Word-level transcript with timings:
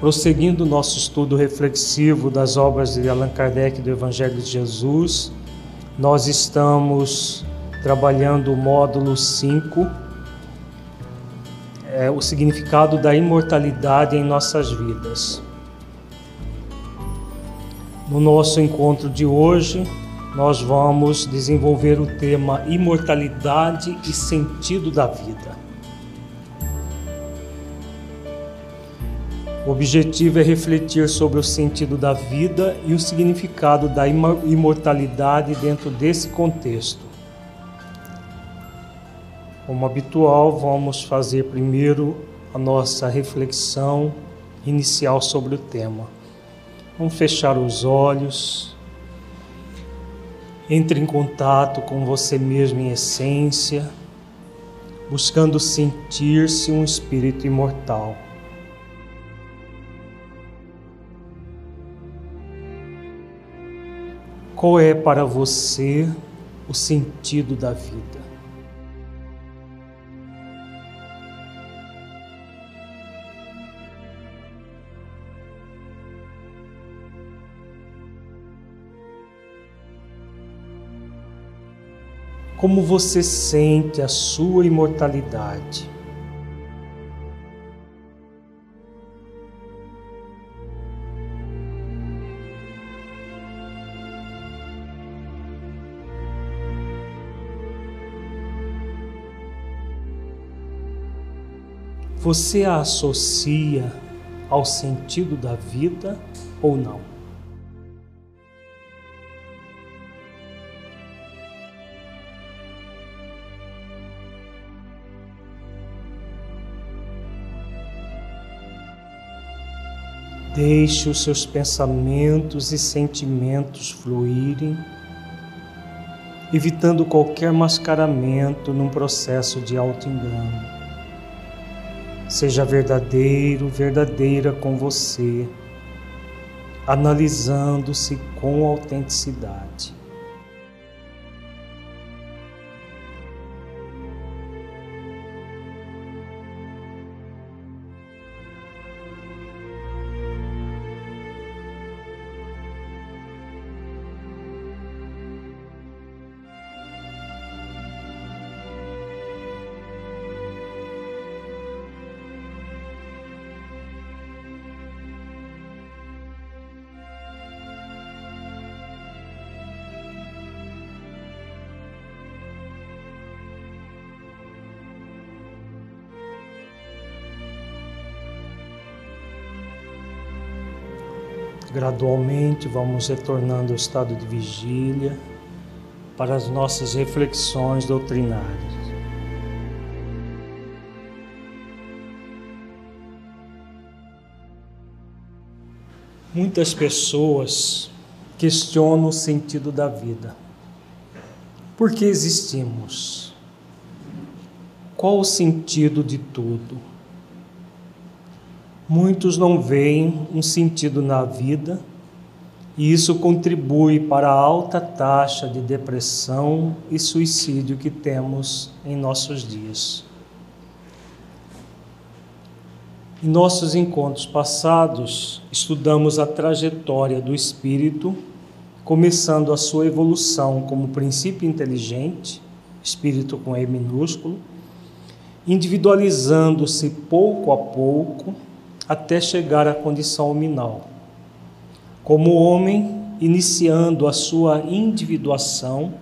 Prosseguindo 0.00 0.64
nosso 0.64 0.96
estudo 0.96 1.36
reflexivo 1.36 2.30
das 2.30 2.56
obras 2.56 2.94
de 2.94 3.06
Allan 3.06 3.28
Kardec 3.28 3.82
do 3.82 3.90
Evangelho 3.90 4.36
de 4.36 4.48
Jesus, 4.48 5.30
nós 5.98 6.26
estamos 6.26 7.44
trabalhando 7.82 8.50
o 8.50 8.56
módulo 8.56 9.14
5, 9.14 9.86
é, 11.92 12.10
o 12.10 12.18
significado 12.22 12.96
da 12.96 13.14
imortalidade 13.14 14.16
em 14.16 14.24
nossas 14.24 14.72
vidas. 14.72 15.42
No 18.08 18.20
nosso 18.20 18.58
encontro 18.58 19.10
de 19.10 19.26
hoje, 19.26 19.86
nós 20.34 20.62
vamos 20.62 21.26
desenvolver 21.26 22.00
o 22.00 22.06
tema 22.06 22.62
imortalidade 22.66 23.98
e 24.08 24.14
sentido 24.14 24.90
da 24.90 25.06
vida. 25.06 25.59
O 29.66 29.72
objetivo 29.72 30.38
é 30.38 30.42
refletir 30.42 31.06
sobre 31.06 31.38
o 31.38 31.42
sentido 31.42 31.98
da 31.98 32.14
vida 32.14 32.74
e 32.86 32.94
o 32.94 32.98
significado 32.98 33.90
da 33.90 34.08
imortalidade 34.08 35.54
dentro 35.56 35.90
desse 35.90 36.28
contexto. 36.28 37.04
Como 39.66 39.84
habitual, 39.84 40.58
vamos 40.58 41.02
fazer 41.02 41.44
primeiro 41.44 42.16
a 42.54 42.58
nossa 42.58 43.06
reflexão 43.06 44.14
inicial 44.64 45.20
sobre 45.20 45.56
o 45.56 45.58
tema. 45.58 46.08
Vamos 46.98 47.14
fechar 47.14 47.58
os 47.58 47.84
olhos. 47.84 48.74
Entre 50.70 50.98
em 50.98 51.06
contato 51.06 51.82
com 51.82 52.06
você 52.06 52.38
mesmo 52.38 52.80
em 52.80 52.92
essência, 52.92 53.90
buscando 55.10 55.60
sentir-se 55.60 56.72
um 56.72 56.82
espírito 56.82 57.46
imortal. 57.46 58.16
Qual 64.60 64.78
é 64.78 64.92
para 64.92 65.24
você 65.24 66.06
o 66.68 66.74
sentido 66.74 67.56
da 67.56 67.72
vida? 67.72 68.20
Como 82.58 82.82
você 82.82 83.22
sente 83.22 84.02
a 84.02 84.08
sua 84.08 84.66
imortalidade? 84.66 85.88
Você 102.22 102.66
a 102.66 102.80
associa 102.80 103.90
ao 104.50 104.62
sentido 104.62 105.38
da 105.38 105.54
vida 105.54 106.18
ou 106.60 106.76
não? 106.76 107.00
Deixe 120.54 121.08
os 121.08 121.22
seus 121.22 121.46
pensamentos 121.46 122.70
e 122.70 122.76
sentimentos 122.76 123.92
fluírem, 123.92 124.76
evitando 126.52 127.06
qualquer 127.06 127.50
mascaramento 127.50 128.74
num 128.74 128.90
processo 128.90 129.58
de 129.62 129.78
auto-engano. 129.78 130.79
Seja 132.30 132.64
verdadeiro, 132.64 133.68
verdadeira 133.68 134.52
com 134.52 134.76
você, 134.76 135.48
analisando-se 136.86 138.20
com 138.40 138.64
autenticidade. 138.64 139.92
Gradualmente 181.72 182.66
vamos 182.66 183.06
retornando 183.08 183.72
ao 183.72 183.76
estado 183.76 184.14
de 184.16 184.26
vigília 184.26 185.16
para 186.16 186.34
as 186.34 186.48
nossas 186.48 186.94
reflexões 186.94 187.84
doutrinárias. 187.84 188.80
Muitas 196.34 196.74
pessoas 196.74 197.90
questionam 198.36 199.08
o 199.08 199.12
sentido 199.12 199.70
da 199.70 199.86
vida. 199.86 200.34
Por 201.76 201.92
que 201.92 202.04
existimos? 202.04 203.32
Qual 204.96 205.20
o 205.20 205.24
sentido 205.24 206.02
de 206.02 206.18
tudo? 206.18 206.89
Muitos 208.90 209.38
não 209.38 209.62
veem 209.62 210.26
um 210.34 210.42
sentido 210.42 211.00
na 211.00 211.22
vida 211.22 211.78
e 212.76 212.92
isso 212.92 213.14
contribui 213.20 214.00
para 214.00 214.28
a 214.28 214.32
alta 214.32 214.80
taxa 214.80 215.46
de 215.48 215.60
depressão 215.60 216.74
e 216.90 216.98
suicídio 216.98 217.76
que 217.76 217.88
temos 217.88 218.72
em 218.84 218.96
nossos 218.96 219.46
dias. 219.46 220.02
Em 223.22 223.28
nossos 223.28 223.76
encontros 223.76 224.26
passados, 224.26 225.40
estudamos 225.52 226.18
a 226.18 226.26
trajetória 226.26 227.20
do 227.20 227.32
espírito, 227.32 228.12
começando 228.84 229.52
a 229.52 229.56
sua 229.56 229.86
evolução 229.86 230.62
como 230.62 230.88
princípio 230.88 231.48
inteligente, 231.48 232.42
espírito 232.82 233.38
com 233.38 233.56
E 233.56 233.64
minúsculo, 233.68 234.36
individualizando-se 235.46 236.90
pouco 237.08 237.52
a 237.52 237.56
pouco 237.56 238.34
até 238.90 239.20
chegar 239.20 239.68
à 239.68 239.72
condição 239.72 240.28
hominal. 240.28 240.88
Como 242.02 242.34
homem, 242.34 243.14
iniciando 243.20 244.08
a 244.08 244.12
sua 244.12 244.64
individuação 244.66 245.94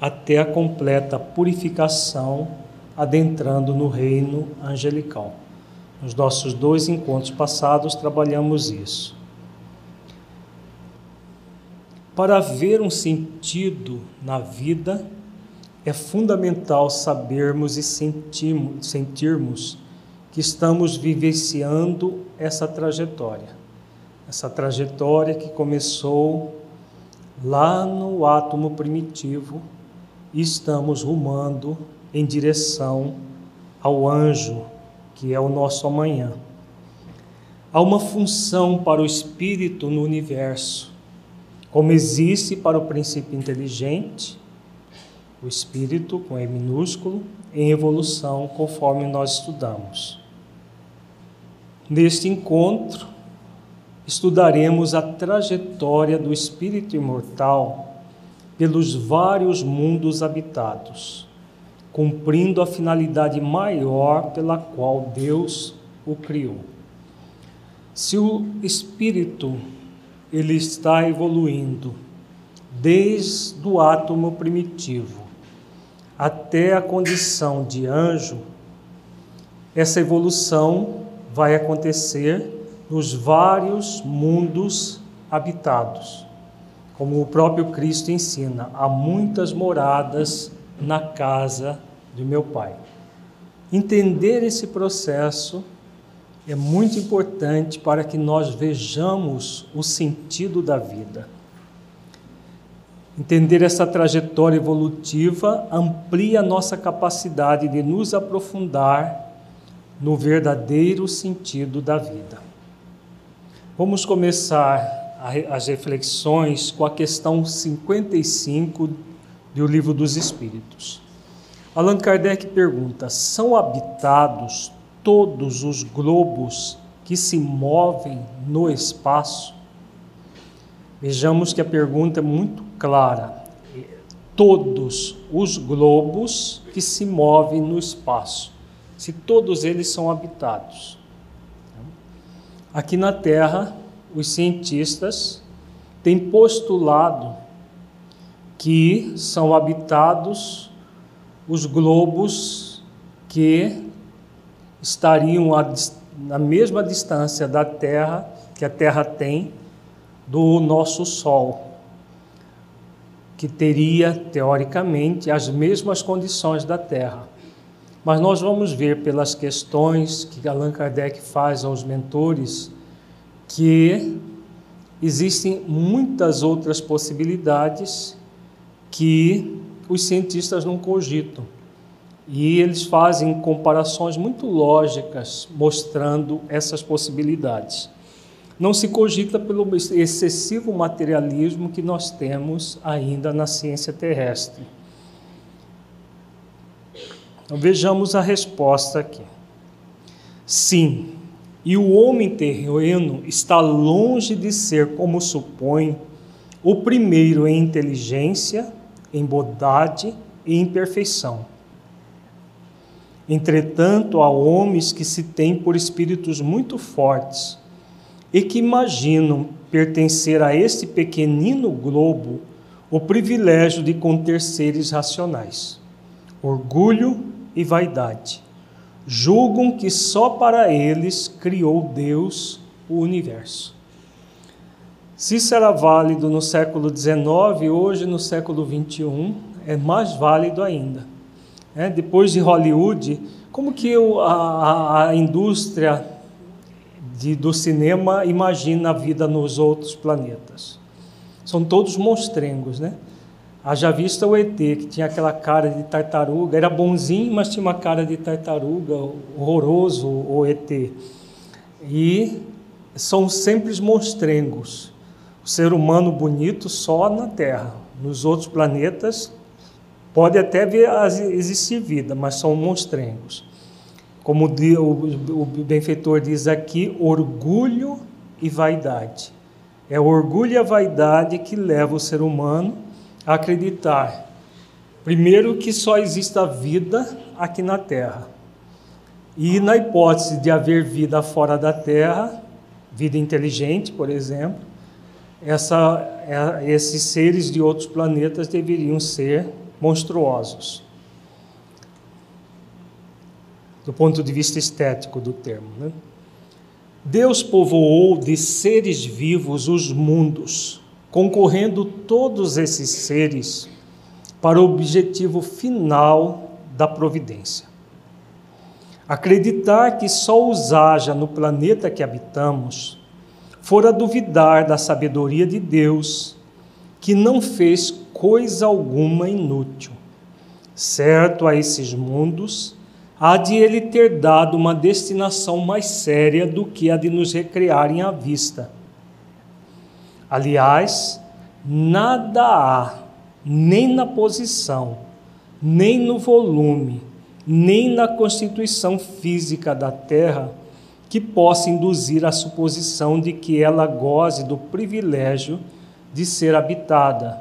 até 0.00 0.38
a 0.38 0.44
completa 0.44 1.20
purificação, 1.20 2.48
adentrando 2.96 3.72
no 3.72 3.86
reino 3.86 4.48
angelical. 4.60 5.34
Nos 6.02 6.16
nossos 6.16 6.52
dois 6.52 6.88
encontros 6.88 7.30
passados 7.30 7.94
trabalhamos 7.94 8.70
isso. 8.70 9.14
Para 12.16 12.38
haver 12.38 12.80
um 12.80 12.90
sentido 12.90 14.00
na 14.20 14.40
vida, 14.40 15.06
é 15.84 15.92
fundamental 15.92 16.90
sabermos 16.90 17.76
e 17.76 17.84
sentirmos, 17.84 18.88
sentirmos 18.88 19.78
que 20.36 20.40
estamos 20.40 20.98
vivenciando 20.98 22.26
essa 22.38 22.68
trajetória. 22.68 23.56
Essa 24.28 24.50
trajetória 24.50 25.34
que 25.34 25.48
começou 25.48 26.60
lá 27.42 27.86
no 27.86 28.26
átomo 28.26 28.72
primitivo 28.72 29.62
e 30.34 30.42
estamos 30.42 31.02
rumando 31.02 31.78
em 32.12 32.26
direção 32.26 33.14
ao 33.80 34.06
anjo, 34.06 34.66
que 35.14 35.32
é 35.32 35.40
o 35.40 35.48
nosso 35.48 35.86
amanhã. 35.86 36.34
Há 37.72 37.80
uma 37.80 37.98
função 37.98 38.84
para 38.84 39.00
o 39.00 39.06
espírito 39.06 39.88
no 39.88 40.02
universo, 40.02 40.92
como 41.72 41.92
existe 41.92 42.54
para 42.54 42.76
o 42.76 42.84
princípio 42.84 43.38
inteligente, 43.38 44.38
o 45.42 45.48
espírito 45.48 46.18
com 46.18 46.38
E 46.38 46.46
minúsculo, 46.46 47.22
em 47.54 47.70
evolução, 47.70 48.46
conforme 48.48 49.06
nós 49.06 49.38
estudamos. 49.38 50.25
Neste 51.88 52.28
encontro, 52.28 53.06
estudaremos 54.04 54.92
a 54.92 55.00
trajetória 55.00 56.18
do 56.18 56.32
espírito 56.32 56.96
imortal 56.96 58.02
pelos 58.58 58.94
vários 58.94 59.62
mundos 59.62 60.22
habitados, 60.22 61.28
cumprindo 61.92 62.60
a 62.60 62.66
finalidade 62.66 63.40
maior 63.40 64.32
pela 64.32 64.58
qual 64.58 65.12
Deus 65.14 65.74
o 66.04 66.16
criou. 66.16 66.58
Se 67.94 68.18
o 68.18 68.46
espírito 68.62 69.54
ele 70.32 70.54
está 70.54 71.08
evoluindo 71.08 71.94
desde 72.80 73.66
o 73.66 73.80
átomo 73.80 74.32
primitivo 74.32 75.20
até 76.18 76.74
a 76.74 76.82
condição 76.82 77.64
de 77.64 77.86
anjo, 77.86 78.38
essa 79.74 80.00
evolução 80.00 81.05
vai 81.36 81.54
acontecer 81.54 82.50
nos 82.88 83.12
vários 83.12 84.00
mundos 84.00 85.02
habitados. 85.30 86.24
Como 86.96 87.20
o 87.20 87.26
próprio 87.26 87.66
Cristo 87.66 88.10
ensina, 88.10 88.70
há 88.72 88.88
muitas 88.88 89.52
moradas 89.52 90.50
na 90.80 90.98
casa 90.98 91.78
de 92.14 92.24
meu 92.24 92.42
Pai. 92.42 92.74
Entender 93.70 94.42
esse 94.42 94.68
processo 94.68 95.62
é 96.48 96.54
muito 96.54 96.98
importante 96.98 97.78
para 97.78 98.02
que 98.02 98.16
nós 98.16 98.54
vejamos 98.54 99.66
o 99.74 99.82
sentido 99.82 100.62
da 100.62 100.78
vida. 100.78 101.28
Entender 103.18 103.60
essa 103.60 103.86
trajetória 103.86 104.56
evolutiva 104.56 105.68
amplia 105.70 106.40
nossa 106.40 106.78
capacidade 106.78 107.68
de 107.68 107.82
nos 107.82 108.14
aprofundar 108.14 109.25
no 110.00 110.16
verdadeiro 110.16 111.06
sentido 111.08 111.80
da 111.80 111.98
vida. 111.98 112.40
Vamos 113.76 114.04
começar 114.04 115.06
as 115.50 115.66
reflexões 115.66 116.70
com 116.70 116.84
a 116.84 116.90
questão 116.90 117.44
55 117.44 118.90
do 119.54 119.66
Livro 119.66 119.94
dos 119.94 120.16
Espíritos. 120.16 121.00
Allan 121.74 121.98
Kardec 121.98 122.46
pergunta: 122.48 123.08
são 123.08 123.56
habitados 123.56 124.72
todos 125.02 125.62
os 125.62 125.82
globos 125.82 126.78
que 127.04 127.16
se 127.16 127.38
movem 127.38 128.20
no 128.46 128.70
espaço? 128.70 129.54
Vejamos 131.00 131.52
que 131.52 131.60
a 131.60 131.64
pergunta 131.64 132.20
é 132.20 132.22
muito 132.22 132.64
clara. 132.78 133.44
Todos 134.34 135.16
os 135.32 135.56
globos 135.56 136.62
que 136.72 136.80
se 136.80 137.06
movem 137.06 137.60
no 137.60 137.78
espaço, 137.78 138.52
se 138.96 139.12
todos 139.12 139.64
eles 139.64 139.88
são 139.88 140.10
habitados. 140.10 140.98
Aqui 142.72 142.96
na 142.96 143.12
Terra, 143.12 143.74
os 144.14 144.28
cientistas 144.28 145.42
têm 146.02 146.18
postulado 146.18 147.34
que 148.58 149.14
são 149.16 149.54
habitados 149.54 150.70
os 151.48 151.66
globos 151.66 152.82
que 153.28 153.84
estariam 154.80 155.54
a, 155.54 155.72
na 156.18 156.38
mesma 156.38 156.82
distância 156.82 157.46
da 157.46 157.64
Terra 157.64 158.28
que 158.54 158.64
a 158.64 158.70
Terra 158.70 159.04
tem 159.04 159.52
do 160.26 160.58
nosso 160.60 161.04
Sol, 161.04 161.78
que 163.36 163.46
teria 163.46 164.12
teoricamente 164.32 165.30
as 165.30 165.48
mesmas 165.48 166.02
condições 166.02 166.64
da 166.64 166.78
Terra. 166.78 167.28
Mas 168.06 168.20
nós 168.20 168.40
vamos 168.40 168.72
ver 168.72 169.02
pelas 169.02 169.34
questões 169.34 170.22
que 170.22 170.46
Allan 170.46 170.70
Kardec 170.70 171.20
faz 171.20 171.64
aos 171.64 171.82
mentores 171.82 172.70
que 173.48 174.16
existem 175.02 175.60
muitas 175.66 176.44
outras 176.44 176.80
possibilidades 176.80 178.16
que 178.92 179.60
os 179.88 180.04
cientistas 180.04 180.64
não 180.64 180.78
cogitam. 180.78 181.42
E 182.28 182.60
eles 182.60 182.84
fazem 182.84 183.40
comparações 183.40 184.16
muito 184.16 184.46
lógicas 184.46 185.48
mostrando 185.56 186.40
essas 186.48 186.80
possibilidades. 186.84 187.90
Não 188.56 188.72
se 188.72 188.86
cogita 188.86 189.36
pelo 189.36 189.68
excessivo 189.74 190.72
materialismo 190.72 191.70
que 191.70 191.82
nós 191.82 192.12
temos 192.12 192.78
ainda 192.84 193.32
na 193.32 193.48
ciência 193.48 193.92
terrestre. 193.92 194.62
Então, 197.46 197.56
vejamos 197.56 198.14
a 198.14 198.20
resposta 198.20 198.98
aqui. 198.98 199.22
Sim, 200.44 201.14
e 201.64 201.76
o 201.76 201.92
homem 201.92 202.36
terreno 202.36 203.22
está 203.26 203.58
longe 203.58 204.36
de 204.36 204.52
ser, 204.52 204.94
como 204.94 205.20
supõe, 205.20 205.96
o 206.62 206.76
primeiro 206.76 207.48
em 207.48 207.58
inteligência, 207.58 208.70
em 209.14 209.24
bondade 209.24 210.14
e 210.44 210.56
em 210.56 210.66
perfeição 210.66 211.46
Entretanto, 213.28 214.22
há 214.22 214.30
homens 214.30 214.92
que 214.92 215.04
se 215.04 215.24
têm 215.24 215.56
por 215.56 215.74
espíritos 215.74 216.40
muito 216.40 216.78
fortes 216.78 217.58
e 218.32 218.40
que 218.42 218.58
imaginam 218.58 219.48
pertencer 219.70 220.42
a 220.42 220.54
este 220.54 220.86
pequenino 220.86 221.70
globo 221.70 222.40
o 222.88 223.00
privilégio 223.00 223.82
de 223.82 223.94
conter 223.94 224.40
seres 224.40 224.92
racionais, 224.92 225.80
orgulho 226.40 227.24
e 227.56 227.64
vaidade. 227.64 228.44
Julgam 229.06 229.72
que 229.72 229.90
só 229.90 230.30
para 230.30 230.72
eles 230.72 231.26
criou 231.26 231.90
Deus 231.94 232.60
o 232.88 233.00
universo. 233.00 233.74
Se 235.16 235.38
era 235.54 235.72
válido 235.72 236.28
no 236.28 236.42
século 236.42 236.94
XIX, 236.94 237.70
hoje 237.72 238.04
no 238.04 238.18
século 238.18 238.64
XXI 238.64 239.34
é 239.66 239.76
mais 239.76 240.14
válido 240.14 240.62
ainda 240.62 241.16
é, 241.76 241.90
depois 241.90 242.32
de 242.32 242.40
Hollywood, 242.40 243.20
como 243.52 243.72
que 243.72 243.94
a, 243.94 245.08
a 245.08 245.14
indústria 245.14 246.02
de, 247.18 247.36
do 247.36 247.52
cinema 247.52 248.24
imagina 248.24 248.90
a 248.90 248.92
vida 248.94 249.28
nos 249.28 249.58
outros 249.58 249.94
planetas? 249.94 250.78
São 251.44 251.62
todos 251.62 251.98
monstrengos, 251.98 252.80
né? 252.80 252.94
Haja 253.66 253.90
vista 253.90 254.24
o 254.26 254.36
ET, 254.36 254.56
que 254.56 254.86
tinha 254.86 255.06
aquela 255.06 255.32
cara 255.32 255.68
de 255.68 255.82
tartaruga, 255.82 256.56
era 256.56 256.70
bonzinho, 256.70 257.32
mas 257.32 257.48
tinha 257.48 257.60
uma 257.60 257.74
cara 257.74 258.06
de 258.06 258.16
tartaruga, 258.16 258.94
horroroso 259.36 260.06
o 260.06 260.46
ET. 260.46 260.92
E 261.82 262.40
são 262.94 263.28
sempre 263.28 263.78
monstrengos. 263.80 264.92
O 265.44 265.48
ser 265.48 265.72
humano 265.72 266.12
bonito 266.12 266.68
só 266.68 267.10
na 267.10 267.26
Terra. 267.26 267.74
Nos 268.00 268.24
outros 268.24 268.46
planetas, 268.46 269.32
Pode 270.16 270.38
até 270.38 270.64
ver, 270.64 270.88
existir 271.30 271.78
vida, 271.78 272.14
mas 272.14 272.36
são 272.36 272.56
monstrengos. 272.56 273.44
Como 274.24 274.46
o 274.46 275.44
benfeitor 275.44 276.22
diz 276.22 276.48
aqui, 276.48 276.96
orgulho 276.98 277.98
e 278.40 278.48
vaidade. 278.48 279.30
É 279.90 280.00
o 280.00 280.06
orgulho 280.06 280.52
e 280.52 280.56
a 280.56 280.62
vaidade 280.62 281.38
que 281.40 281.54
leva 281.54 281.94
o 281.94 282.00
ser 282.00 282.22
humano 282.22 282.78
acreditar, 283.26 284.30
primeiro, 285.04 285.56
que 285.56 285.72
só 285.72 285.98
exista 285.98 286.46
vida 286.46 287.18
aqui 287.36 287.62
na 287.62 287.76
Terra. 287.76 288.28
E 289.36 289.60
na 289.60 289.76
hipótese 289.76 290.40
de 290.40 290.50
haver 290.50 290.84
vida 290.84 291.20
fora 291.22 291.58
da 291.58 291.72
Terra, 291.72 292.42
vida 292.92 293.18
inteligente, 293.18 293.92
por 293.92 294.08
exemplo, 294.08 294.60
essa, 295.44 296.00
é, 296.26 296.72
esses 296.72 297.02
seres 297.02 297.50
de 297.50 297.60
outros 297.60 297.86
planetas 297.86 298.48
deveriam 298.48 298.98
ser 298.98 299.46
monstruosos, 299.80 300.82
do 303.84 303.92
ponto 303.92 304.22
de 304.22 304.32
vista 304.32 304.58
estético 304.58 305.20
do 305.20 305.32
termo. 305.32 305.68
Né? 305.78 305.92
Deus 307.04 307.42
povoou 307.42 308.18
de 308.18 308.36
seres 308.36 309.04
vivos 309.04 309.68
os 309.68 309.92
mundos, 309.92 310.80
concorrendo 311.16 311.86
todos 311.86 312.58
esses 312.58 312.90
seres 312.90 313.66
para 314.38 314.60
o 314.60 314.64
objetivo 314.64 315.40
final 315.40 316.58
da 316.76 316.86
providência. 316.86 317.66
Acreditar 319.08 319.92
que 319.92 320.10
só 320.10 320.46
os 320.46 320.74
haja 320.74 321.14
no 321.14 321.26
planeta 321.26 321.88
que 321.88 322.02
habitamos, 322.02 323.00
fora 323.62 323.94
duvidar 323.94 324.66
da 324.66 324.76
sabedoria 324.76 325.46
de 325.46 325.58
Deus, 325.58 326.36
que 327.00 327.14
não 327.14 327.40
fez 327.40 327.90
coisa 328.12 328.66
alguma 328.66 329.26
inútil. 329.26 329.92
Certo 330.74 331.46
a 331.46 331.56
esses 331.56 331.94
mundos, 331.94 332.76
há 333.18 333.38
de 333.38 333.54
ele 333.54 333.80
ter 333.80 334.20
dado 334.20 334.54
uma 334.54 334.74
destinação 334.74 335.56
mais 335.56 335.86
séria 335.86 336.46
do 336.46 336.66
que 336.66 336.90
a 336.90 336.98
de 336.98 337.08
nos 337.08 337.32
recriarem 337.32 338.02
à 338.02 338.10
vista. 338.10 338.75
Aliás, 340.36 341.18
nada 341.64 342.42
há, 342.42 342.94
nem 343.42 343.88
na 343.94 344.04
posição, 344.04 344.98
nem 345.62 345.98
no 345.98 346.18
volume, 346.18 347.00
nem 347.46 347.88
na 347.88 348.06
constituição 348.06 348.98
física 348.98 349.74
da 349.74 349.90
Terra, 349.90 350.52
que 351.08 351.22
possa 351.22 351.70
induzir 351.70 352.22
a 352.26 352.30
suposição 352.30 353.18
de 353.18 353.32
que 353.32 353.62
ela 353.62 353.86
goze 353.86 354.44
do 354.44 354.58
privilégio 354.58 355.58
de 356.12 356.26
ser 356.26 356.54
habitada, 356.54 357.40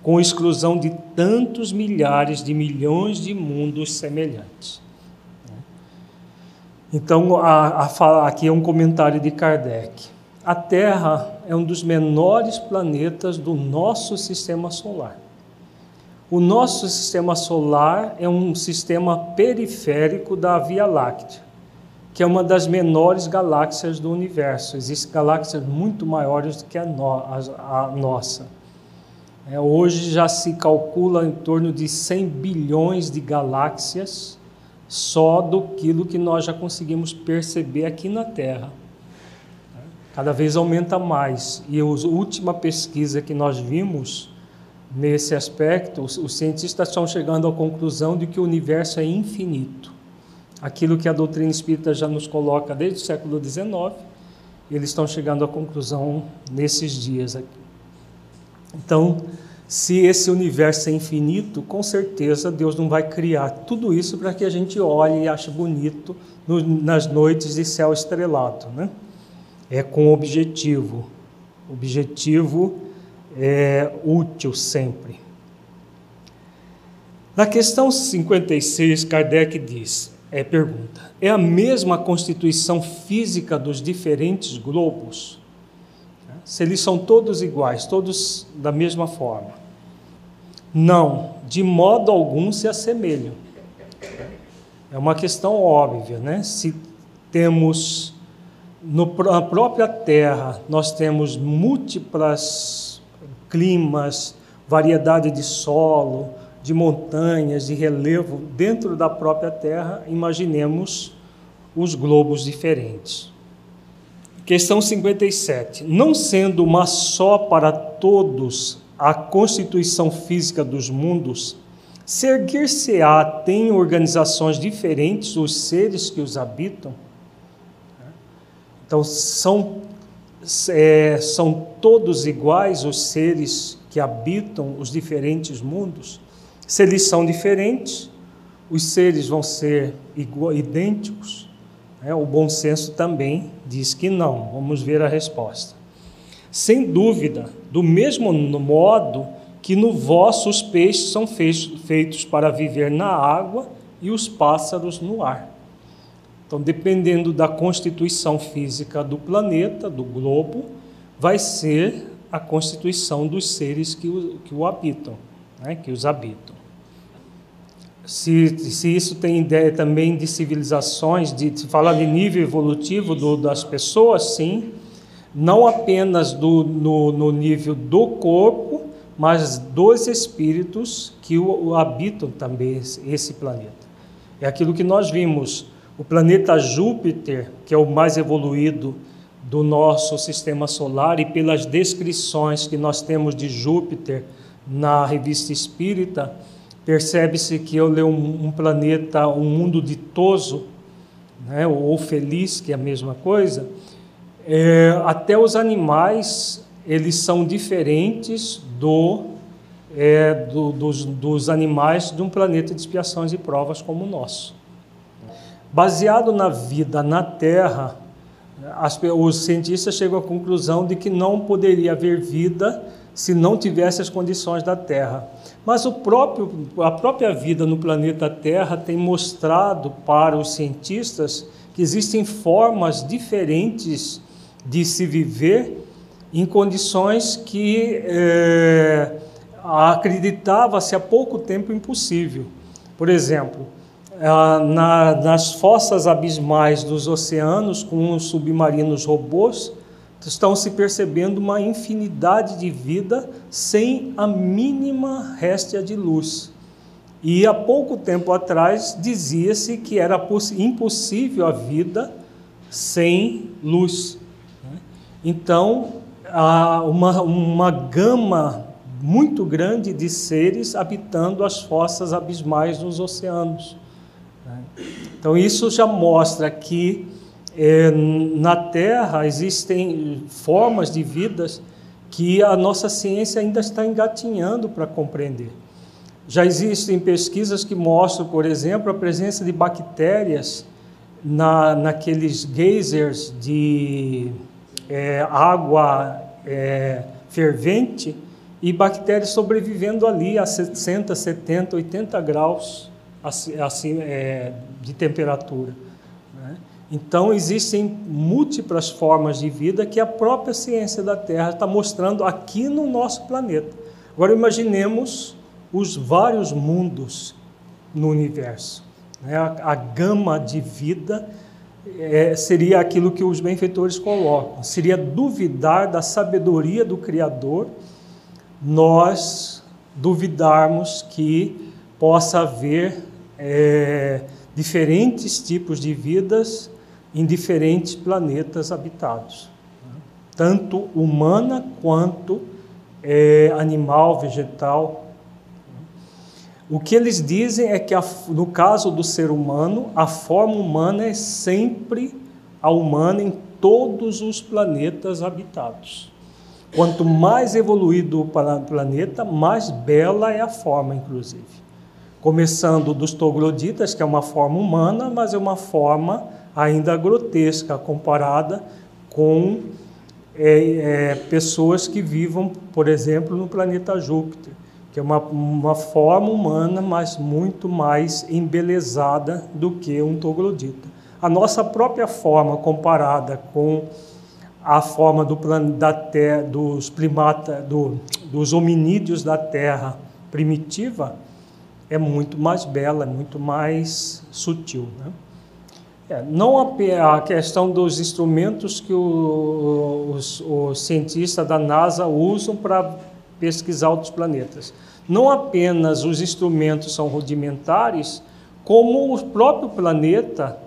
com 0.00 0.20
exclusão 0.20 0.78
de 0.78 0.90
tantos 1.16 1.72
milhares 1.72 2.44
de 2.44 2.54
milhões 2.54 3.18
de 3.18 3.34
mundos 3.34 3.92
semelhantes. 3.94 4.80
Então, 6.92 7.38
a, 7.38 7.88
a, 7.98 8.28
aqui 8.28 8.46
é 8.46 8.52
um 8.52 8.60
comentário 8.60 9.18
de 9.18 9.32
Kardec. 9.32 10.04
A 10.44 10.54
Terra 10.54 11.35
é 11.48 11.54
um 11.54 11.62
dos 11.62 11.82
menores 11.82 12.58
planetas 12.58 13.38
do 13.38 13.54
nosso 13.54 14.16
sistema 14.16 14.70
solar. 14.70 15.18
O 16.28 16.40
nosso 16.40 16.88
sistema 16.88 17.36
solar 17.36 18.16
é 18.18 18.28
um 18.28 18.54
sistema 18.54 19.16
periférico 19.36 20.36
da 20.36 20.58
Via 20.58 20.84
Láctea, 20.84 21.40
que 22.12 22.22
é 22.22 22.26
uma 22.26 22.42
das 22.42 22.66
menores 22.66 23.28
galáxias 23.28 24.00
do 24.00 24.10
universo. 24.10 24.76
Existem 24.76 25.12
galáxias 25.12 25.64
muito 25.64 26.04
maiores 26.04 26.56
do 26.56 26.64
que 26.64 26.76
a, 26.76 26.84
no, 26.84 27.08
a, 27.08 27.84
a 27.84 27.92
nossa. 27.94 28.48
É, 29.48 29.60
hoje 29.60 30.10
já 30.10 30.26
se 30.26 30.54
calcula 30.54 31.24
em 31.24 31.30
torno 31.30 31.72
de 31.72 31.88
100 31.88 32.26
bilhões 32.26 33.08
de 33.08 33.20
galáxias 33.20 34.36
só 34.88 35.40
do 35.40 35.62
que 35.62 36.18
nós 36.18 36.44
já 36.44 36.52
conseguimos 36.52 37.12
perceber 37.12 37.86
aqui 37.86 38.08
na 38.08 38.24
Terra 38.24 38.72
cada 40.16 40.32
vez 40.32 40.56
aumenta 40.56 40.98
mais. 40.98 41.62
E 41.68 41.78
a 41.78 41.84
última 41.84 42.54
pesquisa 42.54 43.20
que 43.20 43.34
nós 43.34 43.58
vimos 43.58 44.30
nesse 44.96 45.34
aspecto, 45.34 46.02
os, 46.02 46.38
cientistas 46.38 46.88
estão 46.88 47.06
chegando 47.06 47.46
à 47.46 47.52
conclusão 47.52 48.16
de 48.16 48.26
que 48.26 48.40
o 48.40 48.42
universo 48.42 48.98
é 48.98 49.04
infinito. 49.04 49.92
Aquilo 50.62 50.96
que 50.96 51.06
a 51.06 51.12
doutrina 51.12 51.50
espírita 51.50 51.92
já 51.92 52.08
nos 52.08 52.26
coloca 52.26 52.74
desde 52.74 53.02
o 53.02 53.04
século 53.04 53.44
XIX, 53.44 53.92
eles 54.70 54.88
estão 54.88 55.06
chegando 55.06 55.44
à 55.44 55.48
conclusão 55.48 56.24
nesses 56.50 56.92
dias 56.92 57.36
aqui. 57.36 57.46
Então, 58.74 59.18
se 59.68 59.98
esse 59.98 60.30
universo 60.30 60.88
é 60.88 60.92
infinito, 60.92 61.60
com 61.60 61.82
certeza 61.82 62.50
Deus 62.50 62.74
não 62.74 62.88
vai 62.88 63.06
criar 63.06 63.50
tudo 63.50 63.92
isso 63.92 64.16
para 64.16 64.32
que 64.32 64.46
a 64.46 64.50
gente 64.50 64.80
olhe 64.80 65.24
e 65.24 65.28
ache 65.28 65.50
bonito 65.50 66.16
nas 66.48 67.06
noites 67.06 67.54
de 67.54 67.66
céu 67.66 67.92
estrelado, 67.92 68.66
né? 68.74 68.88
É 69.70 69.82
com 69.82 70.12
objetivo. 70.12 71.10
Objetivo 71.68 72.78
é 73.36 73.92
útil 74.04 74.52
sempre. 74.54 75.20
Na 77.36 77.46
questão 77.46 77.90
56, 77.90 79.04
Kardec 79.04 79.58
diz, 79.58 80.10
é 80.32 80.42
pergunta, 80.42 81.12
é 81.20 81.28
a 81.28 81.36
mesma 81.36 81.98
constituição 81.98 82.80
física 82.80 83.58
dos 83.58 83.82
diferentes 83.82 84.56
globos? 84.56 85.38
Se 86.44 86.62
eles 86.62 86.80
são 86.80 86.96
todos 86.96 87.42
iguais, 87.42 87.86
todos 87.86 88.46
da 88.54 88.70
mesma 88.72 89.06
forma? 89.06 89.50
Não, 90.72 91.34
de 91.46 91.62
modo 91.62 92.10
algum 92.10 92.52
se 92.52 92.68
assemelham. 92.68 93.32
É 94.92 94.96
uma 94.96 95.14
questão 95.14 95.54
óbvia, 95.54 96.18
né? 96.18 96.42
Se 96.42 96.74
temos 97.30 98.14
no, 98.86 99.12
na 99.24 99.42
própria 99.42 99.88
Terra, 99.88 100.60
nós 100.68 100.92
temos 100.92 101.36
múltiplas 101.36 103.02
climas, 103.50 104.34
variedade 104.68 105.30
de 105.30 105.42
solo, 105.42 106.30
de 106.62 106.72
montanhas, 106.72 107.66
de 107.66 107.74
relevo 107.74 108.40
dentro 108.56 108.96
da 108.96 109.08
própria 109.08 109.50
Terra. 109.50 110.04
Imaginemos 110.06 111.16
os 111.74 111.94
globos 111.94 112.44
diferentes. 112.44 113.32
Questão 114.44 114.80
57. 114.80 115.82
Não 115.84 116.14
sendo 116.14 116.62
uma 116.62 116.86
só 116.86 117.38
para 117.38 117.72
todos 117.72 118.78
a 118.96 119.12
constituição 119.12 120.10
física 120.10 120.64
dos 120.64 120.88
mundos, 120.88 121.56
seguir-se-á 122.04 123.24
tem 123.24 123.72
organizações 123.72 124.58
diferentes 124.58 125.36
os 125.36 125.56
seres 125.56 126.08
que 126.08 126.20
os 126.20 126.36
habitam? 126.38 127.05
Então, 128.86 129.02
são, 129.02 129.82
é, 130.68 131.18
são 131.20 131.66
todos 131.80 132.26
iguais 132.26 132.84
os 132.84 133.02
seres 133.02 133.78
que 133.90 133.98
habitam 133.98 134.76
os 134.78 134.90
diferentes 134.90 135.60
mundos? 135.60 136.20
Se 136.66 136.82
eles 136.82 137.08
são 137.08 137.26
diferentes, 137.26 138.10
os 138.70 138.82
seres 138.82 139.28
vão 139.28 139.42
ser 139.42 139.94
igual, 140.16 140.52
idênticos? 140.52 141.48
É, 142.02 142.14
o 142.14 142.24
bom 142.24 142.48
senso 142.48 142.92
também 142.92 143.50
diz 143.66 143.94
que 143.94 144.08
não. 144.08 144.50
Vamos 144.52 144.82
ver 144.82 145.02
a 145.02 145.08
resposta. 145.08 145.74
Sem 146.50 146.90
dúvida, 146.90 147.50
do 147.70 147.82
mesmo 147.82 148.32
modo 148.32 149.26
que 149.60 149.74
no 149.74 149.92
vosso 149.92 150.48
os 150.48 150.62
peixes 150.62 151.10
são 151.10 151.26
feitos 151.26 152.24
para 152.24 152.50
viver 152.50 152.90
na 152.90 153.08
água 153.08 153.68
e 154.00 154.10
os 154.10 154.28
pássaros 154.28 155.00
no 155.00 155.24
ar. 155.24 155.55
Então, 156.46 156.60
dependendo 156.60 157.32
da 157.32 157.48
constituição 157.48 158.38
física 158.38 159.02
do 159.02 159.18
planeta, 159.18 159.90
do 159.90 160.04
globo, 160.04 160.66
vai 161.18 161.38
ser 161.38 162.06
a 162.30 162.38
constituição 162.38 163.26
dos 163.26 163.50
seres 163.50 163.94
que 163.94 164.08
o, 164.08 164.38
que 164.44 164.54
o 164.54 164.64
habitam, 164.64 165.14
né, 165.60 165.74
que 165.74 165.90
os 165.90 166.06
habitam. 166.06 166.54
Se, 168.04 168.56
se 168.58 168.94
isso 168.94 169.16
tem 169.16 169.40
ideia 169.40 169.72
também 169.72 170.16
de 170.16 170.28
civilizações, 170.28 171.32
de, 171.32 171.50
de 171.50 171.66
falar 171.66 171.94
de 171.94 172.06
nível 172.06 172.42
evolutivo 172.42 173.16
do, 173.16 173.36
das 173.36 173.64
pessoas, 173.64 174.36
sim, 174.36 174.72
não 175.34 175.66
apenas 175.66 176.32
do, 176.32 176.62
no, 176.62 177.10
no 177.10 177.32
nível 177.32 177.74
do 177.74 178.06
corpo, 178.06 178.84
mas 179.18 179.58
dos 179.58 180.06
espíritos 180.06 181.12
que 181.22 181.36
o, 181.36 181.68
o 181.68 181.74
habitam 181.74 182.30
também 182.30 182.76
esse, 182.76 183.00
esse 183.08 183.34
planeta. 183.34 183.72
É 184.40 184.46
aquilo 184.46 184.72
que 184.72 184.84
nós 184.84 185.10
vimos 185.10 185.66
o 185.98 186.04
planeta 186.04 186.58
Júpiter, 186.58 187.50
que 187.64 187.72
é 187.72 187.78
o 187.78 187.86
mais 187.86 188.16
evoluído 188.16 188.94
do 189.44 189.62
nosso 189.62 190.18
sistema 190.18 190.66
solar, 190.66 191.18
e 191.20 191.24
pelas 191.24 191.64
descrições 191.64 192.66
que 192.66 192.76
nós 192.76 193.00
temos 193.00 193.34
de 193.34 193.48
Júpiter 193.48 194.24
na 194.66 195.06
revista 195.06 195.52
Espírita, 195.52 196.34
percebe-se 196.84 197.58
que 197.60 197.78
ele 197.78 198.00
é 198.00 198.04
um, 198.04 198.50
planeta, 198.50 199.26
um 199.28 199.44
mundo 199.44 199.80
ditoso, 199.80 200.64
né, 201.46 201.66
ou 201.66 201.96
feliz, 201.96 202.60
que 202.60 202.72
é 202.72 202.74
a 202.74 202.78
mesma 202.78 203.14
coisa. 203.14 203.68
É, 204.46 205.00
até 205.04 205.38
os 205.38 205.56
animais, 205.56 206.66
eles 206.86 207.16
são 207.16 207.44
diferentes 207.44 208.60
do, 208.78 209.26
é, 209.96 210.34
do, 210.34 210.72
dos, 210.72 211.04
dos 211.04 211.48
animais 211.48 212.10
de 212.10 212.20
um 212.20 212.28
planeta 212.28 212.74
de 212.74 212.80
expiações 212.80 213.32
e 213.32 213.38
provas 213.38 213.80
como 213.80 214.04
o 214.04 214.08
nosso. 214.08 214.55
Baseado 215.76 216.32
na 216.32 216.48
vida 216.48 217.02
na 217.02 217.22
Terra, 217.22 217.96
as, 218.76 218.98
os 219.14 219.44
cientistas 219.44 219.94
chegam 219.94 220.18
à 220.18 220.22
conclusão 220.22 220.86
de 220.86 220.96
que 220.96 221.10
não 221.10 221.40
poderia 221.40 221.92
haver 221.92 222.18
vida 222.18 222.82
se 223.14 223.34
não 223.34 223.58
tivesse 223.58 224.00
as 224.00 224.08
condições 224.08 224.62
da 224.62 224.74
Terra. 224.74 225.28
Mas 225.66 225.84
próprio, 225.84 226.66
a 226.78 226.90
própria 226.90 227.34
vida 227.34 227.66
no 227.66 227.76
planeta 227.76 228.30
Terra 228.30 228.74
tem 228.74 228.96
mostrado 228.96 229.90
para 230.06 230.34
os 230.38 230.54
cientistas 230.54 231.46
que 231.74 231.82
existem 231.82 232.24
formas 232.24 233.06
diferentes 233.06 234.22
de 234.64 234.82
se 234.82 235.04
viver 235.04 235.84
em 236.32 236.46
condições 236.46 237.36
que 237.36 238.00
é, 238.02 239.18
acreditava-se 239.62 240.96
há 240.96 241.00
pouco 241.00 241.38
tempo 241.38 241.70
impossível. 241.70 242.46
Por 242.96 243.10
exemplo, 243.10 243.75
na, 244.18 245.14
nas 245.16 245.54
fossas 245.54 246.06
abismais 246.06 246.82
dos 246.82 247.06
oceanos, 247.06 247.82
com 247.82 248.14
os 248.14 248.24
submarinos 248.24 249.04
robôs, 249.04 249.72
estão 250.24 250.56
se 250.56 250.70
percebendo 250.70 251.38
uma 251.38 251.60
infinidade 251.60 252.58
de 252.58 252.70
vida 252.70 253.30
sem 253.50 254.12
a 254.16 254.26
mínima 254.26 255.36
réstia 255.38 255.82
de 255.82 255.94
luz. 255.94 256.52
E 257.22 257.46
há 257.46 257.54
pouco 257.54 257.96
tempo 257.96 258.32
atrás 258.32 258.96
dizia-se 259.00 259.78
que 259.78 259.98
era 259.98 260.20
impossível 260.58 261.46
a 261.46 261.52
vida 261.52 262.12
sem 262.70 263.50
luz. 263.62 264.18
Né? 264.64 264.78
Então, 265.24 265.94
há 266.28 266.82
uma, 266.82 267.22
uma 267.22 267.70
gama 267.70 268.66
muito 269.00 269.44
grande 269.44 269.92
de 269.92 270.08
seres 270.08 270.74
habitando 270.74 271.44
as 271.44 271.62
fossas 271.62 272.12
abismais 272.12 272.78
dos 272.78 272.98
oceanos. 272.98 273.76
Então, 275.18 275.36
isso 275.36 275.70
já 275.70 275.86
mostra 275.86 276.50
que 276.50 277.06
é, 277.56 277.90
na 277.90 278.54
Terra 278.54 279.26
existem 279.26 280.24
formas 280.28 280.90
de 280.90 281.02
vidas 281.02 281.62
que 282.10 282.42
a 282.42 282.56
nossa 282.56 282.88
ciência 282.88 283.40
ainda 283.40 283.60
está 283.60 283.84
engatinhando 283.84 284.68
para 284.68 284.86
compreender. 284.86 285.50
Já 286.28 286.44
existem 286.44 286.98
pesquisas 286.98 287.64
que 287.64 287.74
mostram, 287.74 288.26
por 288.26 288.44
exemplo, 288.44 288.90
a 288.90 288.94
presença 288.94 289.44
de 289.44 289.52
bactérias 289.52 290.64
na, 291.24 291.74
naqueles 291.74 292.44
geysers 292.44 293.32
de 293.40 294.30
é, 294.88 295.26
água 295.30 296.20
é, 296.44 297.02
fervente 297.28 298.14
e 298.62 298.72
bactérias 298.72 299.30
sobrevivendo 299.30 300.06
ali 300.06 300.38
a 300.38 300.46
60, 300.46 301.14
70, 301.14 301.76
80 301.76 302.20
graus 302.20 302.90
assim, 303.22 303.98
é, 304.00 304.52
de 304.80 304.92
temperatura. 304.92 305.74
Né? 306.34 306.56
Então, 306.90 307.32
existem 307.32 307.84
múltiplas 307.84 308.88
formas 308.88 309.38
de 309.38 309.50
vida 309.50 309.84
que 309.84 309.98
a 309.98 310.06
própria 310.06 310.54
ciência 310.54 311.02
da 311.02 311.16
Terra 311.16 311.50
está 311.50 311.66
mostrando 311.66 312.24
aqui 312.24 312.68
no 312.68 312.86
nosso 312.86 313.26
planeta. 313.26 313.76
Agora, 314.14 314.32
imaginemos 314.32 315.36
os 315.72 315.96
vários 315.96 316.52
mundos 316.52 317.34
no 317.94 318.08
universo. 318.08 318.84
Né? 319.22 319.36
A, 319.36 319.56
a 319.62 319.74
gama 319.74 320.38
de 320.38 320.60
vida 320.60 321.28
é, 321.98 322.34
seria 322.34 322.80
aquilo 322.80 323.12
que 323.12 323.22
os 323.22 323.40
benfeitores 323.40 323.98
colocam, 323.98 324.62
seria 324.62 324.96
duvidar 324.96 325.90
da 325.90 326.02
sabedoria 326.02 326.84
do 326.84 326.96
Criador, 326.96 327.68
nós 328.60 329.62
duvidarmos 329.94 331.02
que 331.10 331.72
possa 331.98 332.40
haver 332.40 333.05
é, 333.38 334.22
diferentes 334.54 335.38
tipos 335.38 335.80
de 335.80 335.92
vidas 335.92 336.70
em 337.14 337.24
diferentes 337.24 337.94
planetas 337.94 338.72
habitados, 338.72 339.48
né? 339.84 340.00
tanto 340.34 340.88
humana 340.94 341.64
quanto 341.80 342.42
é, 343.02 343.52
animal, 343.58 344.20
vegetal. 344.20 345.04
O 346.68 346.80
que 346.80 346.94
eles 346.94 347.24
dizem 347.24 347.70
é 347.70 347.78
que, 347.78 347.94
a, 347.94 348.02
no 348.28 348.46
caso 348.46 348.90
do 348.90 349.04
ser 349.04 349.30
humano, 349.30 349.90
a 349.94 350.06
forma 350.06 350.54
humana 350.54 351.04
é 351.04 351.14
sempre 351.14 352.14
a 352.60 352.70
humana 352.70 353.22
em 353.22 353.32
todos 353.60 354.20
os 354.20 354.42
planetas 354.42 355.22
habitados. 355.22 356.12
Quanto 356.74 357.04
mais 357.04 357.54
evoluído 357.54 358.20
o 358.20 358.26
planeta, 358.26 359.24
mais 359.24 359.70
bela 359.70 360.32
é 360.32 360.40
a 360.40 360.48
forma, 360.48 360.94
inclusive. 360.94 361.65
Começando 362.26 362.92
dos 362.92 363.14
trogloditas, 363.14 363.94
que 363.94 364.02
é 364.02 364.04
uma 364.04 364.20
forma 364.20 364.58
humana, 364.58 365.08
mas 365.08 365.32
é 365.32 365.38
uma 365.38 365.54
forma 365.54 366.24
ainda 366.56 366.96
grotesca 366.96 367.78
comparada 367.78 368.64
com 369.08 369.60
é, 370.34 371.12
é, 371.12 371.14
pessoas 371.30 371.86
que 371.86 372.02
vivam, 372.02 372.50
por 372.72 372.88
exemplo, 372.88 373.36
no 373.36 373.46
planeta 373.46 374.00
Júpiter 374.00 374.52
que 374.92 374.98
é 374.98 375.02
uma, 375.02 375.20
uma 375.20 375.76
forma 375.76 376.28
humana, 376.28 376.82
mas 376.82 377.16
muito 377.16 377.68
mais 377.68 378.26
embelezada 378.28 379.44
do 379.54 379.72
que 379.76 380.02
um 380.02 380.18
troglodita. 380.18 380.88
A 381.22 381.28
nossa 381.28 381.62
própria 381.62 382.08
forma 382.08 382.56
comparada 382.56 383.40
com 383.54 383.84
a 384.64 384.82
forma 384.82 385.24
do 385.24 385.36
da 385.78 385.92
terra, 385.92 386.42
dos 386.42 386.90
primata, 386.90 387.60
do, 387.60 388.00
dos 388.32 388.52
hominídeos 388.52 389.22
da 389.22 389.38
Terra 389.38 389.96
primitiva 390.32 391.24
é 391.88 391.98
muito 391.98 392.38
mais 392.38 392.64
bela, 392.64 393.04
é 393.04 393.06
muito 393.06 393.38
mais 393.38 394.22
sutil. 394.30 394.88
Né? 394.98 395.12
É, 396.08 396.22
não 396.22 396.58
a, 396.58 397.16
a, 397.16 397.20
questão 397.20 397.70
dos 397.70 397.98
instrumentos 397.98 398.80
que 398.80 398.92
os, 398.92 400.40
os 400.40 400.80
cientistas 400.80 401.46
da 401.46 401.58
NASA 401.58 402.06
usam 402.06 402.54
para 402.54 402.96
pesquisar 403.40 403.90
outros 403.90 404.10
planetas. 404.10 404.72
Não 405.08 405.30
apenas 405.30 406.04
os 406.04 406.20
instrumentos 406.20 406.94
são 406.94 407.08
rudimentares, 407.08 408.22
como 408.64 409.14
o 409.14 409.26
próprio 409.26 409.68
planeta, 409.68 410.58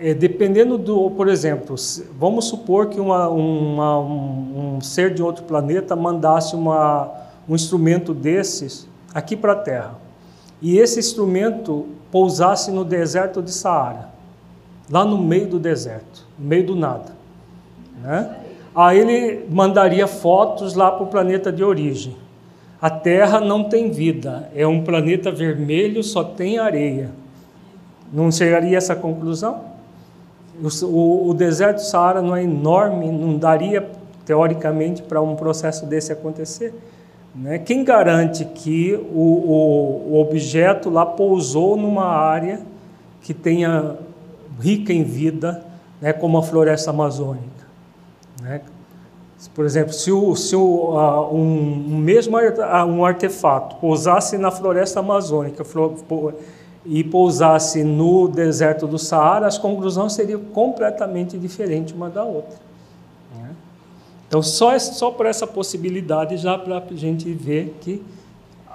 é, 0.00 0.14
dependendo 0.14 0.78
do, 0.78 1.10
por 1.10 1.28
exemplo, 1.28 1.76
vamos 2.18 2.46
supor 2.46 2.88
que 2.88 3.00
uma, 3.00 3.28
uma, 3.28 3.98
um, 3.98 4.76
um, 4.76 4.80
ser 4.80 5.14
de 5.14 5.22
outro 5.22 5.44
planeta 5.44 5.94
mandasse 5.96 6.54
uma, 6.54 7.10
um 7.48 7.54
instrumento 7.54 8.14
desses 8.14 8.88
aqui 9.14 9.36
para 9.36 9.52
a 9.52 9.56
Terra, 9.56 10.07
e 10.60 10.78
esse 10.78 10.98
instrumento 10.98 11.86
pousasse 12.10 12.70
no 12.70 12.84
deserto 12.84 13.42
de 13.42 13.52
Saara, 13.52 14.08
lá 14.90 15.04
no 15.04 15.18
meio 15.18 15.48
do 15.48 15.58
deserto, 15.58 16.26
no 16.38 16.48
meio 16.48 16.66
do 16.66 16.76
nada, 16.76 17.12
né? 18.02 18.36
Aí 18.74 18.98
ele 18.98 19.46
mandaria 19.50 20.06
fotos 20.06 20.74
lá 20.74 20.90
para 20.90 21.02
o 21.02 21.08
planeta 21.08 21.50
de 21.50 21.64
origem. 21.64 22.14
A 22.80 22.88
Terra 22.88 23.40
não 23.40 23.64
tem 23.64 23.90
vida, 23.90 24.48
é 24.54 24.64
um 24.66 24.84
planeta 24.84 25.32
vermelho, 25.32 26.02
só 26.04 26.22
tem 26.22 26.58
areia. 26.58 27.10
Não 28.12 28.30
chegaria 28.30 28.76
a 28.76 28.78
essa 28.78 28.94
conclusão? 28.94 29.64
O, 30.84 31.30
o, 31.30 31.34
deserto 31.34 31.78
Saara 31.78 32.22
não 32.22 32.36
é 32.36 32.44
enorme, 32.44 33.10
não 33.10 33.36
daria, 33.36 33.88
teoricamente, 34.24 35.02
para 35.02 35.20
um 35.20 35.34
processo 35.34 35.86
desse 35.86 36.12
acontecer? 36.12 36.72
Né? 37.38 37.58
Quem 37.58 37.84
garante 37.84 38.44
que 38.44 38.94
o, 38.94 39.20
o, 39.20 40.12
o 40.12 40.20
objeto 40.20 40.90
lá 40.90 41.06
pousou 41.06 41.76
numa 41.76 42.06
área 42.06 42.60
que 43.22 43.32
tenha 43.32 43.96
rica 44.60 44.92
em 44.92 45.04
vida, 45.04 45.64
né, 46.00 46.12
como 46.12 46.36
a 46.36 46.42
floresta 46.42 46.90
amazônica? 46.90 47.46
Né? 48.42 48.60
Por 49.54 49.64
exemplo, 49.64 49.92
se, 49.92 50.10
o, 50.10 50.34
se 50.34 50.56
o, 50.56 51.30
um, 51.32 51.92
um, 51.92 51.96
mesmo 51.98 52.36
um 52.88 53.04
artefato 53.04 53.76
pousasse 53.76 54.36
na 54.36 54.50
floresta 54.50 54.98
amazônica 54.98 55.64
e 56.84 57.04
pousasse 57.04 57.84
no 57.84 58.26
deserto 58.26 58.84
do 58.84 58.98
Saara, 58.98 59.46
as 59.46 59.56
conclusões 59.56 60.12
seriam 60.12 60.40
completamente 60.40 61.38
diferentes 61.38 61.94
uma 61.94 62.10
da 62.10 62.24
outra. 62.24 62.67
Então, 64.28 64.42
só, 64.42 64.78
só 64.78 65.10
por 65.10 65.24
essa 65.24 65.46
possibilidade 65.46 66.36
já 66.36 66.56
para 66.58 66.78
a 66.78 66.94
gente 66.94 67.32
ver 67.32 67.78
que 67.80 68.02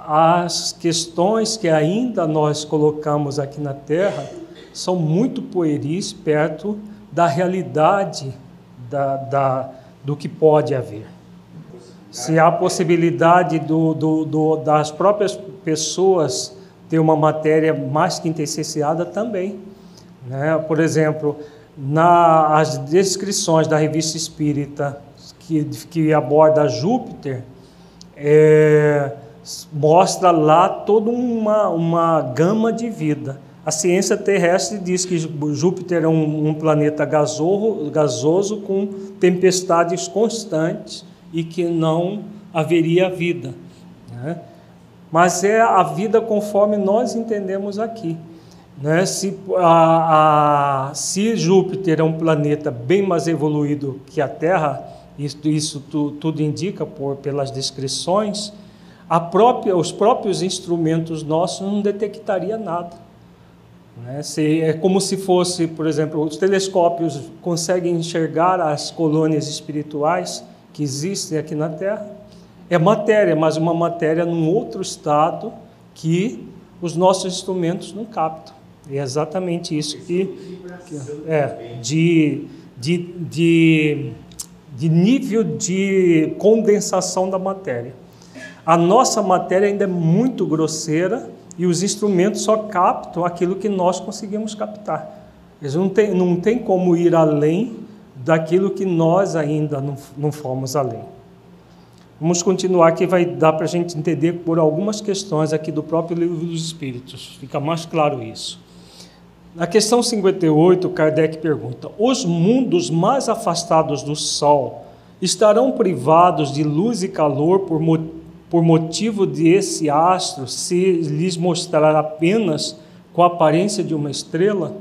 as 0.05 0.73
questões 0.73 1.55
que 1.55 1.69
ainda 1.69 2.27
nós 2.27 2.65
colocamos 2.65 3.39
aqui 3.39 3.61
na 3.61 3.73
Terra 3.73 4.29
são 4.73 4.95
muito 4.95 5.41
pueris 5.41 6.11
perto 6.11 6.77
da 7.11 7.27
realidade 7.27 8.33
da, 8.89 9.15
da, 9.15 9.69
do 10.03 10.15
que 10.15 10.27
pode 10.27 10.73
haver. 10.73 11.05
Se 12.11 12.37
há 12.39 12.51
possibilidade 12.51 13.59
do, 13.59 13.93
do, 13.93 14.25
do, 14.25 14.55
das 14.57 14.91
próprias 14.91 15.39
pessoas 15.63 16.55
ter 16.89 16.99
uma 16.99 17.15
matéria 17.15 17.73
mais 17.73 18.19
quintessenciada 18.19 19.05
também. 19.05 19.59
Né? 20.27 20.57
Por 20.67 20.79
exemplo, 20.79 21.37
nas 21.77 22.77
descrições 22.77 23.67
da 23.67 23.77
revista 23.77 24.17
Espírita 24.17 25.01
que, 25.61 25.87
que 25.87 26.13
aborda 26.13 26.67
Júpiter, 26.67 27.43
é, 28.15 29.11
mostra 29.71 30.31
lá 30.31 30.69
toda 30.69 31.09
uma, 31.09 31.69
uma 31.69 32.21
gama 32.21 32.71
de 32.71 32.89
vida. 32.89 33.39
A 33.65 33.71
ciência 33.71 34.17
terrestre 34.17 34.77
diz 34.77 35.05
que 35.05 35.17
Júpiter 35.17 36.03
é 36.03 36.07
um, 36.07 36.49
um 36.49 36.53
planeta 36.53 37.05
gasoso, 37.05 37.89
gasoso 37.91 38.57
com 38.57 38.87
tempestades 39.19 40.07
constantes 40.07 41.05
e 41.31 41.43
que 41.43 41.63
não 41.63 42.23
haveria 42.53 43.09
vida. 43.09 43.53
Né? 44.11 44.37
Mas 45.11 45.43
é 45.43 45.61
a 45.61 45.81
vida 45.83 46.19
conforme 46.19 46.75
nós 46.75 47.15
entendemos 47.15 47.79
aqui. 47.79 48.17
Né? 48.81 49.05
Se, 49.05 49.37
a, 49.57 50.89
a, 50.89 50.93
se 50.93 51.35
Júpiter 51.35 51.99
é 51.99 52.03
um 52.03 52.13
planeta 52.13 52.69
bem 52.69 53.05
mais 53.05 53.27
evoluído 53.27 54.01
que 54.07 54.19
a 54.19 54.27
Terra, 54.27 54.83
isso, 55.17 55.38
isso 55.45 55.84
tu, 55.91 56.12
tudo 56.12 56.41
indica 56.41 56.86
por, 56.86 57.17
pelas 57.17 57.52
descrições, 57.52 58.54
própria, 59.32 59.76
os 59.76 59.91
próprios 59.91 60.41
instrumentos 60.41 61.23
nossos 61.23 61.62
não 61.62 61.82
detectaria 61.82 62.58
nada. 62.58 62.95
Né? 64.04 64.23
Se, 64.23 64.62
é 64.62 64.73
como 64.73 64.99
se 64.99 65.17
fosse, 65.17 65.67
por 65.67 65.86
exemplo, 65.86 66.23
os 66.23 66.38
telescópios 66.38 67.21
conseguem 67.41 67.95
enxergar 67.95 68.60
as 68.60 68.89
colônias 68.89 69.47
espirituais 69.47 70.43
que 70.71 70.82
existem 70.82 71.38
aqui 71.38 71.54
na 71.54 71.69
Terra. 71.69 72.10
É 72.69 72.78
matéria, 72.78 73.36
mas 73.36 73.58
uma 73.58 73.73
matéria 73.73 74.26
num 74.26 74.49
outro 74.49 74.82
estado 74.82 75.54
que 75.93 76.47
os 76.82 76.95
nossos 76.95 77.34
instrumentos 77.34 77.93
não 77.93 78.06
captam. 78.06 78.56
É 78.91 78.97
exatamente 78.97 79.78
isso 79.78 79.97
que, 79.99 80.26
que 80.88 80.99
é 81.28 81.78
de, 81.82 82.47
de, 82.78 82.97
de, 82.97 84.12
de 84.75 84.89
nível 84.89 85.43
de 85.43 86.33
condensação 86.39 87.29
da 87.29 87.38
matéria. 87.38 87.93
A 88.65 88.77
nossa 88.77 89.21
matéria 89.21 89.67
ainda 89.67 89.83
é 89.83 89.88
muito 89.88 90.45
grosseira 90.45 91.29
e 91.57 91.65
os 91.65 91.83
instrumentos 91.83 92.41
só 92.41 92.57
captam 92.57 93.25
aquilo 93.25 93.55
que 93.55 93.69
nós 93.69 93.99
conseguimos 93.99 94.55
captar. 94.55 95.29
Eles 95.62 95.75
não 95.75 95.89
têm 95.89 96.13
não 96.13 96.36
tem 96.38 96.59
como 96.59 96.95
ir 96.95 97.15
além 97.15 97.77
daquilo 98.15 98.71
que 98.71 98.86
nós 98.86 99.36
ainda 99.36 99.81
não, 99.81 99.95
não 100.17 100.31
fomos 100.31 100.75
além. 100.75 101.03
Vamos 102.19 102.41
continuar 102.41 102.93
que 102.93 103.05
vai 103.05 103.25
dar 103.25 103.53
para 103.53 103.65
a 103.65 103.67
gente 103.67 103.97
entender 103.97 104.31
por 104.31 104.57
algumas 104.57 105.01
questões 105.01 105.51
aqui 105.51 105.71
do 105.71 105.83
próprio 105.83 106.17
livro 106.17 106.38
dos 106.38 106.65
Espíritos. 106.65 107.38
Fica 107.39 107.59
mais 107.59 107.86
claro 107.86 108.23
isso. 108.23 108.62
Na 109.55 109.67
questão 109.67 110.01
58, 110.01 110.89
Kardec 110.89 111.37
pergunta: 111.37 111.91
Os 111.99 112.25
mundos 112.25 112.89
mais 112.89 113.29
afastados 113.29 114.01
do 114.01 114.15
Sol 114.15 114.85
estarão 115.21 115.71
privados 115.73 116.51
de 116.51 116.63
luz 116.63 117.03
e 117.03 117.07
calor 117.07 117.59
por, 117.59 117.79
mo 117.79 117.99
por 118.49 118.63
motivo 118.63 119.25
de 119.27 119.49
esse 119.49 119.89
astro 119.89 120.47
se 120.47 120.93
lhes 120.93 121.37
mostrar 121.37 121.95
apenas 121.95 122.75
com 123.13 123.21
a 123.21 123.27
aparência 123.27 123.83
de 123.83 123.93
uma 123.93 124.09
estrela? 124.09 124.75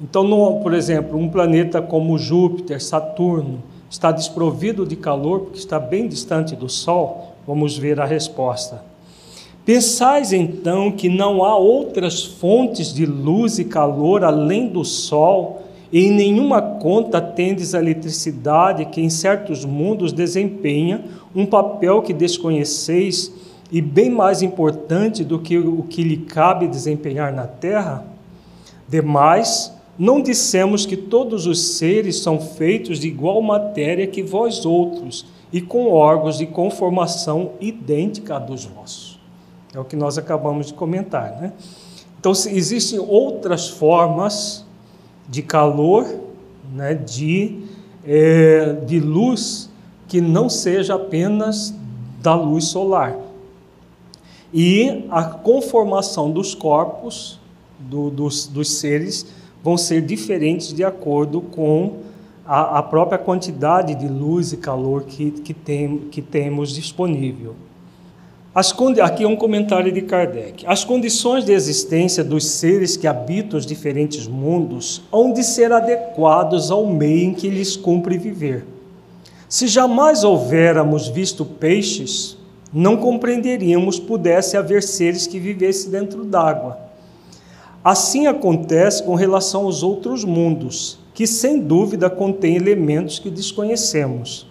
Então, 0.00 0.24
no, 0.24 0.60
por 0.60 0.72
exemplo, 0.72 1.18
um 1.18 1.28
planeta 1.28 1.80
como 1.80 2.18
Júpiter, 2.18 2.82
Saturno, 2.82 3.62
está 3.88 4.12
desprovido 4.12 4.86
de 4.86 4.96
calor 4.96 5.40
porque 5.40 5.58
está 5.58 5.78
bem 5.78 6.08
distante 6.08 6.56
do 6.56 6.68
Sol? 6.70 7.34
Vamos 7.46 7.76
ver 7.76 8.00
a 8.00 8.04
resposta. 8.06 8.82
Pensais 9.66 10.32
então 10.32 10.92
que 10.92 11.08
não 11.08 11.42
há 11.42 11.56
outras 11.56 12.24
fontes 12.24 12.94
de 12.94 13.04
luz 13.04 13.58
e 13.58 13.64
calor 13.64 14.22
além 14.22 14.68
do 14.68 14.84
sol, 14.84 15.62
e 15.92 16.06
em 16.06 16.12
nenhuma 16.12 16.62
conta 16.62 17.20
tendes 17.20 17.74
a 17.74 17.80
eletricidade 17.80 18.84
que 18.84 19.00
em 19.00 19.10
certos 19.10 19.64
mundos 19.64 20.12
desempenha 20.12 21.04
um 21.34 21.44
papel 21.44 22.00
que 22.00 22.12
desconheceis 22.12 23.32
e 23.72 23.80
bem 23.82 24.08
mais 24.08 24.40
importante 24.40 25.24
do 25.24 25.40
que 25.40 25.58
o 25.58 25.82
que 25.82 26.04
lhe 26.04 26.18
cabe 26.18 26.68
desempenhar 26.68 27.32
na 27.32 27.48
terra? 27.48 28.06
Demais, 28.88 29.74
não 29.98 30.22
dissemos 30.22 30.86
que 30.86 30.96
todos 30.96 31.44
os 31.44 31.76
seres 31.76 32.20
são 32.20 32.38
feitos 32.38 33.00
de 33.00 33.08
igual 33.08 33.42
matéria 33.42 34.06
que 34.06 34.22
vós 34.22 34.64
outros, 34.64 35.26
e 35.52 35.60
com 35.60 35.90
órgãos 35.90 36.38
de 36.38 36.46
conformação 36.46 37.50
idêntica 37.60 38.36
a 38.36 38.38
dos 38.38 38.64
vossos. 38.64 39.05
É 39.76 39.78
o 39.78 39.84
que 39.84 39.94
nós 39.94 40.16
acabamos 40.16 40.68
de 40.68 40.72
comentar. 40.72 41.38
Né? 41.38 41.52
Então, 42.18 42.32
existem 42.32 42.98
outras 42.98 43.68
formas 43.68 44.64
de 45.28 45.42
calor, 45.42 46.06
né, 46.72 46.94
de, 46.94 47.62
é, 48.02 48.72
de 48.86 48.98
luz, 48.98 49.68
que 50.08 50.18
não 50.18 50.48
seja 50.48 50.94
apenas 50.94 51.74
da 52.22 52.34
luz 52.34 52.64
solar. 52.64 53.18
E 54.50 55.04
a 55.10 55.24
conformação 55.24 56.30
dos 56.30 56.54
corpos, 56.54 57.38
do, 57.78 58.08
dos, 58.08 58.46
dos 58.46 58.78
seres, 58.78 59.26
vão 59.62 59.76
ser 59.76 60.00
diferentes 60.00 60.72
de 60.72 60.84
acordo 60.84 61.42
com 61.42 61.98
a, 62.46 62.78
a 62.78 62.82
própria 62.82 63.18
quantidade 63.18 63.94
de 63.94 64.08
luz 64.08 64.54
e 64.54 64.56
calor 64.56 65.02
que, 65.02 65.32
que, 65.32 65.52
tem, 65.52 65.98
que 66.10 66.22
temos 66.22 66.72
disponível. 66.72 67.54
As, 68.56 68.74
aqui 69.02 69.22
é 69.22 69.28
um 69.28 69.36
comentário 69.36 69.92
de 69.92 70.00
Kardec. 70.00 70.64
As 70.66 70.82
condições 70.82 71.44
de 71.44 71.52
existência 71.52 72.24
dos 72.24 72.46
seres 72.46 72.96
que 72.96 73.06
habitam 73.06 73.58
os 73.58 73.66
diferentes 73.66 74.26
mundos 74.26 75.02
hão 75.12 75.30
de 75.30 75.44
ser 75.44 75.70
adequados 75.72 76.70
ao 76.70 76.86
meio 76.86 77.24
em 77.24 77.34
que 77.34 77.50
lhes 77.50 77.76
cumpre 77.76 78.16
viver. 78.16 78.64
Se 79.46 79.66
jamais 79.66 80.24
houvéramos 80.24 81.06
visto 81.06 81.44
peixes, 81.44 82.38
não 82.72 82.96
compreenderíamos 82.96 84.00
pudesse 84.00 84.56
haver 84.56 84.82
seres 84.82 85.26
que 85.26 85.38
vivessem 85.38 85.90
dentro 85.90 86.24
d'água. 86.24 86.78
Assim 87.84 88.26
acontece 88.26 89.02
com 89.02 89.14
relação 89.14 89.64
aos 89.64 89.82
outros 89.82 90.24
mundos, 90.24 90.98
que 91.12 91.26
sem 91.26 91.60
dúvida 91.60 92.08
contêm 92.08 92.56
elementos 92.56 93.18
que 93.18 93.28
desconhecemos. 93.28 94.46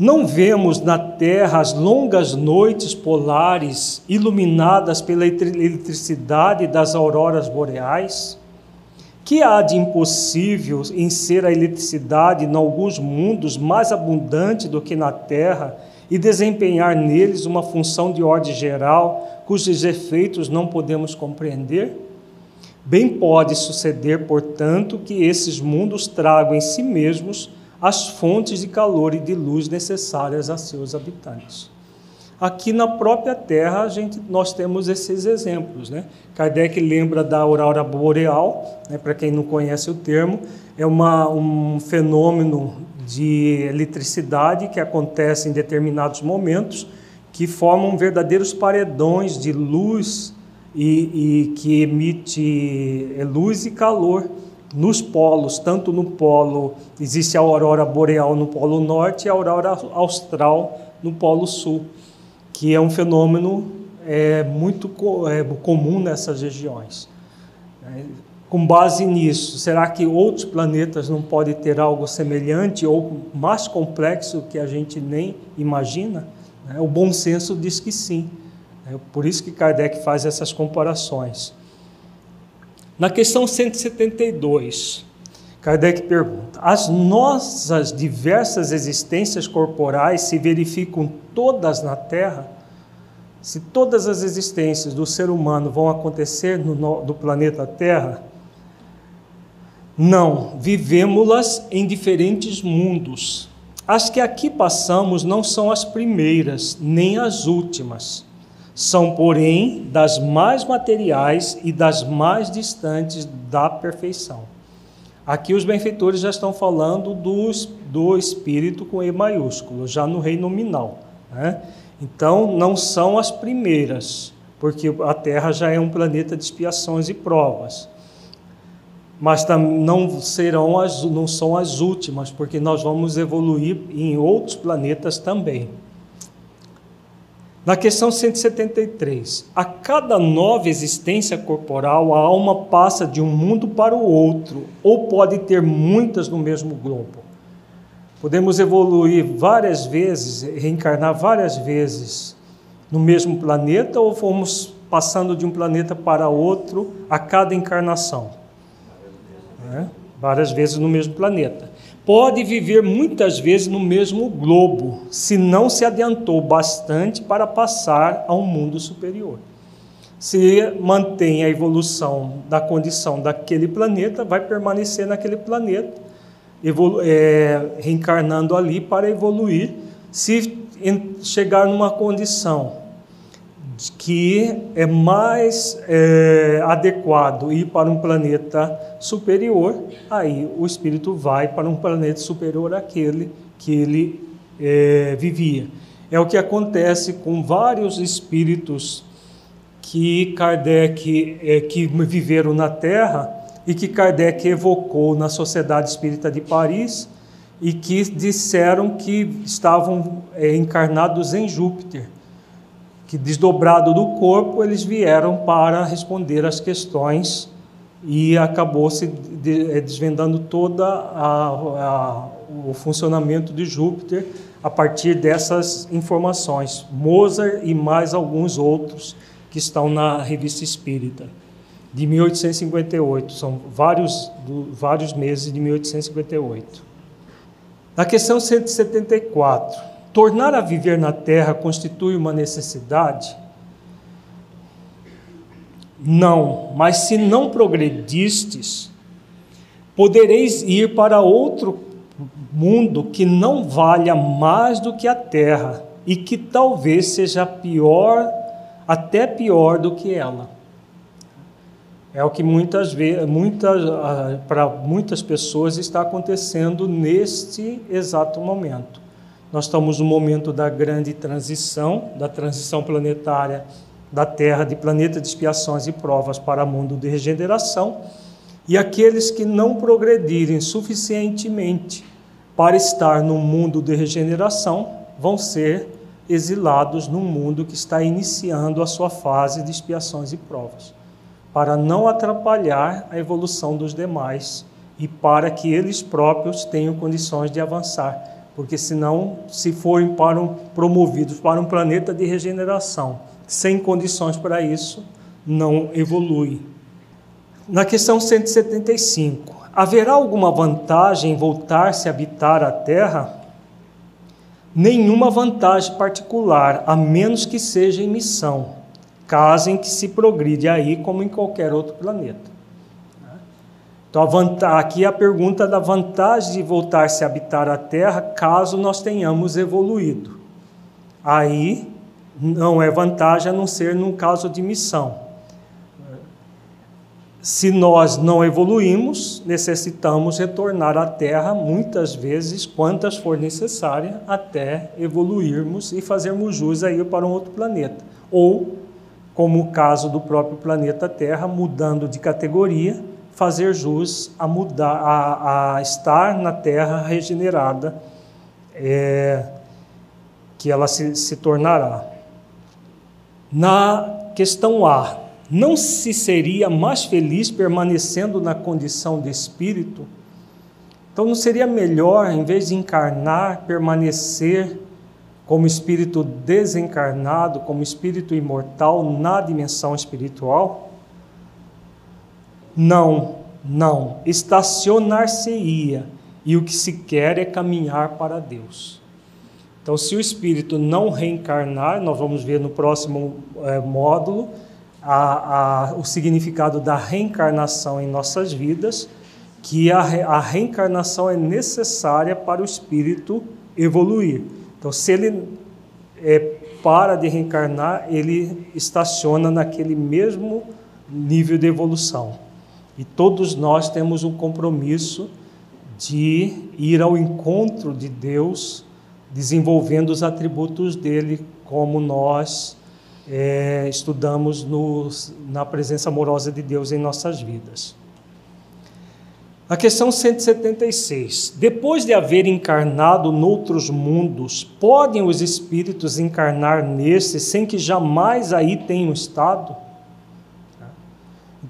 Não 0.00 0.26
vemos 0.26 0.80
na 0.80 0.98
Terra 0.98 1.60
as 1.60 1.74
longas 1.74 2.34
noites 2.34 2.94
polares 2.94 4.02
iluminadas 4.08 5.02
pela 5.02 5.26
eletricidade 5.26 6.66
das 6.66 6.94
auroras 6.94 7.50
boreais? 7.50 8.38
Que 9.26 9.42
há 9.42 9.60
de 9.60 9.76
impossível 9.76 10.80
em 10.94 11.10
ser 11.10 11.44
a 11.44 11.52
eletricidade 11.52 12.46
em 12.46 12.56
alguns 12.56 12.98
mundos 12.98 13.58
mais 13.58 13.92
abundante 13.92 14.68
do 14.68 14.80
que 14.80 14.96
na 14.96 15.12
Terra 15.12 15.76
e 16.10 16.16
desempenhar 16.16 16.96
neles 16.96 17.44
uma 17.44 17.62
função 17.62 18.10
de 18.10 18.22
ordem 18.22 18.54
geral 18.54 19.42
cujos 19.44 19.84
efeitos 19.84 20.48
não 20.48 20.66
podemos 20.66 21.14
compreender? 21.14 21.94
Bem 22.86 23.06
pode 23.06 23.54
suceder, 23.54 24.26
portanto, 24.26 24.98
que 25.04 25.24
esses 25.24 25.60
mundos 25.60 26.06
tragam 26.06 26.54
em 26.54 26.60
si 26.62 26.82
mesmos 26.82 27.50
as 27.80 28.08
fontes 28.08 28.60
de 28.60 28.68
calor 28.68 29.14
e 29.14 29.20
de 29.20 29.34
luz 29.34 29.68
necessárias 29.68 30.50
a 30.50 30.58
seus 30.58 30.94
habitantes. 30.94 31.70
Aqui 32.40 32.72
na 32.72 32.88
própria 32.88 33.34
Terra, 33.34 33.82
a 33.82 33.88
gente, 33.88 34.18
nós 34.28 34.54
temos 34.54 34.88
esses 34.88 35.26
exemplos. 35.26 35.90
Né? 35.90 36.04
Kardec 36.34 36.80
lembra 36.80 37.22
da 37.22 37.38
aurora 37.38 37.84
boreal, 37.84 38.80
né? 38.88 38.96
para 38.96 39.14
quem 39.14 39.30
não 39.30 39.42
conhece 39.42 39.90
o 39.90 39.94
termo, 39.94 40.40
é 40.78 40.86
uma, 40.86 41.28
um 41.28 41.78
fenômeno 41.78 42.76
de 43.06 43.66
eletricidade 43.68 44.68
que 44.68 44.80
acontece 44.80 45.48
em 45.48 45.52
determinados 45.52 46.22
momentos, 46.22 46.86
que 47.30 47.46
formam 47.46 47.98
verdadeiros 47.98 48.54
paredões 48.54 49.38
de 49.38 49.52
luz 49.52 50.34
e, 50.74 51.42
e 51.42 51.46
que 51.56 51.82
emite 51.82 53.14
é, 53.18 53.24
luz 53.24 53.66
e 53.66 53.72
calor 53.72 54.30
nos 54.74 55.02
polos, 55.02 55.58
tanto 55.58 55.92
no 55.92 56.04
polo, 56.04 56.74
existe 57.00 57.36
a 57.36 57.40
aurora 57.40 57.84
boreal 57.84 58.36
no 58.36 58.46
polo 58.46 58.80
norte 58.80 59.26
e 59.26 59.28
a 59.28 59.32
aurora 59.32 59.70
austral 59.92 60.78
no 61.02 61.12
polo 61.12 61.46
sul, 61.46 61.86
que 62.52 62.74
é 62.74 62.80
um 62.80 62.90
fenômeno 62.90 63.72
é, 64.06 64.42
muito 64.44 64.90
é, 65.28 65.42
comum 65.62 65.98
nessas 66.00 66.42
regiões. 66.42 67.08
É, 67.84 68.04
com 68.48 68.66
base 68.66 69.06
nisso, 69.06 69.58
será 69.58 69.88
que 69.88 70.04
outros 70.04 70.44
planetas 70.44 71.08
não 71.08 71.22
podem 71.22 71.54
ter 71.54 71.78
algo 71.78 72.06
semelhante 72.08 72.84
ou 72.84 73.20
mais 73.32 73.68
complexo 73.68 74.44
que 74.50 74.58
a 74.58 74.66
gente 74.66 75.00
nem 75.00 75.36
imagina? 75.56 76.26
É, 76.74 76.80
o 76.80 76.86
bom 76.86 77.12
senso 77.12 77.54
diz 77.54 77.78
que 77.78 77.92
sim. 77.92 78.28
É 78.92 78.96
por 79.12 79.24
isso 79.24 79.44
que 79.44 79.52
Kardec 79.52 80.02
faz 80.02 80.26
essas 80.26 80.52
comparações. 80.52 81.54
Na 83.00 83.08
questão 83.08 83.46
172, 83.46 85.06
Kardec 85.62 86.02
pergunta: 86.02 86.60
as 86.60 86.86
nossas 86.90 87.94
diversas 87.94 88.72
existências 88.72 89.46
corporais 89.46 90.20
se 90.20 90.38
verificam 90.38 91.10
todas 91.34 91.82
na 91.82 91.96
Terra? 91.96 92.46
Se 93.40 93.58
todas 93.58 94.06
as 94.06 94.22
existências 94.22 94.92
do 94.92 95.06
ser 95.06 95.30
humano 95.30 95.70
vão 95.70 95.88
acontecer 95.88 96.58
no, 96.58 96.74
no 96.74 97.14
planeta 97.14 97.66
Terra? 97.66 98.22
Não, 99.96 100.58
vivemos-las 100.60 101.66
em 101.70 101.86
diferentes 101.86 102.60
mundos. 102.60 103.48
As 103.88 104.10
que 104.10 104.20
aqui 104.20 104.50
passamos 104.50 105.24
não 105.24 105.42
são 105.42 105.70
as 105.70 105.86
primeiras, 105.86 106.76
nem 106.78 107.16
as 107.16 107.46
últimas. 107.46 108.26
São, 108.80 109.14
porém, 109.14 109.90
das 109.92 110.18
mais 110.18 110.64
materiais 110.64 111.58
e 111.62 111.70
das 111.70 112.02
mais 112.02 112.50
distantes 112.50 113.28
da 113.50 113.68
perfeição. 113.68 114.44
Aqui 115.26 115.52
os 115.52 115.64
benfeitores 115.64 116.22
já 116.22 116.30
estão 116.30 116.50
falando 116.50 117.12
do, 117.12 117.50
do 117.90 118.16
espírito 118.16 118.86
com 118.86 119.02
E 119.02 119.12
maiúsculo, 119.12 119.86
já 119.86 120.06
no 120.06 120.18
rei 120.18 120.38
nominal. 120.38 121.00
Né? 121.30 121.60
Então, 122.00 122.56
não 122.56 122.74
são 122.74 123.18
as 123.18 123.30
primeiras, 123.30 124.32
porque 124.58 124.88
a 125.04 125.12
Terra 125.12 125.52
já 125.52 125.70
é 125.70 125.78
um 125.78 125.90
planeta 125.90 126.34
de 126.34 126.42
expiações 126.42 127.10
e 127.10 127.12
provas. 127.12 127.86
Mas 129.20 129.46
não 129.46 130.22
serão 130.22 130.80
as, 130.80 131.04
não 131.04 131.26
são 131.26 131.54
as 131.54 131.80
últimas, 131.80 132.30
porque 132.30 132.58
nós 132.58 132.82
vamos 132.82 133.18
evoluir 133.18 133.76
em 133.90 134.16
outros 134.16 134.56
planetas 134.56 135.18
também. 135.18 135.68
Na 137.64 137.76
questão 137.76 138.10
173, 138.10 139.50
a 139.54 139.64
cada 139.66 140.18
nova 140.18 140.68
existência 140.70 141.36
corporal, 141.36 142.14
a 142.14 142.18
alma 142.18 142.64
passa 142.64 143.06
de 143.06 143.20
um 143.20 143.26
mundo 143.26 143.68
para 143.68 143.94
o 143.94 144.02
outro, 144.02 144.64
ou 144.82 145.08
pode 145.08 145.40
ter 145.40 145.60
muitas 145.60 146.26
no 146.26 146.38
mesmo 146.38 146.74
globo. 146.74 147.18
Podemos 148.18 148.58
evoluir 148.58 149.26
várias 149.36 149.84
vezes, 149.84 150.42
reencarnar 150.42 151.14
várias 151.14 151.58
vezes 151.58 152.34
no 152.90 152.98
mesmo 152.98 153.38
planeta, 153.38 154.00
ou 154.00 154.14
fomos 154.14 154.74
passando 154.88 155.36
de 155.36 155.44
um 155.44 155.50
planeta 155.50 155.94
para 155.94 156.30
outro 156.30 156.92
a 157.10 157.18
cada 157.18 157.54
encarnação. 157.54 158.30
É? 159.74 159.84
Várias 160.18 160.50
vezes 160.50 160.78
no 160.78 160.88
mesmo 160.88 161.12
planeta 161.12 161.70
pode 162.04 162.42
viver 162.44 162.82
muitas 162.82 163.38
vezes 163.38 163.66
no 163.66 163.80
mesmo 163.80 164.28
globo, 164.28 165.02
se 165.10 165.36
não 165.36 165.68
se 165.68 165.84
adiantou 165.84 166.40
bastante 166.40 167.22
para 167.22 167.46
passar 167.46 168.24
a 168.26 168.34
um 168.34 168.44
mundo 168.44 168.80
superior. 168.80 169.38
Se 170.18 170.74
mantém 170.78 171.44
a 171.44 171.48
evolução 171.48 172.42
da 172.48 172.60
condição 172.60 173.20
daquele 173.20 173.66
planeta, 173.66 174.22
vai 174.22 174.40
permanecer 174.40 175.06
naquele 175.06 175.36
planeta, 175.36 176.00
é, 177.02 177.66
reencarnando 177.78 178.54
ali 178.54 178.80
para 178.80 179.08
evoluir. 179.08 179.72
Se 180.12 180.58
chegar 181.22 181.66
numa 181.66 181.90
condição 181.90 182.79
que 183.88 184.70
é 184.74 184.84
mais 184.84 185.80
é, 185.88 186.60
adequado 186.64 187.50
ir 187.50 187.66
para 187.66 187.90
um 187.90 187.98
planeta 187.98 188.78
superior, 188.98 189.84
aí 190.10 190.46
o 190.58 190.66
espírito 190.66 191.14
vai 191.14 191.48
para 191.48 191.68
um 191.68 191.76
planeta 191.76 192.20
superior 192.20 192.74
àquele 192.74 193.30
que 193.58 193.72
ele 193.72 194.20
é, 194.60 195.16
vivia. 195.18 195.66
É 196.10 196.20
o 196.20 196.26
que 196.26 196.36
acontece 196.36 197.14
com 197.14 197.42
vários 197.42 197.98
espíritos 197.98 199.04
que 199.80 200.34
Kardec 200.36 201.38
é, 201.42 201.60
que 201.60 201.86
viveram 201.86 202.52
na 202.52 202.68
Terra 202.68 203.32
e 203.66 203.72
que 203.72 203.88
Kardec 203.88 204.46
evocou 204.46 205.14
na 205.14 205.28
Sociedade 205.28 205.88
Espírita 205.88 206.30
de 206.30 206.40
Paris 206.40 207.08
e 207.62 207.72
que 207.72 208.02
disseram 208.10 208.90
que 208.90 209.40
estavam 209.44 210.22
é, 210.34 210.54
encarnados 210.54 211.32
em 211.32 211.48
Júpiter 211.48 212.08
que 213.10 213.18
desdobrado 213.18 213.92
do 213.92 214.20
corpo 214.20 214.62
eles 214.62 214.84
vieram 214.84 215.38
para 215.38 215.84
responder 215.84 216.46
às 216.46 216.60
questões 216.60 217.50
e 218.04 218.38
acabou 218.38 218.88
se 218.88 219.06
eh, 219.44 219.80
desvendando 219.80 220.38
toda 220.38 220.86
a, 220.86 221.48
a, 221.48 222.28
o 222.68 222.72
funcionamento 222.72 223.52
de 223.52 223.64
Júpiter 223.64 224.24
a 224.62 224.70
partir 224.70 225.16
dessas 225.16 225.88
informações. 225.90 226.86
Mozart 226.92 227.62
e 227.64 227.74
mais 227.74 228.14
alguns 228.14 228.58
outros 228.58 229.16
que 229.50 229.58
estão 229.58 229.90
na 229.90 230.22
Revista 230.22 230.62
Espírita 230.62 231.26
de 231.92 232.06
1858, 232.06 233.32
são 233.32 233.60
vários 233.74 234.30
do, 234.46 234.72
vários 234.72 235.12
meses 235.12 235.52
de 235.52 235.58
1858. 235.58 236.84
Na 237.96 238.04
questão 238.04 238.38
174, 238.38 239.89
Tornar 240.12 240.54
a 240.54 240.60
viver 240.60 240.98
na 240.98 241.12
terra 241.12 241.54
constitui 241.54 242.16
uma 242.16 242.32
necessidade? 242.32 243.36
Não, 245.98 246.72
mas 246.74 246.98
se 247.08 247.18
não 247.18 247.50
progredistes, 247.50 248.90
podereis 249.94 250.62
ir 250.62 250.94
para 250.94 251.20
outro 251.20 251.78
mundo 252.52 253.04
que 253.04 253.24
não 253.24 253.64
valha 253.64 254.14
mais 254.14 254.80
do 254.80 254.96
que 254.96 255.06
a 255.06 255.14
terra 255.14 255.84
e 256.06 256.16
que 256.16 256.36
talvez 256.36 257.08
seja 257.08 257.46
pior, 257.46 258.32
até 258.88 259.26
pior 259.26 259.78
do 259.78 259.94
que 259.94 260.14
ela. 260.14 260.50
É 262.12 262.24
o 262.24 262.30
que 262.30 262.42
muitas 262.42 262.92
vezes, 262.92 263.24
muitas, 263.26 263.84
ah, 263.84 264.40
para 264.48 264.68
muitas 264.68 265.22
pessoas 265.22 265.78
está 265.78 266.00
acontecendo 266.00 266.88
neste 266.88 267.80
exato 267.88 268.40
momento. 268.40 268.99
Nós 269.52 269.64
estamos 269.64 269.98
no 269.98 270.04
momento 270.04 270.52
da 270.52 270.68
grande 270.68 271.12
transição, 271.12 272.10
da 272.16 272.28
transição 272.28 272.84
planetária 272.84 273.64
da 274.12 274.24
Terra 274.24 274.64
de 274.64 274.76
planeta 274.76 275.20
de 275.20 275.26
expiações 275.26 275.86
e 275.86 275.92
provas 275.92 276.38
para 276.38 276.64
mundo 276.64 276.96
de 276.96 277.08
regeneração, 277.08 278.00
e 278.68 278.78
aqueles 278.78 279.30
que 279.30 279.44
não 279.44 279.76
progredirem 279.76 280.60
suficientemente 280.60 282.04
para 282.56 282.76
estar 282.76 283.22
no 283.22 283.36
mundo 283.36 283.82
de 283.82 283.94
regeneração 283.94 284.98
vão 285.18 285.36
ser 285.36 285.88
exilados 286.28 287.08
num 287.08 287.20
mundo 287.24 287.64
que 287.64 287.74
está 287.74 288.02
iniciando 288.02 288.82
a 288.82 288.86
sua 288.86 289.10
fase 289.10 289.64
de 289.64 289.70
expiações 289.70 290.32
e 290.32 290.36
provas, 290.36 290.94
para 291.52 291.76
não 291.76 292.06
atrapalhar 292.06 293.08
a 293.10 293.18
evolução 293.18 293.76
dos 293.76 293.94
demais 293.94 294.64
e 294.96 295.08
para 295.08 295.50
que 295.50 295.72
eles 295.72 296.02
próprios 296.02 296.64
tenham 296.64 296.94
condições 296.94 297.50
de 297.50 297.60
avançar 297.60 298.39
porque 298.60 298.76
senão, 298.76 299.38
se 299.48 299.72
forem 299.72 300.14
para 300.14 300.38
um, 300.38 300.48
promovidos 300.74 301.40
para 301.40 301.58
um 301.58 301.64
planeta 301.64 302.12
de 302.12 302.26
regeneração, 302.26 303.20
sem 303.46 303.78
condições 303.78 304.36
para 304.36 304.60
isso, 304.60 305.02
não 305.46 305.88
evolui. 305.94 306.60
Na 307.66 307.86
questão 307.86 308.20
175, 308.20 309.66
haverá 309.74 310.12
alguma 310.12 310.52
vantagem 310.52 311.32
em 311.32 311.36
voltar-se 311.38 312.06
a 312.06 312.12
habitar 312.12 312.62
a 312.62 312.70
Terra? 312.70 313.34
Nenhuma 314.76 315.30
vantagem 315.30 315.94
particular, 315.94 316.84
a 316.86 316.94
menos 316.94 317.46
que 317.46 317.58
seja 317.58 318.02
em 318.02 318.08
missão, 318.08 318.74
caso 319.26 319.70
em 319.70 319.78
que 319.78 319.88
se 319.88 320.08
progride 320.08 320.68
aí 320.68 320.98
como 320.98 321.22
em 321.22 321.30
qualquer 321.30 321.72
outro 321.72 321.94
planeta. 321.94 322.49
Então, 324.10 324.26
aqui 324.76 325.04
a 325.04 325.12
pergunta 325.12 325.68
da 325.68 325.78
vantagem 325.78 326.54
de 326.54 326.62
voltar-se 326.64 327.22
a 327.22 327.28
habitar 327.28 327.68
a 327.68 327.78
Terra 327.78 328.20
caso 328.20 328.76
nós 328.76 329.00
tenhamos 329.00 329.56
evoluído. 329.56 330.36
Aí 331.22 331.88
não 332.40 332.82
é 332.82 332.90
vantagem 332.90 333.52
a 333.52 333.54
não 333.54 333.68
ser 333.68 333.94
num 333.94 334.12
caso 334.12 334.48
de 334.48 334.60
missão. 334.60 335.14
Se 337.40 337.70
nós 337.70 338.18
não 338.18 338.44
evoluímos, 338.44 339.44
necessitamos 339.46 340.38
retornar 340.38 340.98
à 340.98 341.06
Terra 341.06 341.54
muitas 341.54 342.12
vezes, 342.14 342.66
quantas 342.66 343.16
for 343.16 343.38
necessária, 343.38 344.20
até 344.26 344.90
evoluirmos 344.98 345.92
e 345.92 346.02
fazermos 346.02 346.56
jus 346.56 346.82
a 346.82 346.90
ir 346.90 347.04
para 347.04 347.24
um 347.24 347.30
outro 347.30 347.52
planeta. 347.52 348.04
Ou, 348.30 348.76
como 349.34 349.60
o 349.60 349.70
caso 349.70 350.10
do 350.10 350.20
próprio 350.20 350.58
planeta 350.58 351.08
Terra, 351.08 351.46
mudando 351.46 352.08
de 352.08 352.18
categoria 352.18 353.09
fazer 353.40 353.72
jus 353.72 354.32
a 354.38 354.46
mudar, 354.46 354.96
a, 354.96 355.76
a 355.76 355.80
estar 355.80 356.36
na 356.36 356.52
terra 356.52 357.00
regenerada, 357.00 357.94
é, 358.74 359.46
que 360.58 360.70
ela 360.70 360.86
se, 360.86 361.16
se 361.16 361.36
tornará. 361.36 362.04
Na 363.50 364.32
questão 364.36 364.84
A, 364.84 365.16
não 365.50 365.74
se 365.74 366.12
seria 366.12 366.68
mais 366.68 367.06
feliz 367.06 367.50
permanecendo 367.50 368.42
na 368.42 368.54
condição 368.54 369.22
de 369.22 369.30
espírito? 369.30 370.06
Então, 371.10 371.24
não 371.24 371.34
seria 371.34 371.66
melhor, 371.66 372.30
em 372.30 372.44
vez 372.44 372.68
de 372.68 372.74
encarnar, 372.74 373.62
permanecer 373.66 374.78
como 375.46 375.66
espírito 375.66 376.22
desencarnado, 376.22 377.60
como 377.60 377.82
espírito 377.82 378.34
imortal 378.34 379.02
na 379.02 379.40
dimensão 379.40 379.94
espiritual? 379.94 380.89
Não, 382.76 383.36
não. 383.64 384.18
Estacionar-se-ia. 384.24 386.06
E 386.44 386.56
o 386.56 386.64
que 386.64 386.72
se 386.72 386.92
quer 386.92 387.38
é 387.38 387.44
caminhar 387.44 388.10
para 388.10 388.40
Deus. 388.40 389.00
Então, 389.82 389.96
se 389.96 390.14
o 390.14 390.20
espírito 390.20 390.78
não 390.78 391.10
reencarnar, 391.10 392.00
nós 392.00 392.18
vamos 392.18 392.42
ver 392.44 392.60
no 392.60 392.70
próximo 392.70 393.36
é, 393.64 393.78
módulo 393.78 394.50
a, 395.02 395.90
a, 395.90 395.94
o 395.94 396.04
significado 396.04 396.80
da 396.80 396.96
reencarnação 396.96 398.00
em 398.00 398.06
nossas 398.06 398.52
vidas, 398.52 399.08
que 399.62 399.90
a, 399.90 400.00
a 400.00 400.40
reencarnação 400.40 401.28
é 401.28 401.36
necessária 401.36 402.36
para 402.36 402.62
o 402.62 402.64
espírito 402.64 403.42
evoluir. 403.76 404.42
Então, 404.78 404.92
se 404.92 405.12
ele 405.12 405.48
é, 406.22 406.38
para 406.82 407.16
de 407.16 407.28
reencarnar, 407.28 408.06
ele 408.08 408.66
estaciona 408.74 409.50
naquele 409.50 409.94
mesmo 409.94 410.62
nível 411.08 411.58
de 411.58 411.66
evolução. 411.66 412.38
E 413.00 413.04
todos 413.04 413.54
nós 413.54 413.88
temos 413.88 414.24
um 414.24 414.32
compromisso 414.34 415.30
de 415.96 416.52
ir 416.76 417.00
ao 417.00 417.16
encontro 417.16 417.94
de 417.94 418.10
Deus, 418.10 418.84
desenvolvendo 419.30 420.10
os 420.10 420.22
atributos 420.22 420.96
dele, 420.96 421.42
como 421.64 421.98
nós 421.98 422.76
é, 423.26 423.88
estudamos 423.88 424.66
na 425.48 425.64
presença 425.64 426.10
amorosa 426.10 426.52
de 426.52 426.60
Deus 426.60 426.92
em 426.92 426.98
nossas 426.98 427.40
vidas. 427.40 427.96
A 429.66 429.78
questão 429.78 430.12
176. 430.12 431.54
Depois 431.56 432.04
de 432.04 432.12
haver 432.12 432.46
encarnado 432.46 433.32
noutros 433.32 433.88
mundos, 433.88 434.62
podem 434.62 435.22
os 435.22 435.40
espíritos 435.40 436.18
encarnar 436.18 436.86
nesse 436.86 437.40
sem 437.40 437.64
que 437.64 437.78
jamais 437.78 438.52
aí 438.52 438.76
tenham 438.76 439.10
estado? 439.10 439.74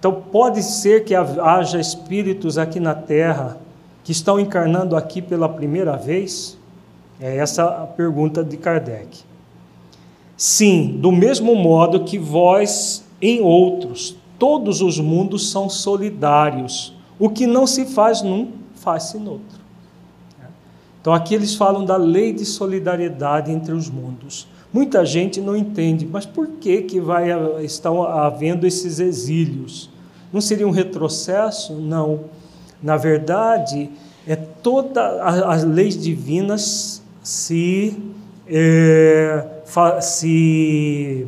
Então, 0.00 0.12
pode 0.12 0.62
ser 0.62 1.04
que 1.04 1.14
haja 1.14 1.78
espíritos 1.78 2.58
aqui 2.58 2.80
na 2.80 2.94
terra 2.94 3.58
que 4.02 4.10
estão 4.10 4.40
encarnando 4.40 4.96
aqui 4.96 5.22
pela 5.22 5.48
primeira 5.48 5.94
vez? 5.94 6.58
É 7.20 7.36
essa 7.36 7.64
a 7.64 7.86
pergunta 7.86 8.42
de 8.42 8.56
Kardec. 8.56 9.20
Sim, 10.36 10.98
do 10.98 11.12
mesmo 11.12 11.54
modo 11.54 12.04
que 12.04 12.18
vós 12.18 13.04
em 13.20 13.42
outros, 13.42 14.16
todos 14.38 14.80
os 14.80 14.98
mundos 14.98 15.50
são 15.50 15.68
solidários. 15.68 16.94
O 17.18 17.28
que 17.28 17.46
não 17.46 17.66
se 17.66 17.84
faz 17.84 18.22
num, 18.22 18.52
faz-se 18.74 19.18
noutro. 19.18 19.60
Então 21.00 21.12
aqui 21.12 21.34
eles 21.34 21.54
falam 21.54 21.84
da 21.84 21.96
lei 21.96 22.32
de 22.32 22.44
solidariedade 22.44 23.50
entre 23.50 23.72
os 23.72 23.88
mundos. 23.88 24.46
Muita 24.72 25.04
gente 25.04 25.40
não 25.40 25.56
entende, 25.56 26.06
mas 26.06 26.24
por 26.24 26.46
que, 26.46 26.82
que 26.82 27.00
vai, 27.00 27.28
estão 27.64 28.02
havendo 28.02 28.66
esses 28.66 29.00
exílios? 29.00 29.90
Não 30.32 30.40
seria 30.40 30.66
um 30.66 30.70
retrocesso? 30.70 31.74
Não. 31.74 32.20
Na 32.80 32.96
verdade, 32.96 33.90
é 34.26 34.36
todas 34.36 35.20
as 35.44 35.64
leis 35.64 36.00
divinas 36.00 37.02
se, 37.20 37.96
é, 38.46 39.44
se 40.00 41.26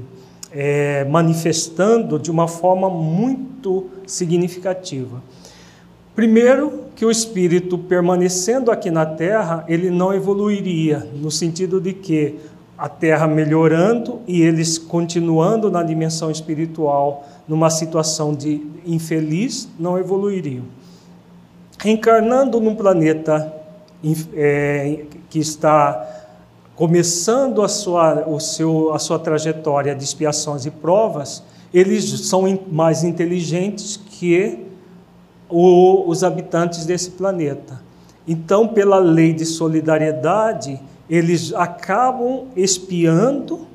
é, 0.52 1.04
manifestando 1.04 2.18
de 2.18 2.30
uma 2.30 2.46
forma 2.46 2.88
muito 2.88 3.90
significativa. 4.06 5.20
Primeiro, 6.14 6.82
que 6.94 7.06
o 7.06 7.10
espírito 7.10 7.78
permanecendo 7.78 8.70
aqui 8.70 8.90
na 8.90 9.06
Terra, 9.06 9.64
ele 9.66 9.90
não 9.90 10.12
evoluiria, 10.12 11.08
no 11.14 11.30
sentido 11.30 11.80
de 11.80 11.94
que 11.94 12.36
a 12.82 12.88
Terra 12.88 13.28
melhorando 13.28 14.22
e 14.26 14.42
eles 14.42 14.76
continuando 14.76 15.70
na 15.70 15.84
dimensão 15.84 16.32
espiritual, 16.32 17.24
numa 17.46 17.70
situação 17.70 18.34
de 18.34 18.60
infeliz, 18.84 19.68
não 19.78 19.96
evoluiriam. 19.96 20.64
Reencarnando 21.78 22.60
num 22.60 22.74
planeta 22.74 23.54
é, 24.34 25.04
que 25.30 25.38
está 25.38 26.24
começando 26.74 27.62
a 27.62 27.68
sua, 27.68 28.28
o 28.28 28.40
seu, 28.40 28.92
a 28.92 28.98
sua 28.98 29.20
trajetória 29.20 29.94
de 29.94 30.02
expiações 30.02 30.66
e 30.66 30.70
provas, 30.72 31.40
eles 31.72 32.26
são 32.26 32.58
mais 32.68 33.04
inteligentes 33.04 33.96
que 33.96 34.58
o, 35.48 36.10
os 36.10 36.24
habitantes 36.24 36.84
desse 36.84 37.12
planeta. 37.12 37.80
Então, 38.26 38.66
pela 38.66 38.98
lei 38.98 39.32
de 39.32 39.46
solidariedade, 39.46 40.80
eles 41.12 41.52
acabam 41.52 42.46
espiando 42.56 43.66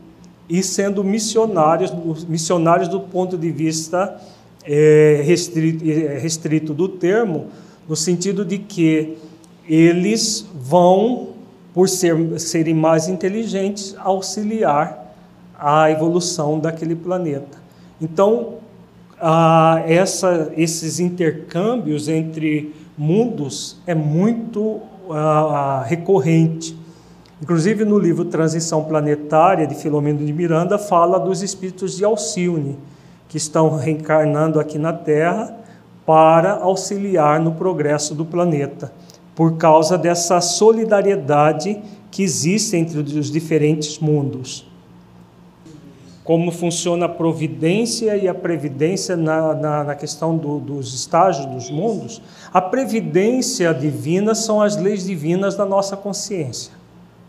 e 0.50 0.64
sendo 0.64 1.04
missionários, 1.04 1.94
missionários 2.28 2.88
do 2.88 3.00
ponto 3.00 3.38
de 3.38 3.52
vista 3.52 4.20
é, 4.64 5.22
restrito, 5.24 5.88
é, 5.88 6.18
restrito 6.18 6.74
do 6.74 6.90
termo, 6.90 7.46
no 7.88 7.96
sentido 7.96 8.44
de 8.44 8.58
que 8.58 9.20
eles 9.70 10.48
vão, 10.60 11.30
por 11.76 11.88
ser, 11.88 12.40
serem 12.40 12.74
mais 12.74 13.08
inteligentes, 13.08 13.96
auxiliar 14.00 15.16
a 15.60 15.92
evolução 15.92 16.60
daquele 16.60 16.96
planeta. 16.96 17.60
Então, 18.02 18.56
ah, 19.22 19.84
essa, 19.86 20.52
esses 20.58 21.00
intercâmbios 21.00 22.08
entre 22.08 22.74
mundos 22.98 23.78
é 23.86 23.94
muito 23.94 24.82
ah, 25.12 25.84
recorrente. 25.86 26.87
Inclusive 27.42 27.86
no 27.86 28.00
livro 28.00 28.26
Transição 28.26 28.84
Planetária 28.84 29.68
de 29.68 29.76
Filomeno 29.76 30.26
de 30.26 30.34
Miranda 30.34 30.78
fala 30.78 31.20
dos 31.20 31.42
espíritos 31.42 31.96
de 31.96 32.04
Alcione 32.04 32.78
que 33.30 33.38
estão 33.38 33.76
reencarnando 33.76 34.60
aqui 34.60 34.80
na 34.80 34.94
Terra 34.94 35.56
para 36.06 36.54
auxiliar 36.54 37.40
no 37.40 37.52
progresso 37.52 38.16
do 38.16 38.26
planeta, 38.26 38.92
por 39.36 39.58
causa 39.58 39.98
dessa 39.98 40.40
solidariedade 40.40 41.82
que 42.10 42.24
existe 42.24 42.76
entre 42.76 43.00
os 43.00 43.30
diferentes 43.30 44.00
mundos 44.00 44.68
como 46.28 46.52
funciona 46.52 47.06
a 47.06 47.10
providência 47.10 48.18
e 48.18 48.28
a 48.28 48.36
previdência 48.36 49.16
na, 49.16 49.54
na, 49.54 49.84
na 49.86 49.96
questão 49.96 50.36
do, 50.36 50.60
dos 50.60 50.94
estágios 50.94 51.46
dos 51.46 51.70
mundos, 51.72 52.22
a 52.54 52.60
previdência 52.60 53.74
divina 53.74 54.36
são 54.36 54.62
as 54.62 54.76
leis 54.76 55.06
divinas 55.06 55.56
da 55.56 55.66
nossa 55.66 55.96
consciência. 55.96 56.74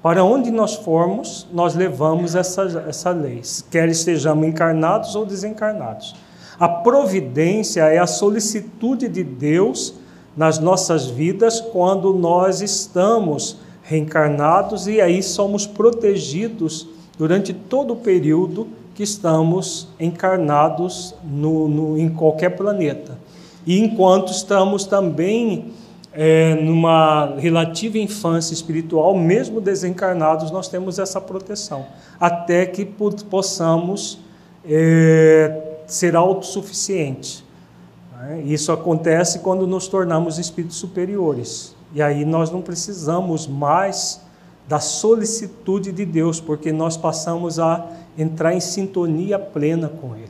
Para 0.02 0.22
onde 0.22 0.50
nós 0.50 0.76
formos, 0.76 1.46
nós 1.52 1.74
levamos 1.74 2.37
essas 2.37 2.76
essa 2.76 3.11
leis, 3.11 3.64
quer 3.68 3.88
estejamos 3.88 4.46
encarnados 4.46 5.16
ou 5.16 5.26
desencarnados. 5.26 6.14
A 6.58 6.68
providência 6.68 7.82
é 7.82 7.98
a 7.98 8.06
solicitude 8.06 9.08
de 9.08 9.24
Deus 9.24 9.94
nas 10.37 10.61
nossas 10.61 11.06
vidas 11.06 11.61
quando 11.61 12.14
nós 12.14 12.61
estamos 12.61 13.56
reencarnados 13.82 14.87
e 14.87 15.00
aí 15.00 15.20
somos 15.22 15.66
protegidos 15.66 16.87
durante 17.16 17.52
todo 17.52 17.94
o 17.94 17.96
período 17.96 18.68
que 18.94 19.02
estamos 19.02 19.88
encarnados 19.98 21.14
no, 21.24 21.68
no, 21.68 21.98
em 21.98 22.08
qualquer 22.08 22.50
planeta. 22.50 23.18
E 23.66 23.78
enquanto 23.80 24.30
estamos 24.30 24.84
também 24.84 25.72
é, 26.12 26.54
numa 26.54 27.36
relativa 27.36 27.98
infância 27.98 28.54
espiritual, 28.54 29.16
mesmo 29.16 29.60
desencarnados, 29.60 30.50
nós 30.50 30.68
temos 30.68 30.98
essa 30.98 31.20
proteção, 31.20 31.86
até 32.18 32.66
que 32.66 32.84
possamos 32.84 34.18
é, 34.64 35.78
ser 35.86 36.16
autossuficientes. 36.16 37.44
Né? 38.16 38.42
Isso 38.44 38.72
acontece 38.72 39.40
quando 39.40 39.66
nos 39.66 39.88
tornamos 39.88 40.38
espíritos 40.38 40.76
superiores. 40.76 41.74
E 41.94 42.02
aí 42.02 42.24
nós 42.24 42.50
não 42.50 42.60
precisamos 42.60 43.46
mais 43.46 44.20
da 44.66 44.78
solicitude 44.78 45.90
de 45.90 46.04
Deus, 46.04 46.40
porque 46.40 46.70
nós 46.70 46.96
passamos 46.96 47.58
a 47.58 47.86
entrar 48.18 48.52
em 48.52 48.60
sintonia 48.60 49.38
plena 49.38 49.88
com 49.88 50.14
Ele. 50.14 50.28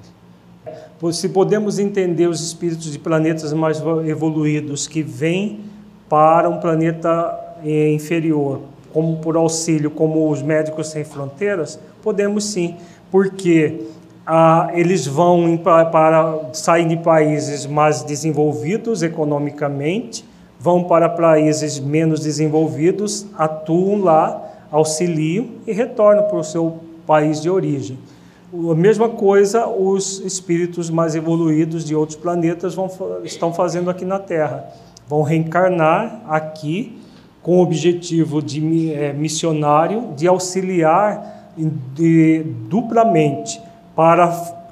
Se 1.13 1.29
podemos 1.29 1.79
entender 1.79 2.27
os 2.27 2.41
espíritos 2.41 2.93
de 2.93 2.99
planetas 2.99 3.53
mais 3.53 3.83
evoluídos 4.07 4.87
que 4.87 5.03
vêm 5.03 5.61
para 6.09 6.49
um 6.49 6.59
planeta 6.59 7.57
eh, 7.65 7.93
inferior, 7.93 8.61
como 8.93 9.19
por 9.19 9.37
auxílio, 9.37 9.91
como 9.91 10.31
os 10.31 10.43
médicos 10.43 10.89
sem 10.89 11.05
fronteiras, 11.05 11.79
podemos 12.03 12.45
sim, 12.45 12.77
porque 13.11 13.87
ah, 14.27 14.71
eles 14.75 15.07
vão 15.07 15.57
para, 15.57 15.87
para 15.87 16.51
sair 16.53 16.87
de 16.87 16.97
países 16.97 17.67
mais 17.67 18.03
desenvolvidos 18.03 19.03
economicamente, 19.03 20.25
vão 20.59 20.85
para 20.85 21.09
países 21.09 21.79
menos 21.79 22.21
desenvolvidos, 22.21 23.27
atuam 23.37 24.03
lá, 24.03 24.43
auxiliam 24.71 25.47
e 25.67 25.73
retornam 25.73 26.25
para 26.25 26.39
o 26.39 26.45
seu 26.45 26.79
país 27.07 27.41
de 27.41 27.49
origem. 27.49 27.99
A 28.51 28.75
mesma 28.75 29.11
coisa 29.11 29.67
os 29.67 30.21
espíritos 30.21 30.89
mais 30.89 31.15
evoluídos 31.15 31.85
de 31.85 31.95
outros 31.95 32.17
planetas 32.17 32.75
vão, 32.75 32.91
estão 33.23 33.53
fazendo 33.53 33.91
aqui 33.91 34.07
na 34.07 34.19
Terra. 34.19 34.73
Vão 35.07 35.23
reencarnar 35.23 36.23
aqui 36.27 36.99
com 37.43 37.59
o 37.59 37.63
objetivo 37.63 38.43
de 38.43 38.93
é, 38.93 39.13
missionário 39.13 40.15
de 40.17 40.27
auxiliar 40.27 41.53
de, 41.95 42.43
duplamente 42.69 43.61
para 43.95 44.29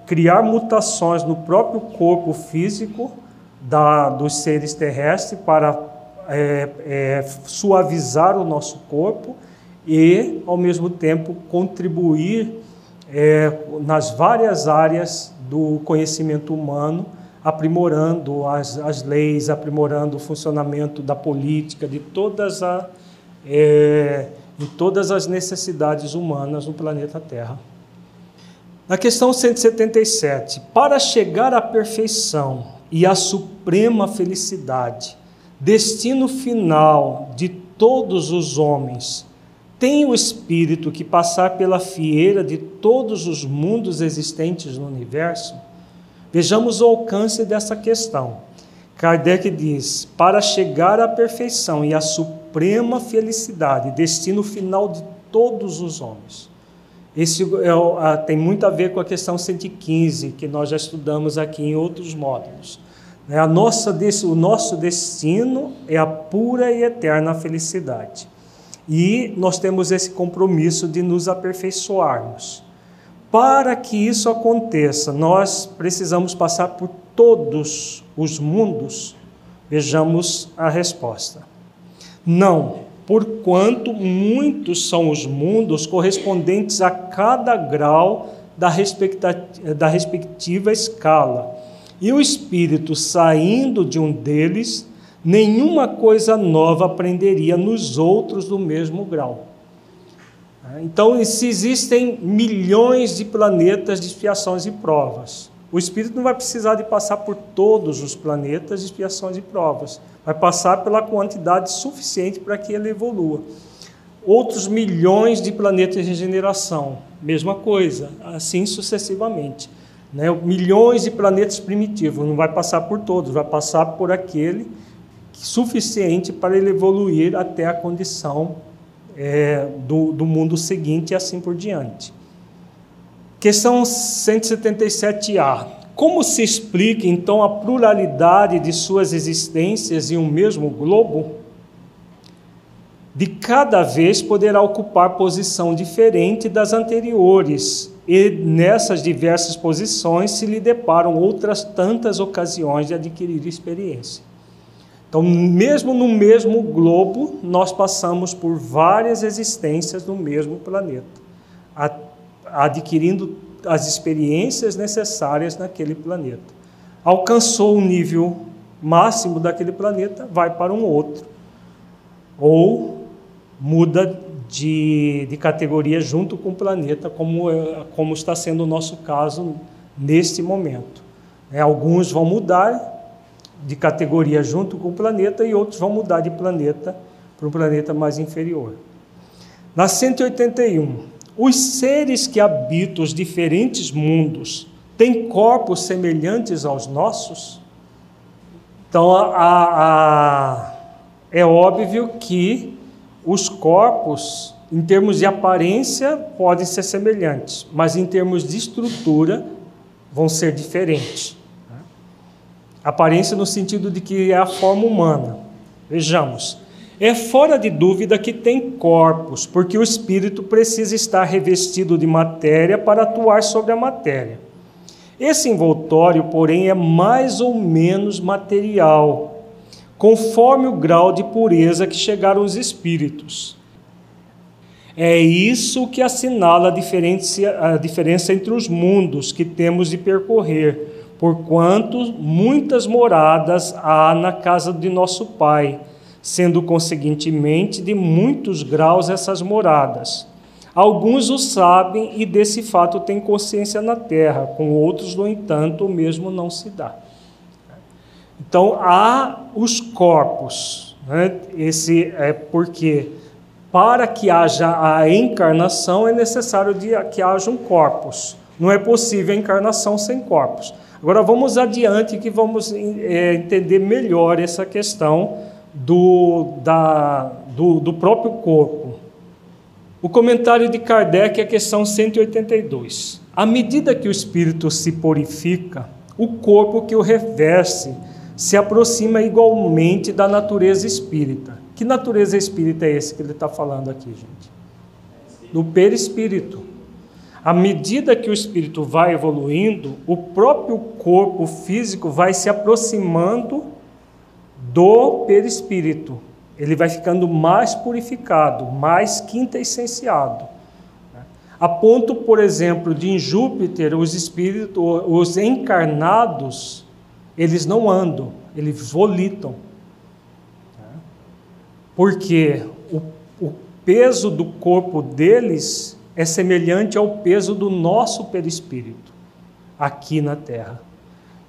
criar 0.06 0.42
mutações 0.42 1.22
no 1.24 1.36
próprio 1.36 1.80
corpo 1.80 2.32
físico 2.32 3.12
da, 3.60 4.08
dos 4.08 4.36
seres 4.36 4.72
terrestres 4.72 5.38
para 5.40 5.78
é, 6.28 6.68
é, 6.86 7.22
suavizar 7.44 8.38
o 8.38 8.44
nosso 8.44 8.78
corpo 8.88 9.36
e, 9.86 10.42
ao 10.46 10.56
mesmo 10.56 10.88
tempo, 10.88 11.34
contribuir 11.50 12.62
é, 13.12 13.52
nas 13.82 14.10
várias 14.12 14.66
áreas 14.68 15.32
do 15.48 15.80
conhecimento 15.84 16.52
humano, 16.52 17.06
aprimorando 17.42 18.46
as, 18.46 18.78
as 18.78 19.02
leis, 19.02 19.48
aprimorando 19.48 20.16
o 20.16 20.20
funcionamento 20.20 21.00
da 21.00 21.14
política, 21.14 21.86
de 21.86 22.00
todas, 22.00 22.62
a, 22.62 22.88
é, 23.46 24.28
de 24.58 24.66
todas 24.66 25.10
as 25.10 25.26
necessidades 25.26 26.14
humanas 26.14 26.66
no 26.66 26.72
planeta 26.72 27.20
Terra. 27.20 27.58
Na 28.88 28.96
questão 28.96 29.32
177, 29.32 30.60
para 30.72 30.98
chegar 30.98 31.52
à 31.52 31.60
perfeição 31.60 32.66
e 32.90 33.04
à 33.04 33.14
suprema 33.14 34.06
felicidade, 34.06 35.16
destino 35.58 36.28
final 36.28 37.30
de 37.36 37.48
todos 37.48 38.30
os 38.30 38.58
homens, 38.58 39.26
tem 39.78 40.04
o 40.06 40.14
espírito 40.14 40.90
que 40.90 41.04
passar 41.04 41.56
pela 41.56 41.78
fieira 41.78 42.42
de 42.42 42.56
todos 42.56 43.26
os 43.26 43.44
mundos 43.44 44.00
existentes 44.00 44.78
no 44.78 44.86
universo? 44.86 45.54
Vejamos 46.32 46.80
o 46.80 46.86
alcance 46.86 47.44
dessa 47.44 47.76
questão. 47.76 48.38
Kardec 48.96 49.50
diz: 49.50 50.08
para 50.16 50.40
chegar 50.40 50.98
à 50.98 51.08
perfeição 51.08 51.84
e 51.84 51.92
à 51.92 52.00
suprema 52.00 53.00
felicidade, 53.00 53.90
destino 53.90 54.42
final 54.42 54.88
de 54.88 55.02
todos 55.30 55.80
os 55.80 56.00
homens. 56.00 56.48
Esse 57.16 57.42
é, 57.42 58.16
tem 58.18 58.36
muito 58.36 58.66
a 58.66 58.70
ver 58.70 58.92
com 58.92 59.00
a 59.00 59.04
questão 59.04 59.38
115, 59.38 60.32
que 60.32 60.46
nós 60.46 60.68
já 60.68 60.76
estudamos 60.76 61.38
aqui 61.38 61.62
em 61.62 61.74
outros 61.74 62.14
módulos. 62.14 62.78
Né? 63.26 63.38
A 63.38 63.46
nossa, 63.46 63.90
o 64.24 64.34
nosso 64.34 64.76
destino 64.76 65.72
é 65.88 65.96
a 65.96 66.06
pura 66.06 66.70
e 66.70 66.82
eterna 66.82 67.34
felicidade. 67.34 68.28
E 68.88 69.32
nós 69.36 69.58
temos 69.58 69.90
esse 69.90 70.10
compromisso 70.10 70.86
de 70.86 71.02
nos 71.02 71.28
aperfeiçoarmos. 71.28 72.62
Para 73.30 73.74
que 73.74 73.96
isso 73.96 74.30
aconteça, 74.30 75.12
nós 75.12 75.66
precisamos 75.66 76.34
passar 76.34 76.68
por 76.68 76.88
todos 77.14 78.04
os 78.16 78.38
mundos. 78.38 79.16
Vejamos 79.68 80.48
a 80.56 80.68
resposta. 80.68 81.42
Não, 82.24 82.80
porquanto 83.04 83.92
muitos 83.92 84.88
são 84.88 85.10
os 85.10 85.26
mundos 85.26 85.86
correspondentes 85.86 86.80
a 86.80 86.90
cada 86.90 87.56
grau 87.56 88.34
da, 88.56 88.68
da 89.74 89.88
respectiva 89.88 90.72
escala. 90.72 91.54
E 92.00 92.12
o 92.12 92.20
espírito 92.20 92.94
saindo 92.94 93.84
de 93.84 93.98
um 93.98 94.12
deles 94.12 94.86
nenhuma 95.26 95.88
coisa 95.88 96.36
nova 96.36 96.86
aprenderia 96.86 97.56
nos 97.56 97.98
outros 97.98 98.44
do 98.44 98.60
mesmo 98.60 99.04
grau. 99.04 99.48
Então, 100.80 101.22
se 101.24 101.48
existem 101.48 102.16
milhões 102.22 103.16
de 103.16 103.24
planetas 103.24 104.00
de 104.00 104.06
expiações 104.06 104.66
e 104.66 104.70
provas, 104.70 105.50
o 105.72 105.78
espírito 105.78 106.14
não 106.14 106.22
vai 106.22 106.34
precisar 106.34 106.76
de 106.76 106.84
passar 106.84 107.18
por 107.18 107.34
todos 107.34 108.02
os 108.02 108.14
planetas 108.14 108.80
de 108.80 108.86
expiações 108.86 109.36
e 109.36 109.40
provas, 109.40 110.00
vai 110.24 110.34
passar 110.34 110.84
pela 110.84 111.02
quantidade 111.02 111.72
suficiente 111.72 112.38
para 112.38 112.56
que 112.56 112.72
ele 112.72 112.90
evolua. 112.90 113.40
Outros 114.24 114.68
milhões 114.68 115.42
de 115.42 115.50
planetas 115.50 115.96
de 115.96 116.02
regeneração, 116.02 116.98
mesma 117.20 117.56
coisa, 117.56 118.10
assim 118.22 118.64
sucessivamente. 118.64 119.68
Né? 120.12 120.30
Milhões 120.30 121.02
de 121.02 121.10
planetas 121.10 121.58
primitivos, 121.58 122.26
não 122.26 122.36
vai 122.36 122.52
passar 122.52 122.82
por 122.82 123.00
todos, 123.00 123.32
vai 123.32 123.44
passar 123.44 123.86
por 123.86 124.12
aquele 124.12 124.68
suficiente 125.36 126.32
para 126.32 126.56
ele 126.56 126.70
evoluir 126.70 127.36
até 127.36 127.66
a 127.66 127.74
condição 127.74 128.56
é, 129.16 129.68
do, 129.86 130.12
do 130.12 130.24
mundo 130.24 130.56
seguinte 130.56 131.10
e 131.10 131.14
assim 131.14 131.40
por 131.40 131.54
diante. 131.54 132.12
Questão 133.38 133.82
177A. 133.82 135.66
Como 135.94 136.22
se 136.22 136.42
explica 136.42 137.06
então 137.06 137.42
a 137.42 137.48
pluralidade 137.48 138.58
de 138.58 138.72
suas 138.72 139.12
existências 139.12 140.10
em 140.10 140.16
um 140.16 140.26
mesmo 140.26 140.68
globo? 140.68 141.36
De 143.14 143.26
cada 143.26 143.82
vez 143.82 144.20
poderá 144.20 144.60
ocupar 144.60 145.16
posição 145.16 145.74
diferente 145.74 146.50
das 146.50 146.74
anteriores, 146.74 147.90
e 148.06 148.28
nessas 148.28 149.02
diversas 149.02 149.56
posições 149.56 150.32
se 150.32 150.44
lhe 150.44 150.60
deparam 150.60 151.14
outras 151.16 151.64
tantas 151.64 152.20
ocasiões 152.20 152.88
de 152.88 152.94
adquirir 152.94 153.46
experiência. 153.46 154.25
Então, 155.08 155.22
mesmo 155.22 155.94
no 155.94 156.08
mesmo 156.08 156.60
globo, 156.62 157.36
nós 157.42 157.72
passamos 157.72 158.34
por 158.34 158.56
várias 158.56 159.22
existências 159.22 160.04
no 160.04 160.16
mesmo 160.16 160.56
planeta, 160.56 161.06
adquirindo 162.44 163.36
as 163.64 163.86
experiências 163.86 164.76
necessárias 164.76 165.56
naquele 165.56 165.94
planeta. 165.94 166.54
Alcançou 167.04 167.76
o 167.76 167.80
nível 167.80 168.36
máximo 168.82 169.38
daquele 169.38 169.72
planeta, 169.72 170.28
vai 170.30 170.50
para 170.54 170.72
um 170.72 170.84
outro. 170.84 171.24
Ou 172.38 173.06
muda 173.60 174.20
de, 174.48 175.26
de 175.28 175.36
categoria 175.36 176.00
junto 176.00 176.36
com 176.36 176.50
o 176.50 176.54
planeta, 176.54 177.08
como, 177.08 177.48
como 177.94 178.12
está 178.12 178.34
sendo 178.34 178.64
o 178.64 178.66
nosso 178.66 178.98
caso 178.98 179.54
neste 179.96 180.42
momento. 180.42 181.02
É, 181.50 181.60
alguns 181.60 182.10
vão 182.10 182.24
mudar 182.24 182.95
de 183.66 183.74
categoria 183.74 184.44
junto 184.44 184.76
com 184.76 184.90
o 184.90 184.92
planeta 184.92 185.44
e 185.44 185.52
outros 185.52 185.80
vão 185.80 185.90
mudar 185.90 186.20
de 186.20 186.30
planeta 186.30 186.96
para 187.36 187.48
um 187.48 187.50
planeta 187.50 187.92
mais 187.92 188.16
inferior. 188.16 188.74
Na 189.74 189.88
181, 189.88 191.00
os 191.36 191.56
seres 191.56 192.28
que 192.28 192.38
habitam 192.38 193.04
os 193.04 193.12
diferentes 193.12 193.90
mundos 193.90 194.68
têm 194.96 195.28
corpos 195.28 195.82
semelhantes 195.82 196.64
aos 196.64 196.86
nossos? 196.86 197.60
Então, 198.88 199.10
a, 199.14 199.34
a, 199.34 200.74
é 201.32 201.44
óbvio 201.44 202.10
que 202.20 202.78
os 203.24 203.48
corpos, 203.48 204.54
em 204.70 204.80
termos 204.80 205.18
de 205.18 205.26
aparência, 205.26 206.16
podem 206.16 206.64
ser 206.64 206.84
semelhantes, 206.84 207.66
mas 207.72 207.96
em 207.96 208.06
termos 208.06 208.46
de 208.46 208.56
estrutura, 208.56 209.44
vão 210.12 210.28
ser 210.28 210.52
diferentes. 210.52 211.36
Aparência 212.86 213.36
no 213.36 213.44
sentido 213.44 213.90
de 213.90 214.00
que 214.00 214.30
é 214.30 214.36
a 214.36 214.46
forma 214.46 214.84
humana. 214.86 215.38
Vejamos. 215.90 216.56
É 217.00 217.16
fora 217.16 217.58
de 217.58 217.68
dúvida 217.68 218.16
que 218.16 218.32
tem 218.32 218.70
corpos, 218.70 219.44
porque 219.44 219.76
o 219.76 219.82
espírito 219.82 220.40
precisa 220.44 220.94
estar 220.94 221.24
revestido 221.24 221.98
de 221.98 222.06
matéria 222.06 222.78
para 222.78 223.02
atuar 223.02 223.42
sobre 223.42 223.72
a 223.72 223.76
matéria. 223.76 224.38
Esse 225.18 225.48
envoltório, 225.48 226.22
porém, 226.30 226.68
é 226.68 226.74
mais 226.74 227.40
ou 227.40 227.56
menos 227.56 228.20
material, 228.20 229.42
conforme 229.98 230.68
o 230.68 230.76
grau 230.76 231.12
de 231.12 231.24
pureza 231.24 231.88
que 231.88 231.96
chegaram 231.96 232.44
os 232.44 232.54
espíritos. 232.54 233.56
É 234.96 235.18
isso 235.18 235.88
que 235.88 236.00
assinala 236.00 236.68
a 236.68 237.76
diferença, 237.76 238.32
entre 238.32 238.54
os 238.54 238.68
mundos 238.68 239.32
que 239.32 239.44
temos 239.44 239.90
de 239.90 239.98
percorrer 239.98 240.95
porquanto 241.18 242.12
muitas 242.12 242.86
moradas 242.86 243.74
há 243.82 244.14
na 244.14 244.32
casa 244.32 244.72
de 244.72 244.88
nosso 244.88 245.26
Pai, 245.26 245.80
sendo 246.20 246.62
conseguintemente 246.62 247.80
de 247.80 247.94
muitos 247.94 248.62
graus 248.62 249.08
essas 249.08 249.40
moradas. 249.40 250.26
Alguns 250.74 251.30
o 251.30 251.38
sabem 251.38 252.20
e 252.20 252.26
desse 252.26 252.62
fato 252.62 253.00
têm 253.00 253.18
consciência 253.18 253.80
na 253.80 253.96
terra, 253.96 254.46
com 254.58 254.72
outros, 254.72 255.14
no 255.14 255.26
entanto, 255.26 255.86
o 255.86 255.88
mesmo 255.88 256.30
não 256.30 256.50
se 256.50 256.68
dá. 256.68 256.94
Então 258.38 258.78
há 258.80 259.40
os 259.54 259.80
corpos, 259.80 260.94
né? 261.08 261.36
esse 261.56 262.12
é 262.18 262.34
porque 262.34 263.08
para 263.72 264.06
que 264.06 264.28
haja 264.28 264.76
a 264.80 265.08
encarnação 265.08 266.06
é 266.06 266.12
necessário 266.12 266.74
que 267.10 267.22
hajam 267.22 267.56
corpos. 267.56 268.36
Não 268.58 268.70
é 268.70 268.78
possível 268.78 269.34
a 269.34 269.38
encarnação 269.38 269.98
sem 269.98 270.20
corpos. 270.20 270.72
Agora 271.00 271.22
vamos 271.22 271.58
adiante 271.58 272.18
que 272.18 272.30
vamos 272.30 272.72
é, 272.72 273.34
entender 273.34 273.78
melhor 273.78 274.40
essa 274.40 274.64
questão 274.64 275.38
do, 275.74 276.54
da, 276.62 277.32
do, 277.54 277.80
do 277.80 277.92
próprio 277.92 278.32
corpo. 278.34 278.94
O 280.00 280.08
comentário 280.08 280.68
de 280.68 280.78
Kardec 280.78 281.40
é 281.40 281.44
a 281.44 281.46
questão 281.46 281.84
182. 281.84 283.20
À 283.34 283.44
medida 283.44 283.94
que 283.94 284.08
o 284.08 284.10
espírito 284.10 284.70
se 284.70 284.92
purifica, 284.92 285.88
o 286.16 286.28
corpo 286.28 286.82
que 286.82 286.96
o 286.96 287.02
reveste 287.02 287.92
se 288.36 288.56
aproxima 288.56 289.22
igualmente 289.22 290.12
da 290.12 290.28
natureza 290.28 290.86
espírita. 290.86 291.58
Que 291.74 291.84
natureza 291.84 292.36
espírita 292.36 292.86
é 292.86 292.92
esse 292.92 293.14
que 293.14 293.22
ele 293.22 293.32
está 293.32 293.48
falando 293.48 293.90
aqui, 293.90 294.10
gente? 294.10 294.50
Do 295.52 295.64
perispírito. 295.64 296.62
À 297.46 297.52
medida 297.52 298.16
que 298.16 298.28
o 298.28 298.32
espírito 298.32 298.82
vai 298.82 299.14
evoluindo, 299.14 299.94
o 300.04 300.16
próprio 300.16 300.76
corpo 300.76 301.46
físico 301.46 302.10
vai 302.10 302.34
se 302.34 302.48
aproximando 302.48 303.62
do 304.72 305.24
perispírito. 305.28 306.18
Ele 306.58 306.74
vai 306.74 306.88
ficando 306.88 307.28
mais 307.28 307.72
purificado, 307.72 308.64
mais 308.64 309.20
quinta-essenciado. 309.20 310.44
A 311.60 311.68
ponto, 311.68 312.16
por 312.16 312.40
exemplo, 312.40 312.92
de 312.92 313.10
em 313.10 313.16
Júpiter, 313.16 313.96
os 313.96 314.12
espíritos, 314.12 315.04
os 315.06 315.36
encarnados, 315.36 316.84
eles 317.38 317.64
não 317.64 317.88
andam, 317.88 318.32
eles 318.56 318.90
volitam. 318.90 319.54
Porque 321.94 322.64
o, 322.90 323.00
o 323.40 323.52
peso 323.84 324.32
do 324.32 324.46
corpo 324.46 325.00
deles 325.00 325.95
é 326.16 326.24
semelhante 326.24 326.96
ao 326.96 327.18
peso 327.18 327.54
do 327.54 327.68
nosso 327.68 328.24
perispírito 328.26 329.12
aqui 329.78 330.20
na 330.20 330.34
Terra. 330.34 330.80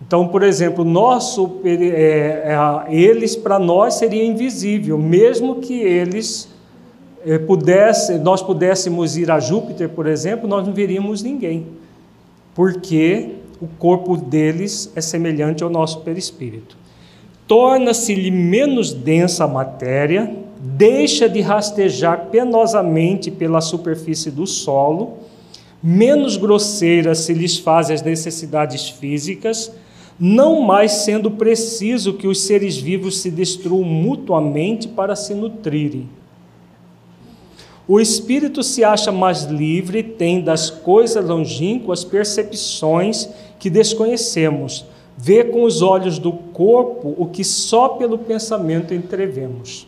Então, 0.05 0.27
por 0.27 0.43
exemplo, 0.43 0.83
nosso, 0.83 1.59
é, 1.63 2.53
é, 2.53 2.93
eles 2.93 3.35
para 3.35 3.57
nós 3.57 3.95
seria 3.95 4.23
invisível, 4.23 4.97
mesmo 4.97 5.55
que 5.55 5.73
eles 5.73 6.49
é, 7.25 7.37
pudesse, 7.39 8.17
nós 8.19 8.41
pudéssemos 8.41 9.17
ir 9.17 9.31
a 9.31 9.39
Júpiter, 9.39 9.89
por 9.89 10.05
exemplo, 10.05 10.47
nós 10.47 10.65
não 10.67 10.73
veríamos 10.73 11.23
ninguém, 11.23 11.65
porque 12.53 13.37
o 13.59 13.67
corpo 13.67 14.15
deles 14.15 14.91
é 14.95 15.01
semelhante 15.01 15.63
ao 15.63 15.69
nosso 15.69 16.01
perispírito. 16.01 16.77
Torna-se-lhe 17.47 18.29
menos 18.29 18.93
densa 18.93 19.45
a 19.45 19.47
matéria, 19.47 20.31
deixa 20.59 21.29
de 21.29 21.41
rastejar 21.41 22.27
penosamente 22.31 23.29
pela 23.29 23.61
superfície 23.61 24.31
do 24.31 24.47
solo, 24.47 25.17
menos 25.81 26.37
grosseiras 26.37 27.19
se 27.19 27.33
lhes 27.33 27.57
fazem 27.57 27.95
as 27.95 28.01
necessidades 28.01 28.89
físicas, 28.89 29.71
não 30.19 30.61
mais 30.61 30.91
sendo 30.91 31.29
preciso 31.29 32.13
que 32.13 32.27
os 32.27 32.41
seres 32.41 32.75
vivos 32.75 33.19
se 33.19 33.29
destruam 33.29 33.83
mutuamente 33.83 34.87
para 34.87 35.15
se 35.15 35.33
nutrirem. 35.35 36.09
O 37.87 38.01
espírito 38.01 38.63
se 38.63 38.83
acha 38.83 39.11
mais 39.11 39.43
livre, 39.43 40.03
tem 40.03 40.41
das 40.41 40.69
coisas 40.69 41.23
longínquas 41.23 42.03
percepções 42.03 43.29
que 43.59 43.69
desconhecemos, 43.69 44.85
vê 45.17 45.43
com 45.43 45.63
os 45.63 45.81
olhos 45.81 46.19
do 46.19 46.33
corpo 46.33 47.15
o 47.17 47.27
que 47.27 47.43
só 47.43 47.89
pelo 47.89 48.17
pensamento 48.17 48.93
entrevemos. 48.93 49.87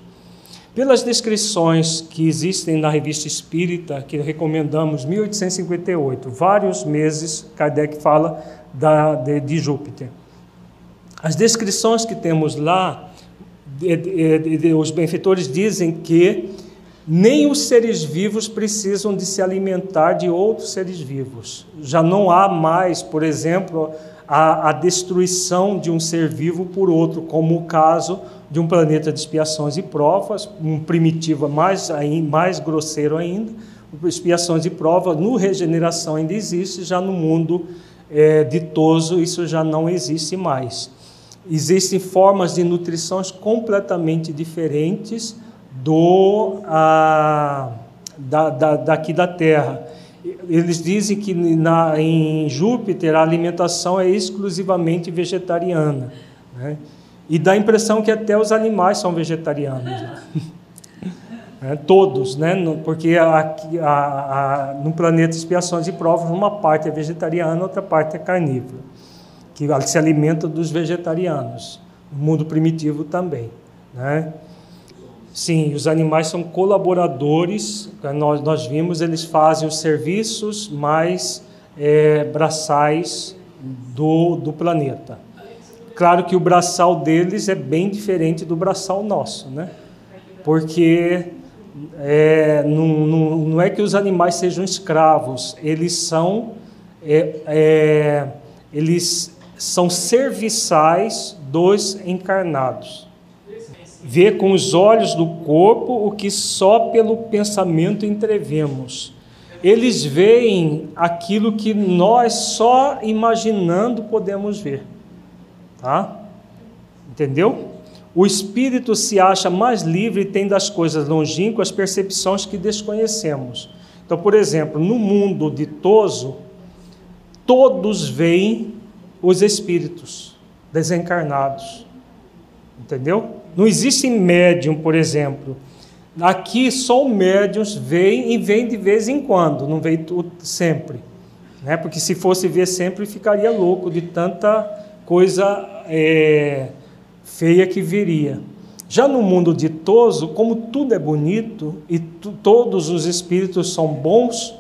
Pelas 0.76 1.02
descrições 1.02 2.02
que 2.02 2.28
existem 2.28 2.78
na 2.78 2.90
revista 2.90 3.28
Espírita, 3.28 4.04
que 4.08 4.18
recomendamos, 4.18 5.04
1858, 5.04 6.30
vários 6.30 6.84
meses, 6.84 7.46
Kardec 7.56 8.02
fala 8.02 8.44
da, 8.74 9.16
de, 9.16 9.40
de 9.40 9.58
Júpiter. 9.58 10.10
As 11.22 11.36
descrições 11.36 12.06
que 12.06 12.16
temos 12.16 12.56
lá, 12.56 13.12
de, 13.78 14.58
de, 14.58 14.74
os 14.74 14.92
benfeitores 14.92 15.52
dizem 15.52 15.92
que 15.92 16.50
nem 17.08 17.50
os 17.50 17.62
seres 17.62 18.04
vivos 18.04 18.48
precisam 18.48 19.16
de 19.16 19.26
se 19.26 19.42
alimentar 19.42 20.14
de 20.14 20.30
outros 20.30 20.72
seres 20.72 21.00
vivos. 21.00 21.66
Já 21.82 22.04
não 22.04 22.30
há 22.30 22.48
mais, 22.48 23.02
por 23.02 23.24
exemplo, 23.24 23.92
a, 24.30 24.70
a 24.70 24.72
destruição 24.74 25.80
de 25.80 25.90
um 25.90 26.00
ser 26.00 26.30
vivo 26.30 26.68
por 26.68 26.88
outro, 26.88 27.24
como 27.24 27.58
o 27.58 27.64
caso 27.64 28.20
de 28.52 28.60
um 28.60 28.68
planeta 28.68 29.12
de 29.12 29.20
expiações 29.20 29.76
e 29.76 29.82
provas, 29.82 30.48
um 30.64 30.80
primitivo 30.80 31.50
mais, 31.50 31.90
mais 32.30 32.60
grosseiro 32.60 33.18
ainda, 33.18 33.52
expiações 34.04 34.66
e 34.66 34.70
provas, 34.70 35.18
no 35.18 35.36
regeneração 35.36 36.16
ainda 36.16 36.34
existe, 36.34 36.84
já 36.84 37.02
no 37.02 37.12
mundo 37.12 37.66
é, 38.12 38.44
ditoso 38.44 39.20
isso 39.20 39.48
já 39.48 39.64
não 39.64 39.90
existe 39.90 40.38
mais. 40.38 40.92
Existem 41.50 42.00
formas 42.00 42.54
de 42.54 42.64
nutrições 42.64 43.32
completamente 43.32 44.32
diferentes 44.32 45.36
do 45.72 46.60
a, 46.66 47.72
da, 48.16 48.50
da, 48.50 48.76
daqui 48.76 49.12
da 49.12 49.28
Terra. 49.28 49.88
Eles 50.48 50.82
dizem 50.82 51.18
que 51.18 51.34
na, 51.34 52.00
em 52.00 52.50
Júpiter 52.50 53.16
a 53.16 53.22
alimentação 53.22 54.00
é 54.00 54.10
exclusivamente 54.10 55.10
vegetariana. 55.10 56.12
Né? 56.58 56.78
E 57.30 57.38
dá 57.38 57.52
a 57.52 57.58
impressão 57.58 58.02
que 58.02 58.12
até 58.12 58.38
os 58.38 58.52
animais 58.52 58.98
são 58.98 59.14
vegetarianos. 59.14 59.86
Né? 59.86 60.22
É, 61.62 61.76
todos, 61.76 62.38
né? 62.38 62.56
porque 62.86 63.18
a, 63.18 63.54
a, 63.82 64.74
no 64.82 64.94
planeta 64.94 65.36
Expiações 65.36 65.90
e 65.90 65.92
Provas, 65.92 66.30
uma 66.30 66.50
parte 66.50 66.88
é 66.88 66.92
vegetariana, 66.92 67.62
outra 67.62 67.82
parte 67.82 68.16
é 68.16 68.20
carnívora, 68.20 68.82
que 69.54 69.68
se 69.86 69.98
alimenta 69.98 70.48
dos 70.48 70.72
vegetarianos. 70.72 71.82
No 72.14 72.24
mundo 72.24 72.46
primitivo 72.46 73.04
também. 73.04 73.50
Né? 73.94 74.32
Sim, 75.34 75.74
os 75.74 75.88
animais 75.88 76.28
são 76.28 76.42
colaboradores, 76.42 77.90
nós, 78.16 78.42
nós 78.42 78.66
vimos, 78.66 79.00
eles 79.00 79.24
fazem 79.24 79.68
os 79.68 79.78
serviços 79.78 80.68
mais 80.68 81.44
é, 81.78 82.24
braçais 82.24 83.36
do, 83.94 84.36
do 84.38 84.52
planeta. 84.52 85.20
Claro 85.96 86.24
que 86.24 86.36
o 86.36 86.40
braçal 86.40 87.02
deles 87.02 87.48
é 87.48 87.56
bem 87.56 87.90
diferente 87.90 88.44
do 88.44 88.56
braçal 88.56 89.04
nosso, 89.04 89.50
né? 89.50 89.70
Porque 90.44 91.26
é, 92.00 92.64
não, 92.64 92.88
não, 92.88 93.38
não 93.38 93.62
é 93.62 93.70
que 93.70 93.82
os 93.82 93.94
animais 93.94 94.36
sejam 94.36 94.64
escravos, 94.64 95.56
eles 95.62 95.94
são, 95.94 96.54
é, 97.04 97.36
é, 97.46 98.28
eles 98.74 99.38
são 99.58 99.90
serviçais 99.90 101.38
dos 101.52 102.00
encarnados 102.06 103.09
vê 104.04 104.32
com 104.32 104.52
os 104.52 104.74
olhos 104.74 105.14
do 105.16 105.26
corpo 105.46 106.08
o 106.08 106.12
que 106.12 106.32
só 106.32 106.90
pelo 106.92 107.18
pensamento 107.18 108.06
entrevemos. 108.06 109.14
Eles 109.64 110.06
veem 110.06 110.90
aquilo 110.96 111.54
que 111.54 111.74
nós 111.74 112.34
só 112.34 113.00
imaginando 113.02 114.04
podemos 114.04 114.60
ver. 114.60 114.84
Tá? 115.82 116.18
Entendeu? 117.12 117.70
O 118.16 118.26
espírito 118.26 118.96
se 118.96 119.20
acha 119.20 119.50
mais 119.50 119.82
livre 119.82 120.22
e 120.22 120.26
tem 120.26 120.48
das 120.48 120.70
coisas 120.70 121.08
longínquas 121.08 121.72
percepções 121.72 122.46
que 122.46 122.58
desconhecemos. 122.58 123.70
Então, 124.06 124.18
por 124.18 124.34
exemplo, 124.34 124.80
no 124.80 124.98
mundo 124.98 125.52
ditoso, 125.52 126.38
todos 127.46 128.08
veem 128.08 128.74
os 129.22 129.42
espíritos 129.42 130.36
desencarnados. 130.72 131.86
Entendeu? 132.80 133.39
Não 133.56 133.68
existe 133.68 134.10
médium, 134.10 134.76
por 134.76 134.96
exemplo. 134.96 135.58
Aqui 136.20 136.72
só 136.72 137.08
médiums 137.08 137.76
vem 137.76 138.34
e 138.34 138.38
vem 138.38 138.68
de 138.68 138.76
vez 138.76 139.08
em 139.08 139.22
quando, 139.22 139.68
não 139.68 139.80
vem 139.80 140.06
sempre. 140.40 141.00
Né? 141.64 141.78
Porque 141.78 142.00
se 142.00 142.16
fosse 142.16 142.48
ver 142.48 142.68
sempre, 142.68 143.06
ficaria 143.06 143.52
louco 143.52 143.90
de 143.90 144.02
tanta 144.02 144.64
coisa 145.06 145.68
é, 145.88 146.68
feia 147.24 147.66
que 147.68 147.82
viria. 147.82 148.40
Já 148.88 149.08
no 149.08 149.22
mundo 149.22 149.54
ditoso, 149.54 150.30
como 150.30 150.56
tudo 150.56 150.96
é 150.96 151.00
bonito 151.00 151.76
e 151.88 152.00
todos 152.00 152.90
os 152.90 153.06
espíritos 153.06 153.74
são 153.74 153.88
bons, 153.88 154.56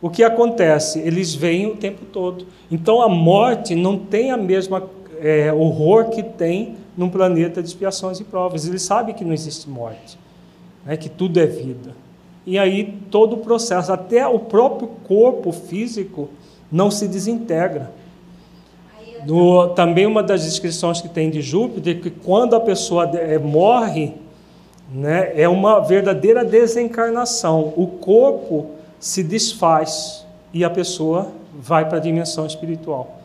o 0.00 0.08
que 0.08 0.22
acontece? 0.22 1.00
Eles 1.00 1.34
vêm 1.34 1.66
o 1.66 1.74
tempo 1.74 2.04
todo. 2.04 2.46
Então 2.70 3.02
a 3.02 3.08
morte 3.08 3.74
não 3.74 3.98
tem 3.98 4.30
a 4.30 4.36
mesma 4.36 4.84
é, 5.20 5.52
horror 5.52 6.10
que 6.10 6.22
tem 6.22 6.76
num 6.96 7.10
planeta 7.10 7.62
de 7.62 7.68
expiações 7.68 8.18
e 8.18 8.24
provas. 8.24 8.66
Ele 8.66 8.78
sabe 8.78 9.12
que 9.12 9.24
não 9.24 9.32
existe 9.32 9.68
morte, 9.68 10.18
né, 10.84 10.96
que 10.96 11.08
tudo 11.08 11.38
é 11.38 11.46
vida. 11.46 11.94
E 12.46 12.58
aí 12.58 12.98
todo 13.10 13.34
o 13.34 13.38
processo, 13.38 13.92
até 13.92 14.26
o 14.26 14.38
próprio 14.38 14.88
corpo 15.04 15.52
físico, 15.52 16.28
não 16.70 16.90
se 16.90 17.06
desintegra. 17.06 17.90
No, 19.26 19.68
também 19.70 20.06
uma 20.06 20.22
das 20.22 20.44
descrições 20.44 21.00
que 21.00 21.08
tem 21.08 21.30
de 21.30 21.42
Júpiter, 21.42 22.00
que 22.00 22.10
quando 22.10 22.54
a 22.54 22.60
pessoa 22.60 23.04
é, 23.16 23.38
morre, 23.38 24.14
né, 24.92 25.32
é 25.34 25.48
uma 25.48 25.80
verdadeira 25.80 26.44
desencarnação. 26.44 27.72
O 27.76 27.88
corpo 27.88 28.70
se 29.00 29.24
desfaz 29.24 30.24
e 30.52 30.64
a 30.64 30.70
pessoa 30.70 31.32
vai 31.58 31.88
para 31.88 31.98
a 31.98 32.00
dimensão 32.00 32.46
espiritual 32.46 33.16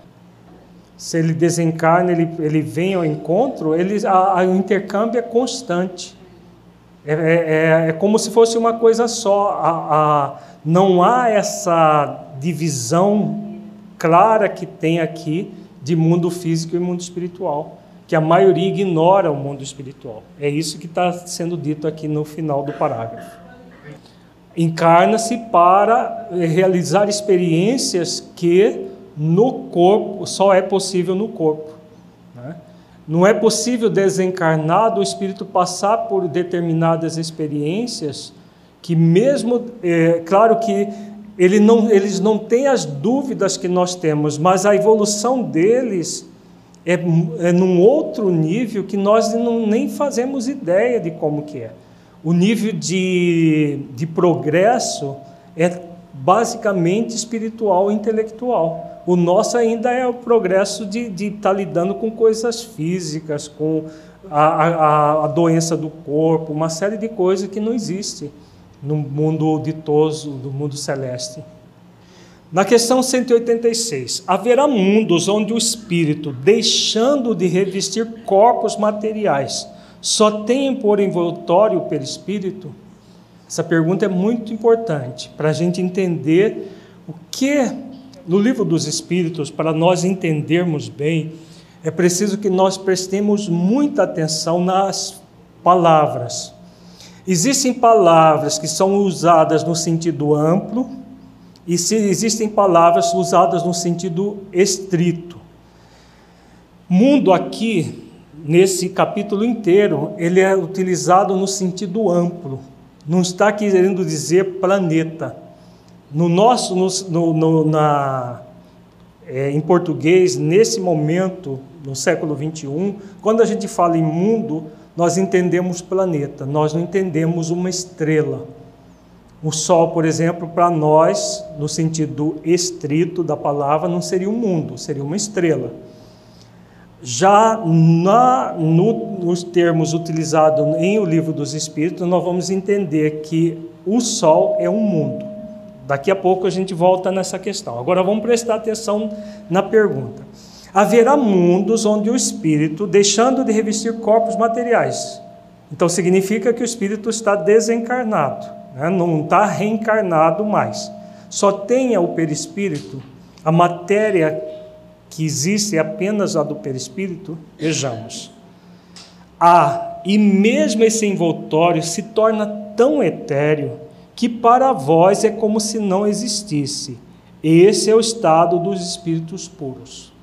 se 1.02 1.18
ele 1.18 1.34
desencarna, 1.34 2.12
ele, 2.12 2.30
ele 2.38 2.62
vem 2.62 2.94
ao 2.94 3.04
encontro, 3.04 3.74
ele, 3.74 4.06
a, 4.06 4.40
a, 4.40 4.46
o 4.46 4.56
intercâmbio 4.56 5.18
é 5.18 5.22
constante. 5.24 6.16
É, 7.04 7.14
é, 7.14 7.16
é, 7.16 7.90
é, 7.90 7.94
como 7.94 8.20
se 8.20 8.30
fosse 8.30 8.56
uma 8.56 8.74
coisa 8.74 9.08
só. 9.08 9.50
A, 9.64 9.70
a, 9.72 10.36
não 10.64 11.02
há 11.02 11.28
essa 11.28 12.24
divisão 12.40 13.58
clara 13.98 14.48
que 14.48 14.68
tem 14.68 15.00
aqui 15.00 15.52
de 15.82 15.96
mundo 15.96 16.30
físico 16.30 16.76
e 16.76 16.80
mundo 16.80 17.02
espiritual, 17.02 17.80
que 18.08 18.16
a 18.16 18.22
maioria 18.22 18.68
ignora 18.68 19.32
o 19.32 19.36
mundo 19.36 19.64
espiritual. 19.64 20.22
É 20.40 20.48
isso 20.48 20.78
que 20.78 20.86
está 20.86 21.12
sendo 21.14 21.58
dito 21.58 21.88
aqui 21.88 22.08
no 22.08 22.24
final 22.24 22.62
do 22.62 22.74
parágrafo. 22.74 23.38
Encarna-se 24.56 25.36
para 25.52 26.30
realizar 26.32 27.10
experiências 27.10 28.32
que 28.36 28.91
no 29.18 29.66
corpo, 29.72 30.26
só 30.26 30.54
é 30.54 30.62
possível 30.62 31.16
no 31.16 31.28
corpo. 31.28 31.72
Né? 32.36 32.56
Não 33.08 33.26
é 33.26 33.34
possível 33.34 33.90
desencarnado 33.90 35.00
o 35.00 35.04
espírito 35.04 35.46
passar 35.46 35.98
por 35.98 36.28
determinadas 36.28 37.18
experiências 37.18 38.34
que 38.82 38.96
mesmo, 38.96 39.66
é, 39.84 40.22
claro 40.26 40.58
que 40.60 40.88
ele 41.38 41.60
não, 41.60 41.90
eles 41.90 42.20
não 42.20 42.38
têm 42.38 42.68
as 42.68 42.86
dúvidas 42.86 43.58
que 43.58 43.68
nós 43.68 43.96
temos, 43.96 44.38
mas 44.38 44.66
a 44.66 44.76
evolução 44.76 45.44
deles 45.44 46.28
é, 46.86 46.94
é 46.94 47.52
num 47.52 47.80
outro 47.80 48.30
nível 48.30 48.84
que 48.84 48.98
nós 48.98 49.34
não, 49.34 49.66
nem 49.68 49.88
fazemos 49.88 50.48
ideia 50.48 51.00
de 51.00 51.12
como 51.12 51.44
que 51.44 51.60
é. 51.60 51.72
O 52.24 52.34
nível 52.34 52.72
de, 52.74 53.80
de 53.96 54.06
progresso 54.06 55.16
é 55.56 55.80
basicamente 56.14 57.16
espiritual 57.16 57.92
e 57.92 57.96
intelectual. 57.96 58.91
O 59.06 59.16
nosso 59.16 59.58
ainda 59.58 59.92
é 59.92 60.06
o 60.06 60.14
progresso 60.14 60.86
de 60.86 61.10
estar 61.26 61.50
tá 61.50 61.54
lidando 61.54 61.96
com 61.96 62.12
coisas 62.12 62.62
físicas, 62.62 63.48
com 63.48 63.86
a, 64.30 64.44
a, 64.44 65.26
a, 65.26 65.28
doença 65.28 65.76
do 65.76 65.90
corpo, 65.90 66.54
uma 66.54 66.70
série 66.70 66.98
de 66.98 67.10
coisas 67.10 67.50
que 67.50 67.60
não 67.60 67.74
existe 67.74 68.30
no 68.82 68.96
mundo 68.96 69.60
ditoso, 69.60 70.32
do 70.32 70.52
mundo 70.52 70.78
celeste. 70.78 71.44
Na 72.52 72.66
questão 72.66 73.02
186, 73.02 74.24
haverá 74.28 74.68
mundos 74.68 75.28
onde 75.28 75.54
o 75.54 75.58
espírito, 75.58 76.34
deixando 76.34 77.34
de 77.34 77.48
revestir 77.48 78.06
corpos 78.26 78.76
materiais, 78.76 79.68
só 80.02 80.44
tem 80.44 80.76
por 80.76 81.00
envoltório 81.00 81.80
o 81.80 81.86
perispírito? 81.88 82.74
Essa 83.48 83.64
pergunta 83.64 84.06
é 84.06 84.08
muito 84.08 84.54
importante 84.54 85.30
para 85.38 85.50
a 85.50 85.54
gente 85.54 85.82
entender 85.82 86.72
o 87.08 87.14
que 87.30 87.91
no 88.28 88.40
livro 88.40 88.64
dos 88.64 88.88
Espíritos, 88.88 89.50
para 89.50 89.74
nós 89.74 90.04
entendermos 90.04 90.90
bem, 90.90 91.32
é 91.84 91.90
preciso 91.90 92.38
que 92.38 92.50
nós 92.50 92.78
prestemos 92.78 93.50
muita 93.50 94.04
atenção 94.04 94.64
nas 94.64 95.22
palavras. 95.64 96.54
Existem 97.28 97.74
palavras 97.74 98.58
que 98.58 98.68
são 98.68 98.98
usadas 98.98 99.64
no 99.64 99.76
sentido 99.76 100.36
amplo 100.36 100.90
e 101.68 101.74
existem 101.74 102.50
palavras 102.50 103.14
usadas 103.14 103.64
no 103.64 103.74
sentido 103.74 104.40
estrito. 104.52 105.40
Mundo 106.90 107.32
aqui, 107.32 108.10
nesse 108.44 108.90
capítulo 108.90 109.46
inteiro, 109.46 110.14
ele 110.18 110.40
é 110.40 110.56
utilizado 110.56 111.36
no 111.36 111.48
sentido 111.48 112.10
amplo. 112.10 112.60
Não 113.08 113.22
está 113.22 113.52
querendo 113.52 114.04
dizer 114.04 114.60
planeta. 114.60 115.36
No 116.14 116.28
nosso, 116.28 116.76
no, 116.76 117.34
no, 117.34 117.66
na, 117.66 118.42
é, 119.26 119.50
em 119.50 119.62
português, 119.62 120.36
nesse 120.36 120.80
momento, 120.80 121.60
no 121.86 121.96
século 121.96 122.36
21, 122.36 122.96
quando 123.22 123.42
a 123.42 123.46
gente 123.46 123.68
fala 123.68 123.98
em 123.98 124.04
mundo, 124.04 124.66
nós 124.96 125.18
entendemos 125.18 125.82
planeta, 125.82 126.46
nós 126.46 126.74
não 126.74 126.82
entendemos 126.82 127.50
uma 127.50 127.70
estrela. 127.70 128.46
O 129.42 129.52
Sol, 129.52 129.92
por 129.92 130.06
exemplo, 130.06 130.50
para 130.50 130.70
nós, 130.70 131.44
no 131.58 131.68
sentido 131.68 132.36
estrito 132.44 133.24
da 133.24 133.38
palavra, 133.38 133.88
não 133.88 134.02
seria 134.02 134.30
um 134.30 134.36
mundo, 134.36 134.78
seria 134.78 135.04
uma 135.04 135.16
estrela. 135.16 135.72
Já 137.02 137.60
na, 137.66 138.54
no, 138.60 139.18
nos 139.18 139.44
termos 139.44 139.94
utilizados 139.94 140.64
em 140.78 141.00
o 141.00 141.06
livro 141.06 141.34
dos 141.34 141.54
Espíritos, 141.56 142.08
nós 142.08 142.24
vamos 142.24 142.52
entender 142.52 143.22
que 143.22 143.58
o 143.86 144.00
Sol 144.00 144.58
é 144.60 144.70
um 144.70 144.80
mundo. 144.82 145.31
Daqui 145.88 146.12
a 146.12 146.16
pouco 146.16 146.48
a 146.48 146.50
gente 146.50 146.74
volta 146.74 147.12
nessa 147.12 147.40
questão. 147.40 147.80
Agora 147.80 148.04
vamos 148.04 148.22
prestar 148.22 148.56
atenção 148.56 149.10
na 149.50 149.64
pergunta. 149.64 150.24
Haverá 150.74 151.18
mundos 151.18 151.86
onde 151.86 152.10
o 152.10 152.16
espírito, 152.16 152.88
deixando 152.88 153.44
de 153.44 153.52
revestir 153.52 153.94
corpos 154.00 154.38
materiais, 154.38 155.22
então 155.72 155.90
significa 155.90 156.54
que 156.54 156.62
o 156.62 156.66
espírito 156.66 157.10
está 157.10 157.36
desencarnado, 157.36 158.46
né? 158.76 158.90
não 158.90 159.24
está 159.24 159.46
reencarnado 159.46 160.46
mais. 160.46 160.92
Só 161.30 161.52
tenha 161.52 162.00
o 162.00 162.10
perispírito, 162.10 163.02
a 163.44 163.52
matéria 163.52 164.42
que 165.10 165.26
existe 165.26 165.76
é 165.76 165.80
apenas 165.80 166.38
a 166.38 166.44
do 166.44 166.56
perispírito, 166.56 167.38
vejamos. 167.58 168.32
Ah, 169.40 170.00
e 170.06 170.18
mesmo 170.18 170.84
esse 170.84 171.06
envoltório 171.06 171.84
se 171.84 172.02
torna 172.04 172.46
tão 172.78 173.04
etéreo 173.04 173.80
que 174.22 174.30
para 174.30 174.72
vós 174.72 175.24
é 175.24 175.32
como 175.32 175.60
se 175.60 175.80
não 175.80 176.06
existisse. 176.06 176.96
Esse 177.42 177.90
é 177.90 177.96
o 177.96 178.00
estado 178.00 178.60
dos 178.60 178.80
espíritos 178.80 179.48
puros. 179.48 180.14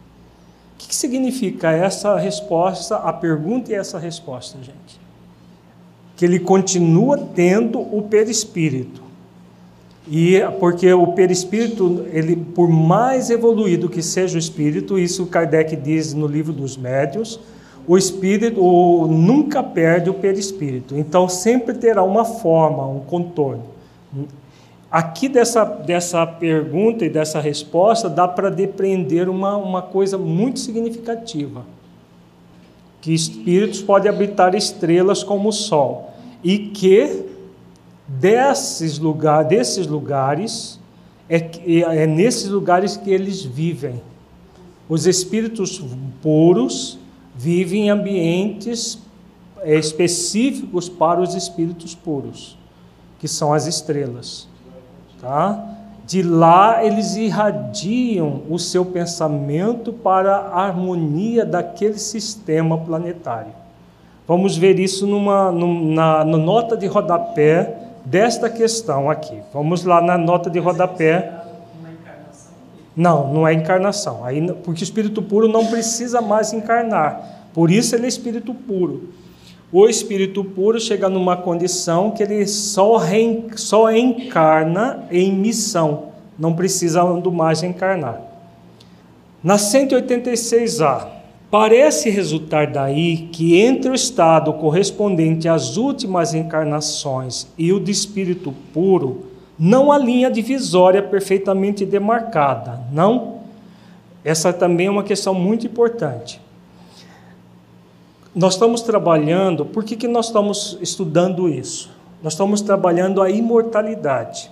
O 0.77 0.79
que 0.79 0.95
significa 0.95 1.73
essa 1.73 2.17
resposta, 2.17 2.95
a 2.95 3.13
pergunta 3.13 3.73
e 3.73 3.75
essa 3.75 3.99
resposta, 3.99 4.57
gente? 4.59 5.01
Que 6.17 6.25
ele 6.25 6.39
continua 6.39 7.19
tendo 7.35 7.81
o 7.81 8.03
perispírito. 8.03 9.03
E 10.09 10.43
porque 10.61 10.93
o 10.93 11.09
perispírito, 11.09 12.07
ele 12.13 12.37
por 12.37 12.69
mais 12.69 13.31
evoluído 13.31 13.89
que 13.89 14.01
seja 14.01 14.37
o 14.37 14.39
espírito, 14.39 14.97
isso 14.97 15.27
Kardec 15.27 15.75
diz 15.75 16.15
no 16.15 16.29
livro 16.29 16.53
dos 16.53 16.77
médios, 16.77 17.41
o 17.85 17.99
espírito 17.99 18.63
o, 18.63 19.09
nunca 19.09 19.61
perde 19.61 20.09
o 20.09 20.15
perispírito. 20.15 20.97
Então 20.97 21.29
sempre 21.29 21.75
terá 21.75 22.05
uma 22.05 22.25
forma, 22.25 22.87
um 22.87 23.01
contorno. 23.01 23.77
Aqui 24.91 25.29
dessa, 25.29 25.65
dessa 25.65 26.27
pergunta 26.27 27.05
e 27.05 27.11
dessa 27.11 27.41
resposta 27.41 28.09
dá 28.09 28.27
para 28.27 28.51
depreender 28.51 29.29
uma, 29.29 29.57
uma 29.57 29.83
coisa 29.83 30.17
muito 30.17 30.59
significativa. 30.59 31.65
Que 33.01 33.13
espíritos 33.13 33.83
podem 33.83 34.11
habitar 34.11 34.55
estrelas 34.55 35.23
como 35.23 35.51
o 35.51 35.53
Sol. 35.53 36.15
E 36.43 36.59
que 36.59 37.27
desses, 38.07 38.99
lugar, 38.99 39.45
desses 39.45 39.87
lugares, 39.87 40.81
é, 41.29 41.37
é 41.67 42.07
nesses 42.07 42.49
lugares 42.49 42.97
que 42.97 43.11
eles 43.11 43.43
vivem. 43.43 44.01
Os 44.89 45.07
espíritos 45.07 45.83
puros 46.23 46.99
vivem 47.37 47.87
em 47.87 47.91
ambientes 47.91 48.99
é, 49.61 49.75
específicos 49.75 50.89
para 50.89 51.21
os 51.21 51.35
espíritos 51.35 51.95
puros, 51.95 52.57
que 53.19 53.29
são 53.29 53.53
as 53.53 53.67
estrelas. 53.67 54.49
Tá? 55.21 55.65
De 56.07 56.23
lá 56.23 56.85
eles 56.85 57.17
irradiam 57.17 58.43
o 58.49 58.59
seu 58.59 58.85
pensamento 58.85 59.93
para 59.93 60.37
a 60.37 60.63
harmonia 60.63 61.45
daquele 61.45 61.99
sistema 61.99 62.79
planetário. 62.79 63.53
Vamos 64.27 64.57
ver 64.57 64.79
isso 64.79 65.07
numa, 65.07 65.51
numa, 65.51 66.25
na 66.25 66.37
nota 66.37 66.77
de 66.77 66.87
rodapé 66.87 67.79
desta 68.05 68.49
questão 68.49 69.11
aqui. 69.11 69.39
Vamos 69.53 69.85
lá 69.85 70.01
na 70.01 70.17
nota 70.17 70.49
de 70.49 70.59
rodapé. 70.59 71.33
Não, 72.95 73.33
não 73.33 73.47
é 73.47 73.53
encarnação. 73.53 74.25
Aí, 74.25 74.53
porque 74.65 74.83
o 74.83 74.85
espírito 74.85 75.23
puro 75.23 75.49
não 75.49 75.67
precisa 75.67 76.21
mais 76.21 76.53
encarnar. 76.53 77.49
Por 77.55 77.71
isso 77.71 77.95
ele 77.95 78.07
é 78.07 78.09
espírito 78.09 78.53
puro. 78.55 79.09
O 79.71 79.87
espírito 79.87 80.43
puro 80.43 80.81
chega 80.81 81.09
numa 81.09 81.37
condição 81.37 82.11
que 82.11 82.23
ele 82.23 82.47
só, 82.47 83.01
só 83.57 83.91
encarna 83.93 85.07
em 85.11 85.33
missão, 85.33 86.09
não 86.39 86.55
precisa 86.55 87.05
mais 87.05 87.63
encarnar. 87.63 88.21
Na 89.43 89.57
186A, 89.57 91.19
Parece 91.51 92.11
resultar 92.11 92.67
daí 92.67 93.29
que 93.33 93.59
entre 93.59 93.91
o 93.91 93.95
estado 93.95 94.53
correspondente 94.53 95.49
às 95.49 95.79
últimas 95.79 96.35
encarnações 96.35 97.47
e 97.57 97.73
o 97.73 97.81
de 97.81 97.91
espírito 97.91 98.53
puro, 98.75 99.29
não 99.59 99.91
há 99.91 99.97
linha 99.97 100.31
divisória 100.31 101.03
perfeitamente 101.03 101.87
demarcada, 101.87 102.81
não? 102.93 103.39
Essa 104.23 104.53
também 104.53 104.89
é 104.89 104.91
uma 104.91 105.03
questão 105.03 105.33
muito 105.33 105.67
importante. 105.67 106.39
Nós 108.39 108.55
estamos 108.55 108.83
trabalhando, 108.83 109.65
por 109.65 109.83
que, 109.83 109.97
que 109.97 110.07
nós 110.07 110.27
estamos 110.27 110.79
estudando 110.81 111.49
isso? 111.49 111.91
Nós 112.23 112.35
estamos 112.35 112.61
trabalhando 112.61 113.21
a 113.21 113.29
imortalidade. 113.29 114.49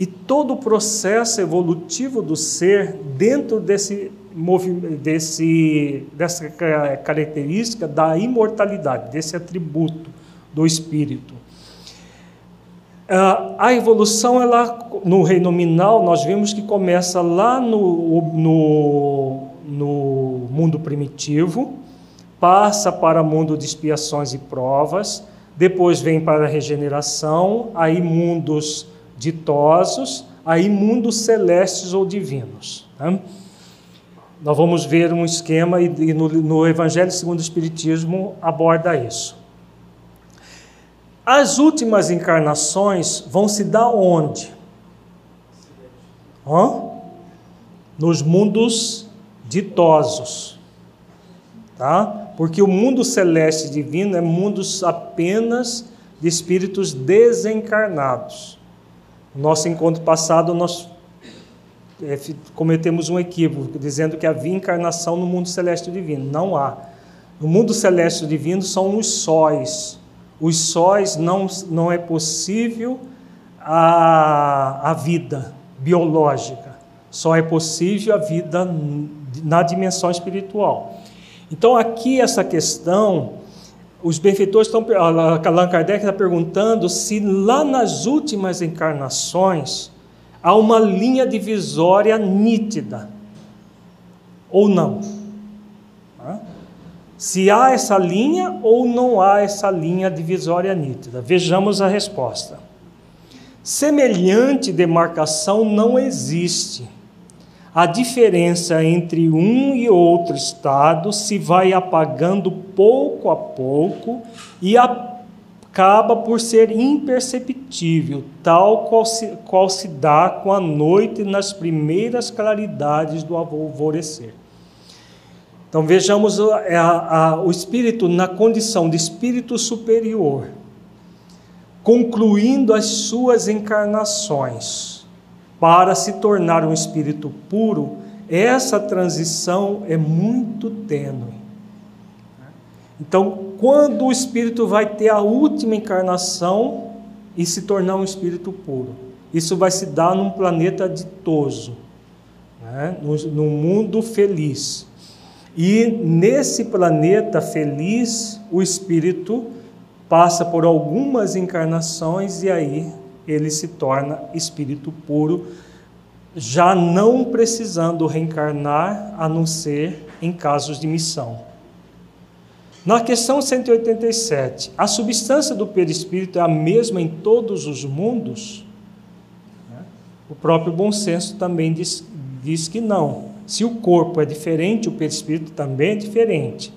E 0.00 0.06
todo 0.06 0.54
o 0.54 0.56
processo 0.56 1.38
evolutivo 1.38 2.22
do 2.22 2.34
ser 2.34 2.94
dentro 2.94 3.60
desse 3.60 4.10
desse, 5.02 6.06
dessa 6.14 6.48
característica 7.04 7.86
da 7.86 8.16
imortalidade, 8.16 9.12
desse 9.12 9.36
atributo 9.36 10.08
do 10.54 10.64
espírito. 10.64 11.34
Ah, 13.06 13.56
a 13.58 13.74
evolução, 13.74 14.40
ela, 14.40 14.88
no 15.04 15.22
reino 15.22 15.50
nominal, 15.50 16.02
nós 16.02 16.24
vimos 16.24 16.54
que 16.54 16.62
começa 16.62 17.20
lá 17.20 17.60
no, 17.60 18.22
no, 18.32 19.48
no 19.68 20.48
mundo 20.50 20.80
primitivo, 20.80 21.81
passa 22.42 22.90
para 22.90 23.22
mundo 23.22 23.56
de 23.56 23.64
expiações 23.64 24.34
e 24.34 24.38
provas, 24.38 25.22
depois 25.56 26.00
vem 26.00 26.20
para 26.20 26.44
a 26.44 26.48
regeneração, 26.48 27.70
aí 27.72 28.02
mundos 28.02 28.88
ditosos, 29.16 30.24
aí 30.44 30.68
mundos 30.68 31.20
celestes 31.20 31.94
ou 31.94 32.04
divinos. 32.04 32.88
Tá? 32.98 33.16
Nós 34.42 34.56
vamos 34.56 34.84
ver 34.84 35.12
um 35.12 35.24
esquema 35.24 35.80
e 35.80 36.12
no, 36.12 36.28
no 36.28 36.66
Evangelho 36.66 37.12
segundo 37.12 37.38
o 37.38 37.42
Espiritismo 37.42 38.34
aborda 38.42 38.96
isso. 38.96 39.36
As 41.24 41.60
últimas 41.60 42.10
encarnações 42.10 43.20
vão 43.20 43.46
se 43.46 43.62
dar 43.62 43.86
onde? 43.86 44.52
Hã? 46.44 46.90
Nos 47.96 48.20
mundos 48.20 49.06
ditosos. 49.48 50.58
Tá? 51.78 52.21
Porque 52.36 52.62
o 52.62 52.66
mundo 52.66 53.04
celeste 53.04 53.70
divino 53.70 54.16
é 54.16 54.20
mundos 54.20 54.82
apenas 54.82 55.84
de 56.20 56.28
espíritos 56.28 56.92
desencarnados. 56.92 58.58
No 59.34 59.42
nosso 59.42 59.68
encontro 59.68 60.02
passado, 60.02 60.54
nós 60.54 60.88
é, 62.02 62.18
cometemos 62.54 63.08
um 63.08 63.18
equívoco, 63.18 63.78
dizendo 63.78 64.16
que 64.16 64.26
havia 64.26 64.54
encarnação 64.54 65.16
no 65.16 65.26
mundo 65.26 65.48
celeste 65.48 65.90
divino. 65.90 66.24
Não 66.30 66.56
há. 66.56 66.76
No 67.40 67.48
mundo 67.48 67.74
celeste 67.74 68.26
divino 68.26 68.62
são 68.62 68.96
os 68.96 69.06
sóis. 69.06 69.98
Os 70.40 70.56
sóis 70.58 71.16
não, 71.16 71.46
não 71.70 71.90
é 71.90 71.98
possível 71.98 73.00
a, 73.60 74.90
a 74.90 74.94
vida 74.94 75.52
biológica. 75.78 76.76
Só 77.10 77.36
é 77.36 77.42
possível 77.42 78.14
a 78.14 78.18
vida 78.18 78.68
na 79.42 79.62
dimensão 79.62 80.10
espiritual. 80.10 81.01
Então, 81.52 81.76
aqui, 81.76 82.18
essa 82.18 82.42
questão, 82.42 83.34
os 84.02 84.18
benfeitores 84.18 84.68
estão. 84.68 84.86
Allan 84.96 85.68
Kardec 85.68 85.98
está 85.98 86.12
perguntando 86.12 86.88
se 86.88 87.20
lá 87.20 87.62
nas 87.62 88.06
últimas 88.06 88.62
encarnações 88.62 89.90
há 90.42 90.54
uma 90.56 90.78
linha 90.78 91.26
divisória 91.26 92.16
nítida 92.16 93.10
ou 94.50 94.66
não. 94.66 95.00
Se 97.18 97.50
há 97.50 97.70
essa 97.70 97.98
linha 97.98 98.58
ou 98.62 98.86
não 98.86 99.20
há 99.20 99.40
essa 99.40 99.70
linha 99.70 100.10
divisória 100.10 100.74
nítida. 100.74 101.20
Vejamos 101.20 101.82
a 101.82 101.86
resposta. 101.86 102.58
Semelhante 103.62 104.72
demarcação 104.72 105.64
não 105.64 105.98
existe. 105.98 106.88
A 107.74 107.86
diferença 107.86 108.84
entre 108.84 109.30
um 109.30 109.74
e 109.74 109.88
outro 109.88 110.36
estado 110.36 111.12
se 111.12 111.38
vai 111.38 111.72
apagando 111.72 112.50
pouco 112.50 113.30
a 113.30 113.36
pouco 113.36 114.20
e 114.60 114.76
a 114.76 115.12
acaba 115.72 116.16
por 116.16 116.38
ser 116.38 116.70
imperceptível, 116.70 118.24
tal 118.42 118.84
qual 118.84 119.06
se, 119.06 119.38
qual 119.46 119.70
se 119.70 119.88
dá 119.88 120.28
com 120.28 120.52
a 120.52 120.60
noite 120.60 121.24
nas 121.24 121.50
primeiras 121.50 122.30
claridades 122.30 123.22
do 123.22 123.34
alvorecer. 123.34 124.34
Então 125.70 125.86
vejamos 125.86 126.38
a, 126.38 127.30
a, 127.30 127.42
o 127.42 127.50
espírito 127.50 128.06
na 128.06 128.28
condição 128.28 128.90
de 128.90 128.98
espírito 128.98 129.56
superior, 129.56 130.48
concluindo 131.82 132.74
as 132.74 132.84
suas 132.84 133.48
encarnações 133.48 134.91
para 135.62 135.94
se 135.94 136.14
tornar 136.14 136.64
um 136.64 136.72
espírito 136.72 137.32
puro. 137.48 137.98
Essa 138.28 138.80
transição 138.80 139.84
é 139.88 139.96
muito 139.96 140.68
tênue. 140.70 141.34
Então, 143.00 143.52
quando 143.60 144.06
o 144.06 144.10
espírito 144.10 144.66
vai 144.66 144.86
ter 144.86 145.08
a 145.08 145.20
última 145.20 145.76
encarnação 145.76 146.94
e 147.36 147.46
se 147.46 147.62
tornar 147.62 147.94
um 147.94 148.02
espírito 148.02 148.50
puro, 148.50 148.88
isso 149.32 149.56
vai 149.56 149.70
se 149.70 149.86
dar 149.86 150.16
num 150.16 150.30
planeta 150.30 150.88
ditoso, 150.88 151.76
né? 152.60 152.96
num 153.32 153.50
mundo 153.50 154.02
feliz. 154.02 154.84
E 155.56 155.86
nesse 155.86 156.64
planeta 156.64 157.40
feliz, 157.40 158.40
o 158.50 158.60
espírito 158.60 159.44
passa 160.08 160.44
por 160.44 160.64
algumas 160.64 161.36
encarnações 161.36 162.42
e 162.42 162.50
aí 162.50 162.92
ele 163.26 163.50
se 163.50 163.68
torna 163.68 164.20
espírito 164.34 164.92
puro, 165.06 165.48
já 166.34 166.74
não 166.74 167.24
precisando 167.24 168.06
reencarnar 168.06 169.14
a 169.18 169.28
não 169.28 169.44
ser 169.44 170.06
em 170.20 170.32
casos 170.32 170.78
de 170.78 170.86
missão. 170.86 171.40
Na 172.84 173.00
questão 173.00 173.40
187, 173.40 174.72
a 174.76 174.88
substância 174.88 175.54
do 175.54 175.66
perispírito 175.66 176.38
é 176.38 176.42
a 176.42 176.48
mesma 176.48 177.00
em 177.00 177.08
todos 177.08 177.66
os 177.66 177.84
mundos? 177.84 178.64
O 180.28 180.34
próprio 180.34 180.72
bom 180.72 180.90
senso 180.90 181.36
também 181.36 181.72
diz, 181.72 182.04
diz 182.42 182.66
que 182.66 182.80
não. 182.80 183.26
Se 183.46 183.64
o 183.64 183.76
corpo 183.76 184.20
é 184.20 184.24
diferente, 184.24 184.88
o 184.88 184.92
perispírito 184.92 185.52
também 185.52 185.92
é 185.92 185.94
diferente. 185.96 186.72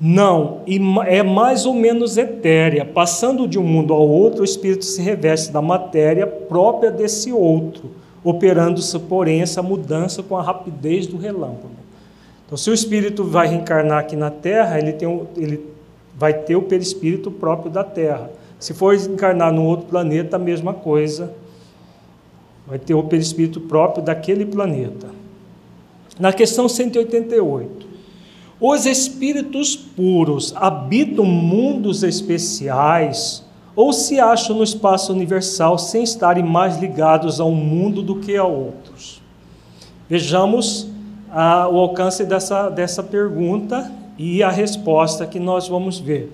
Não, 0.00 0.62
é 1.06 1.22
mais 1.24 1.66
ou 1.66 1.74
menos 1.74 2.16
etérea. 2.16 2.84
Passando 2.84 3.48
de 3.48 3.58
um 3.58 3.64
mundo 3.64 3.92
ao 3.92 4.08
outro, 4.08 4.42
o 4.42 4.44
espírito 4.44 4.84
se 4.84 5.02
reveste 5.02 5.50
da 5.50 5.60
matéria 5.60 6.26
própria 6.26 6.90
desse 6.90 7.32
outro, 7.32 7.90
operando-se, 8.22 8.96
porém, 9.00 9.42
essa 9.42 9.60
mudança 9.60 10.22
com 10.22 10.36
a 10.36 10.42
rapidez 10.42 11.06
do 11.06 11.16
relâmpago. 11.16 11.70
Então, 12.46 12.56
se 12.56 12.70
o 12.70 12.74
espírito 12.74 13.24
vai 13.24 13.48
reencarnar 13.48 13.98
aqui 13.98 14.14
na 14.14 14.30
Terra, 14.30 14.78
ele, 14.78 14.92
tem 14.92 15.20
ele 15.36 15.66
vai 16.16 16.32
ter 16.32 16.54
o 16.54 16.62
perispírito 16.62 17.30
próprio 17.30 17.70
da 17.70 17.82
Terra. 17.82 18.30
Se 18.58 18.72
for 18.72 18.94
encarnar 18.94 19.52
num 19.52 19.66
outro 19.66 19.86
planeta, 19.86 20.36
a 20.36 20.38
mesma 20.38 20.72
coisa. 20.72 21.32
Vai 22.66 22.78
ter 22.78 22.94
o 22.94 23.02
perispírito 23.02 23.60
próprio 23.60 24.02
daquele 24.02 24.44
planeta. 24.44 25.08
Na 26.18 26.32
questão 26.32 26.68
188, 26.68 27.87
os 28.60 28.86
espíritos 28.86 29.76
puros 29.76 30.52
habitam 30.56 31.24
mundos 31.24 32.02
especiais 32.02 33.44
ou 33.76 33.92
se 33.92 34.18
acham 34.18 34.56
no 34.56 34.64
espaço 34.64 35.12
universal 35.12 35.78
sem 35.78 36.02
estarem 36.02 36.42
mais 36.42 36.78
ligados 36.78 37.40
a 37.40 37.44
um 37.44 37.54
mundo 37.54 38.02
do 38.02 38.16
que 38.16 38.36
a 38.36 38.44
outros? 38.44 39.22
Vejamos 40.08 40.88
ah, 41.30 41.68
o 41.70 41.78
alcance 41.78 42.24
dessa, 42.24 42.68
dessa 42.68 43.02
pergunta 43.02 43.92
e 44.18 44.42
a 44.42 44.50
resposta 44.50 45.24
que 45.26 45.38
nós 45.38 45.68
vamos 45.68 46.00
ver. 46.00 46.32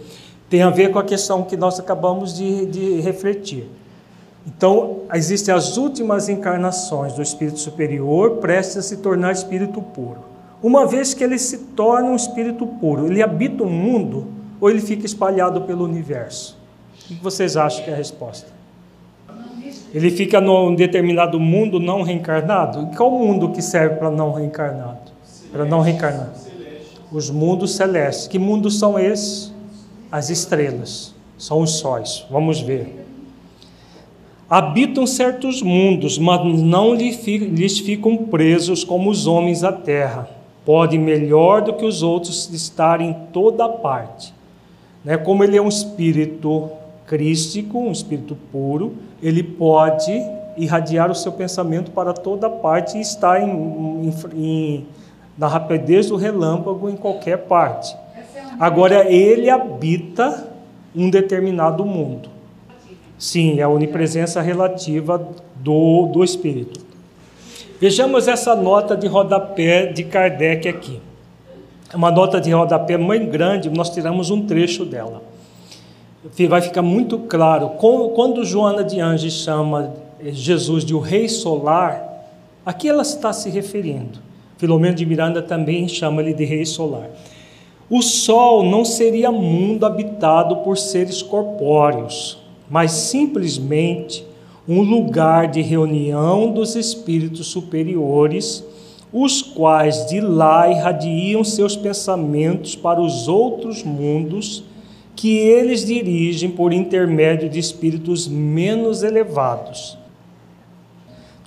Tem 0.49 0.63
a 0.63 0.71
ver 0.71 0.91
com 0.91 0.99
a 0.99 1.05
questão 1.05 1.43
que 1.43 1.57
nós 1.57 1.79
acabamos 1.79 2.35
de, 2.35 2.65
de 2.67 3.01
refletir. 3.01 3.69
Então, 4.47 5.01
existem 5.13 5.55
as 5.55 5.77
últimas 5.77 6.29
encarnações 6.29 7.13
do 7.15 7.23
espírito 7.23 7.59
superior, 7.59 8.37
prestes 8.37 8.77
a 8.79 8.83
se 8.83 8.99
tornar 8.99 9.33
espírito 9.33 9.83
puro. 9.83 10.34
Uma 10.65 10.87
vez 10.87 11.13
que 11.13 11.23
ele 11.23 11.39
se 11.39 11.59
torna 11.77 12.09
um 12.09 12.17
espírito 12.17 12.67
puro, 12.67 13.07
ele 13.07 13.23
habita 13.23 13.63
o 13.63 13.69
mundo 13.69 14.29
ou 14.59 14.71
ele 14.71 14.81
fica 14.81 15.05
espalhado 15.05 15.61
pelo 15.61 15.85
universo? 15.85 16.57
O 17.05 17.09
que 17.09 17.23
vocês 17.23 17.55
acham 17.55 17.85
que 17.85 17.91
é 17.91 17.93
a 17.93 17.97
resposta? 17.99 18.49
Ele 19.93 20.11
fica 20.11 20.41
num 20.41 20.75
determinado 20.75 21.39
mundo 21.39 21.79
não 21.79 22.01
reencarnado? 22.01 22.89
E 22.91 22.97
qual 22.97 23.11
mundo 23.11 23.51
que 23.51 23.61
serve 23.61 23.97
para 23.97 24.11
não 24.11 24.33
reencarnado? 24.33 25.13
Para 25.53 25.67
não 25.67 25.83
reencarnar? 25.83 26.33
Os 27.13 27.29
mundos 27.29 27.77
celestes. 27.77 28.27
Que 28.27 28.39
mundos 28.39 28.79
são 28.79 28.99
esses? 28.99 29.53
As 30.11 30.31
estrelas. 30.31 31.15
São 31.37 31.61
os 31.61 31.73
sóis. 31.73 32.25
Vamos 32.31 32.63
ver 32.63 33.05
habitam 34.49 35.07
certos 35.07 35.63
mundos, 35.63 36.17
mas 36.17 36.63
não 36.63 36.95
lhes 36.95 37.79
ficam 37.81 38.17
presos 38.17 38.85
como 38.85 39.11
os 39.11 39.27
homens 39.27 39.65
à 39.65 39.73
terra. 39.73 40.34
Podem 40.65 40.99
melhor 40.99 41.63
do 41.63 41.75
que 41.75 41.85
os 41.85 42.03
outros 42.03 42.49
estar 42.53 43.01
em 43.01 43.13
toda 43.33 43.69
parte. 43.69 44.35
Né? 45.05 45.17
Como 45.17 45.45
ele 45.45 45.57
é 45.57 45.63
um 45.63 45.69
espírito 45.69 46.71
crístico, 47.07 47.79
um 47.79 47.93
espírito 47.93 48.37
puro, 48.51 48.95
ele 49.23 49.43
pode 49.43 50.13
irradiar 50.57 51.11
o 51.11 51.15
seu 51.15 51.33
pensamento 51.33 51.91
para 51.91 52.13
toda 52.13 52.49
parte 52.49 52.97
e 52.97 53.01
estar 53.01 53.43
em, 53.43 53.51
em, 53.51 54.15
em, 54.35 54.87
na 55.37 55.49
rapidez 55.49 56.09
do 56.09 56.17
relâmpago 56.17 56.89
em 56.89 56.97
qualquer 56.97 57.39
parte. 57.39 57.95
Agora, 58.59 59.11
ele 59.11 59.51
habita 59.51 60.49
um 60.95 61.11
determinado 61.11 61.85
mundo. 61.85 62.29
Sim, 63.19 63.59
é 63.59 63.63
a 63.63 63.69
onipresença 63.69 64.41
relativa 64.41 65.19
do, 65.57 66.07
do 66.07 66.23
Espírito. 66.23 66.84
Vejamos 67.81 68.29
essa 68.29 68.55
nota 68.55 68.97
de 68.97 69.07
rodapé 69.07 69.87
de 69.87 70.05
Kardec 70.05 70.69
aqui. 70.69 71.01
É 71.93 71.97
uma 71.97 72.11
nota 72.11 72.41
de 72.41 72.51
rodapé 72.51 72.97
muito 72.97 73.31
grande, 73.31 73.69
nós 73.69 73.91
tiramos 73.91 74.31
um 74.31 74.47
trecho 74.47 74.85
dela. 74.85 75.23
Vai 76.49 76.63
ficar 76.63 76.83
muito 76.83 77.19
claro. 77.19 77.71
Quando 77.71 78.45
Joana 78.45 78.85
de 78.85 79.01
Anjos 79.01 79.33
chama 79.33 79.93
Jesus 80.23 80.85
de 80.85 80.95
o 80.95 81.01
Rei 81.01 81.29
Solar, 81.29 82.27
a 82.65 82.73
que 82.73 82.89
ela 82.89 83.03
está 83.03 83.33
se 83.33 83.51
referindo? 83.51 84.21
Filomeno 84.57 84.95
de 84.95 85.05
Miranda 85.05 85.43
também 85.43 85.87
chama 85.89 86.23
ele 86.23 86.33
de 86.33 86.45
Rei 86.45 86.65
Solar. 86.65 87.11
O 87.91 88.01
Sol 88.01 88.63
não 88.63 88.85
seria 88.85 89.31
mundo 89.31 89.85
habitado 89.85 90.59
por 90.59 90.79
seres 90.79 91.21
corpóreos, 91.21 92.39
mas 92.71 92.93
simplesmente 92.93 94.25
um 94.67 94.81
lugar 94.81 95.49
de 95.49 95.61
reunião 95.61 96.51
dos 96.51 96.75
espíritos 96.75 97.49
superiores, 97.49 98.65
os 99.13 99.43
quais 99.43 100.07
de 100.07 100.21
lá 100.21 100.69
irradiam 100.71 101.45
seus 101.45 101.77
pensamentos 101.77 102.75
para 102.75 103.01
os 103.01 103.29
outros 103.29 103.83
mundos 103.83 104.65
que 105.15 105.37
eles 105.37 105.85
dirigem 105.85 106.51
por 106.51 106.73
intermédio 106.73 107.49
de 107.49 107.59
espíritos 107.59 108.27
menos 108.27 109.03
elevados, 109.03 109.97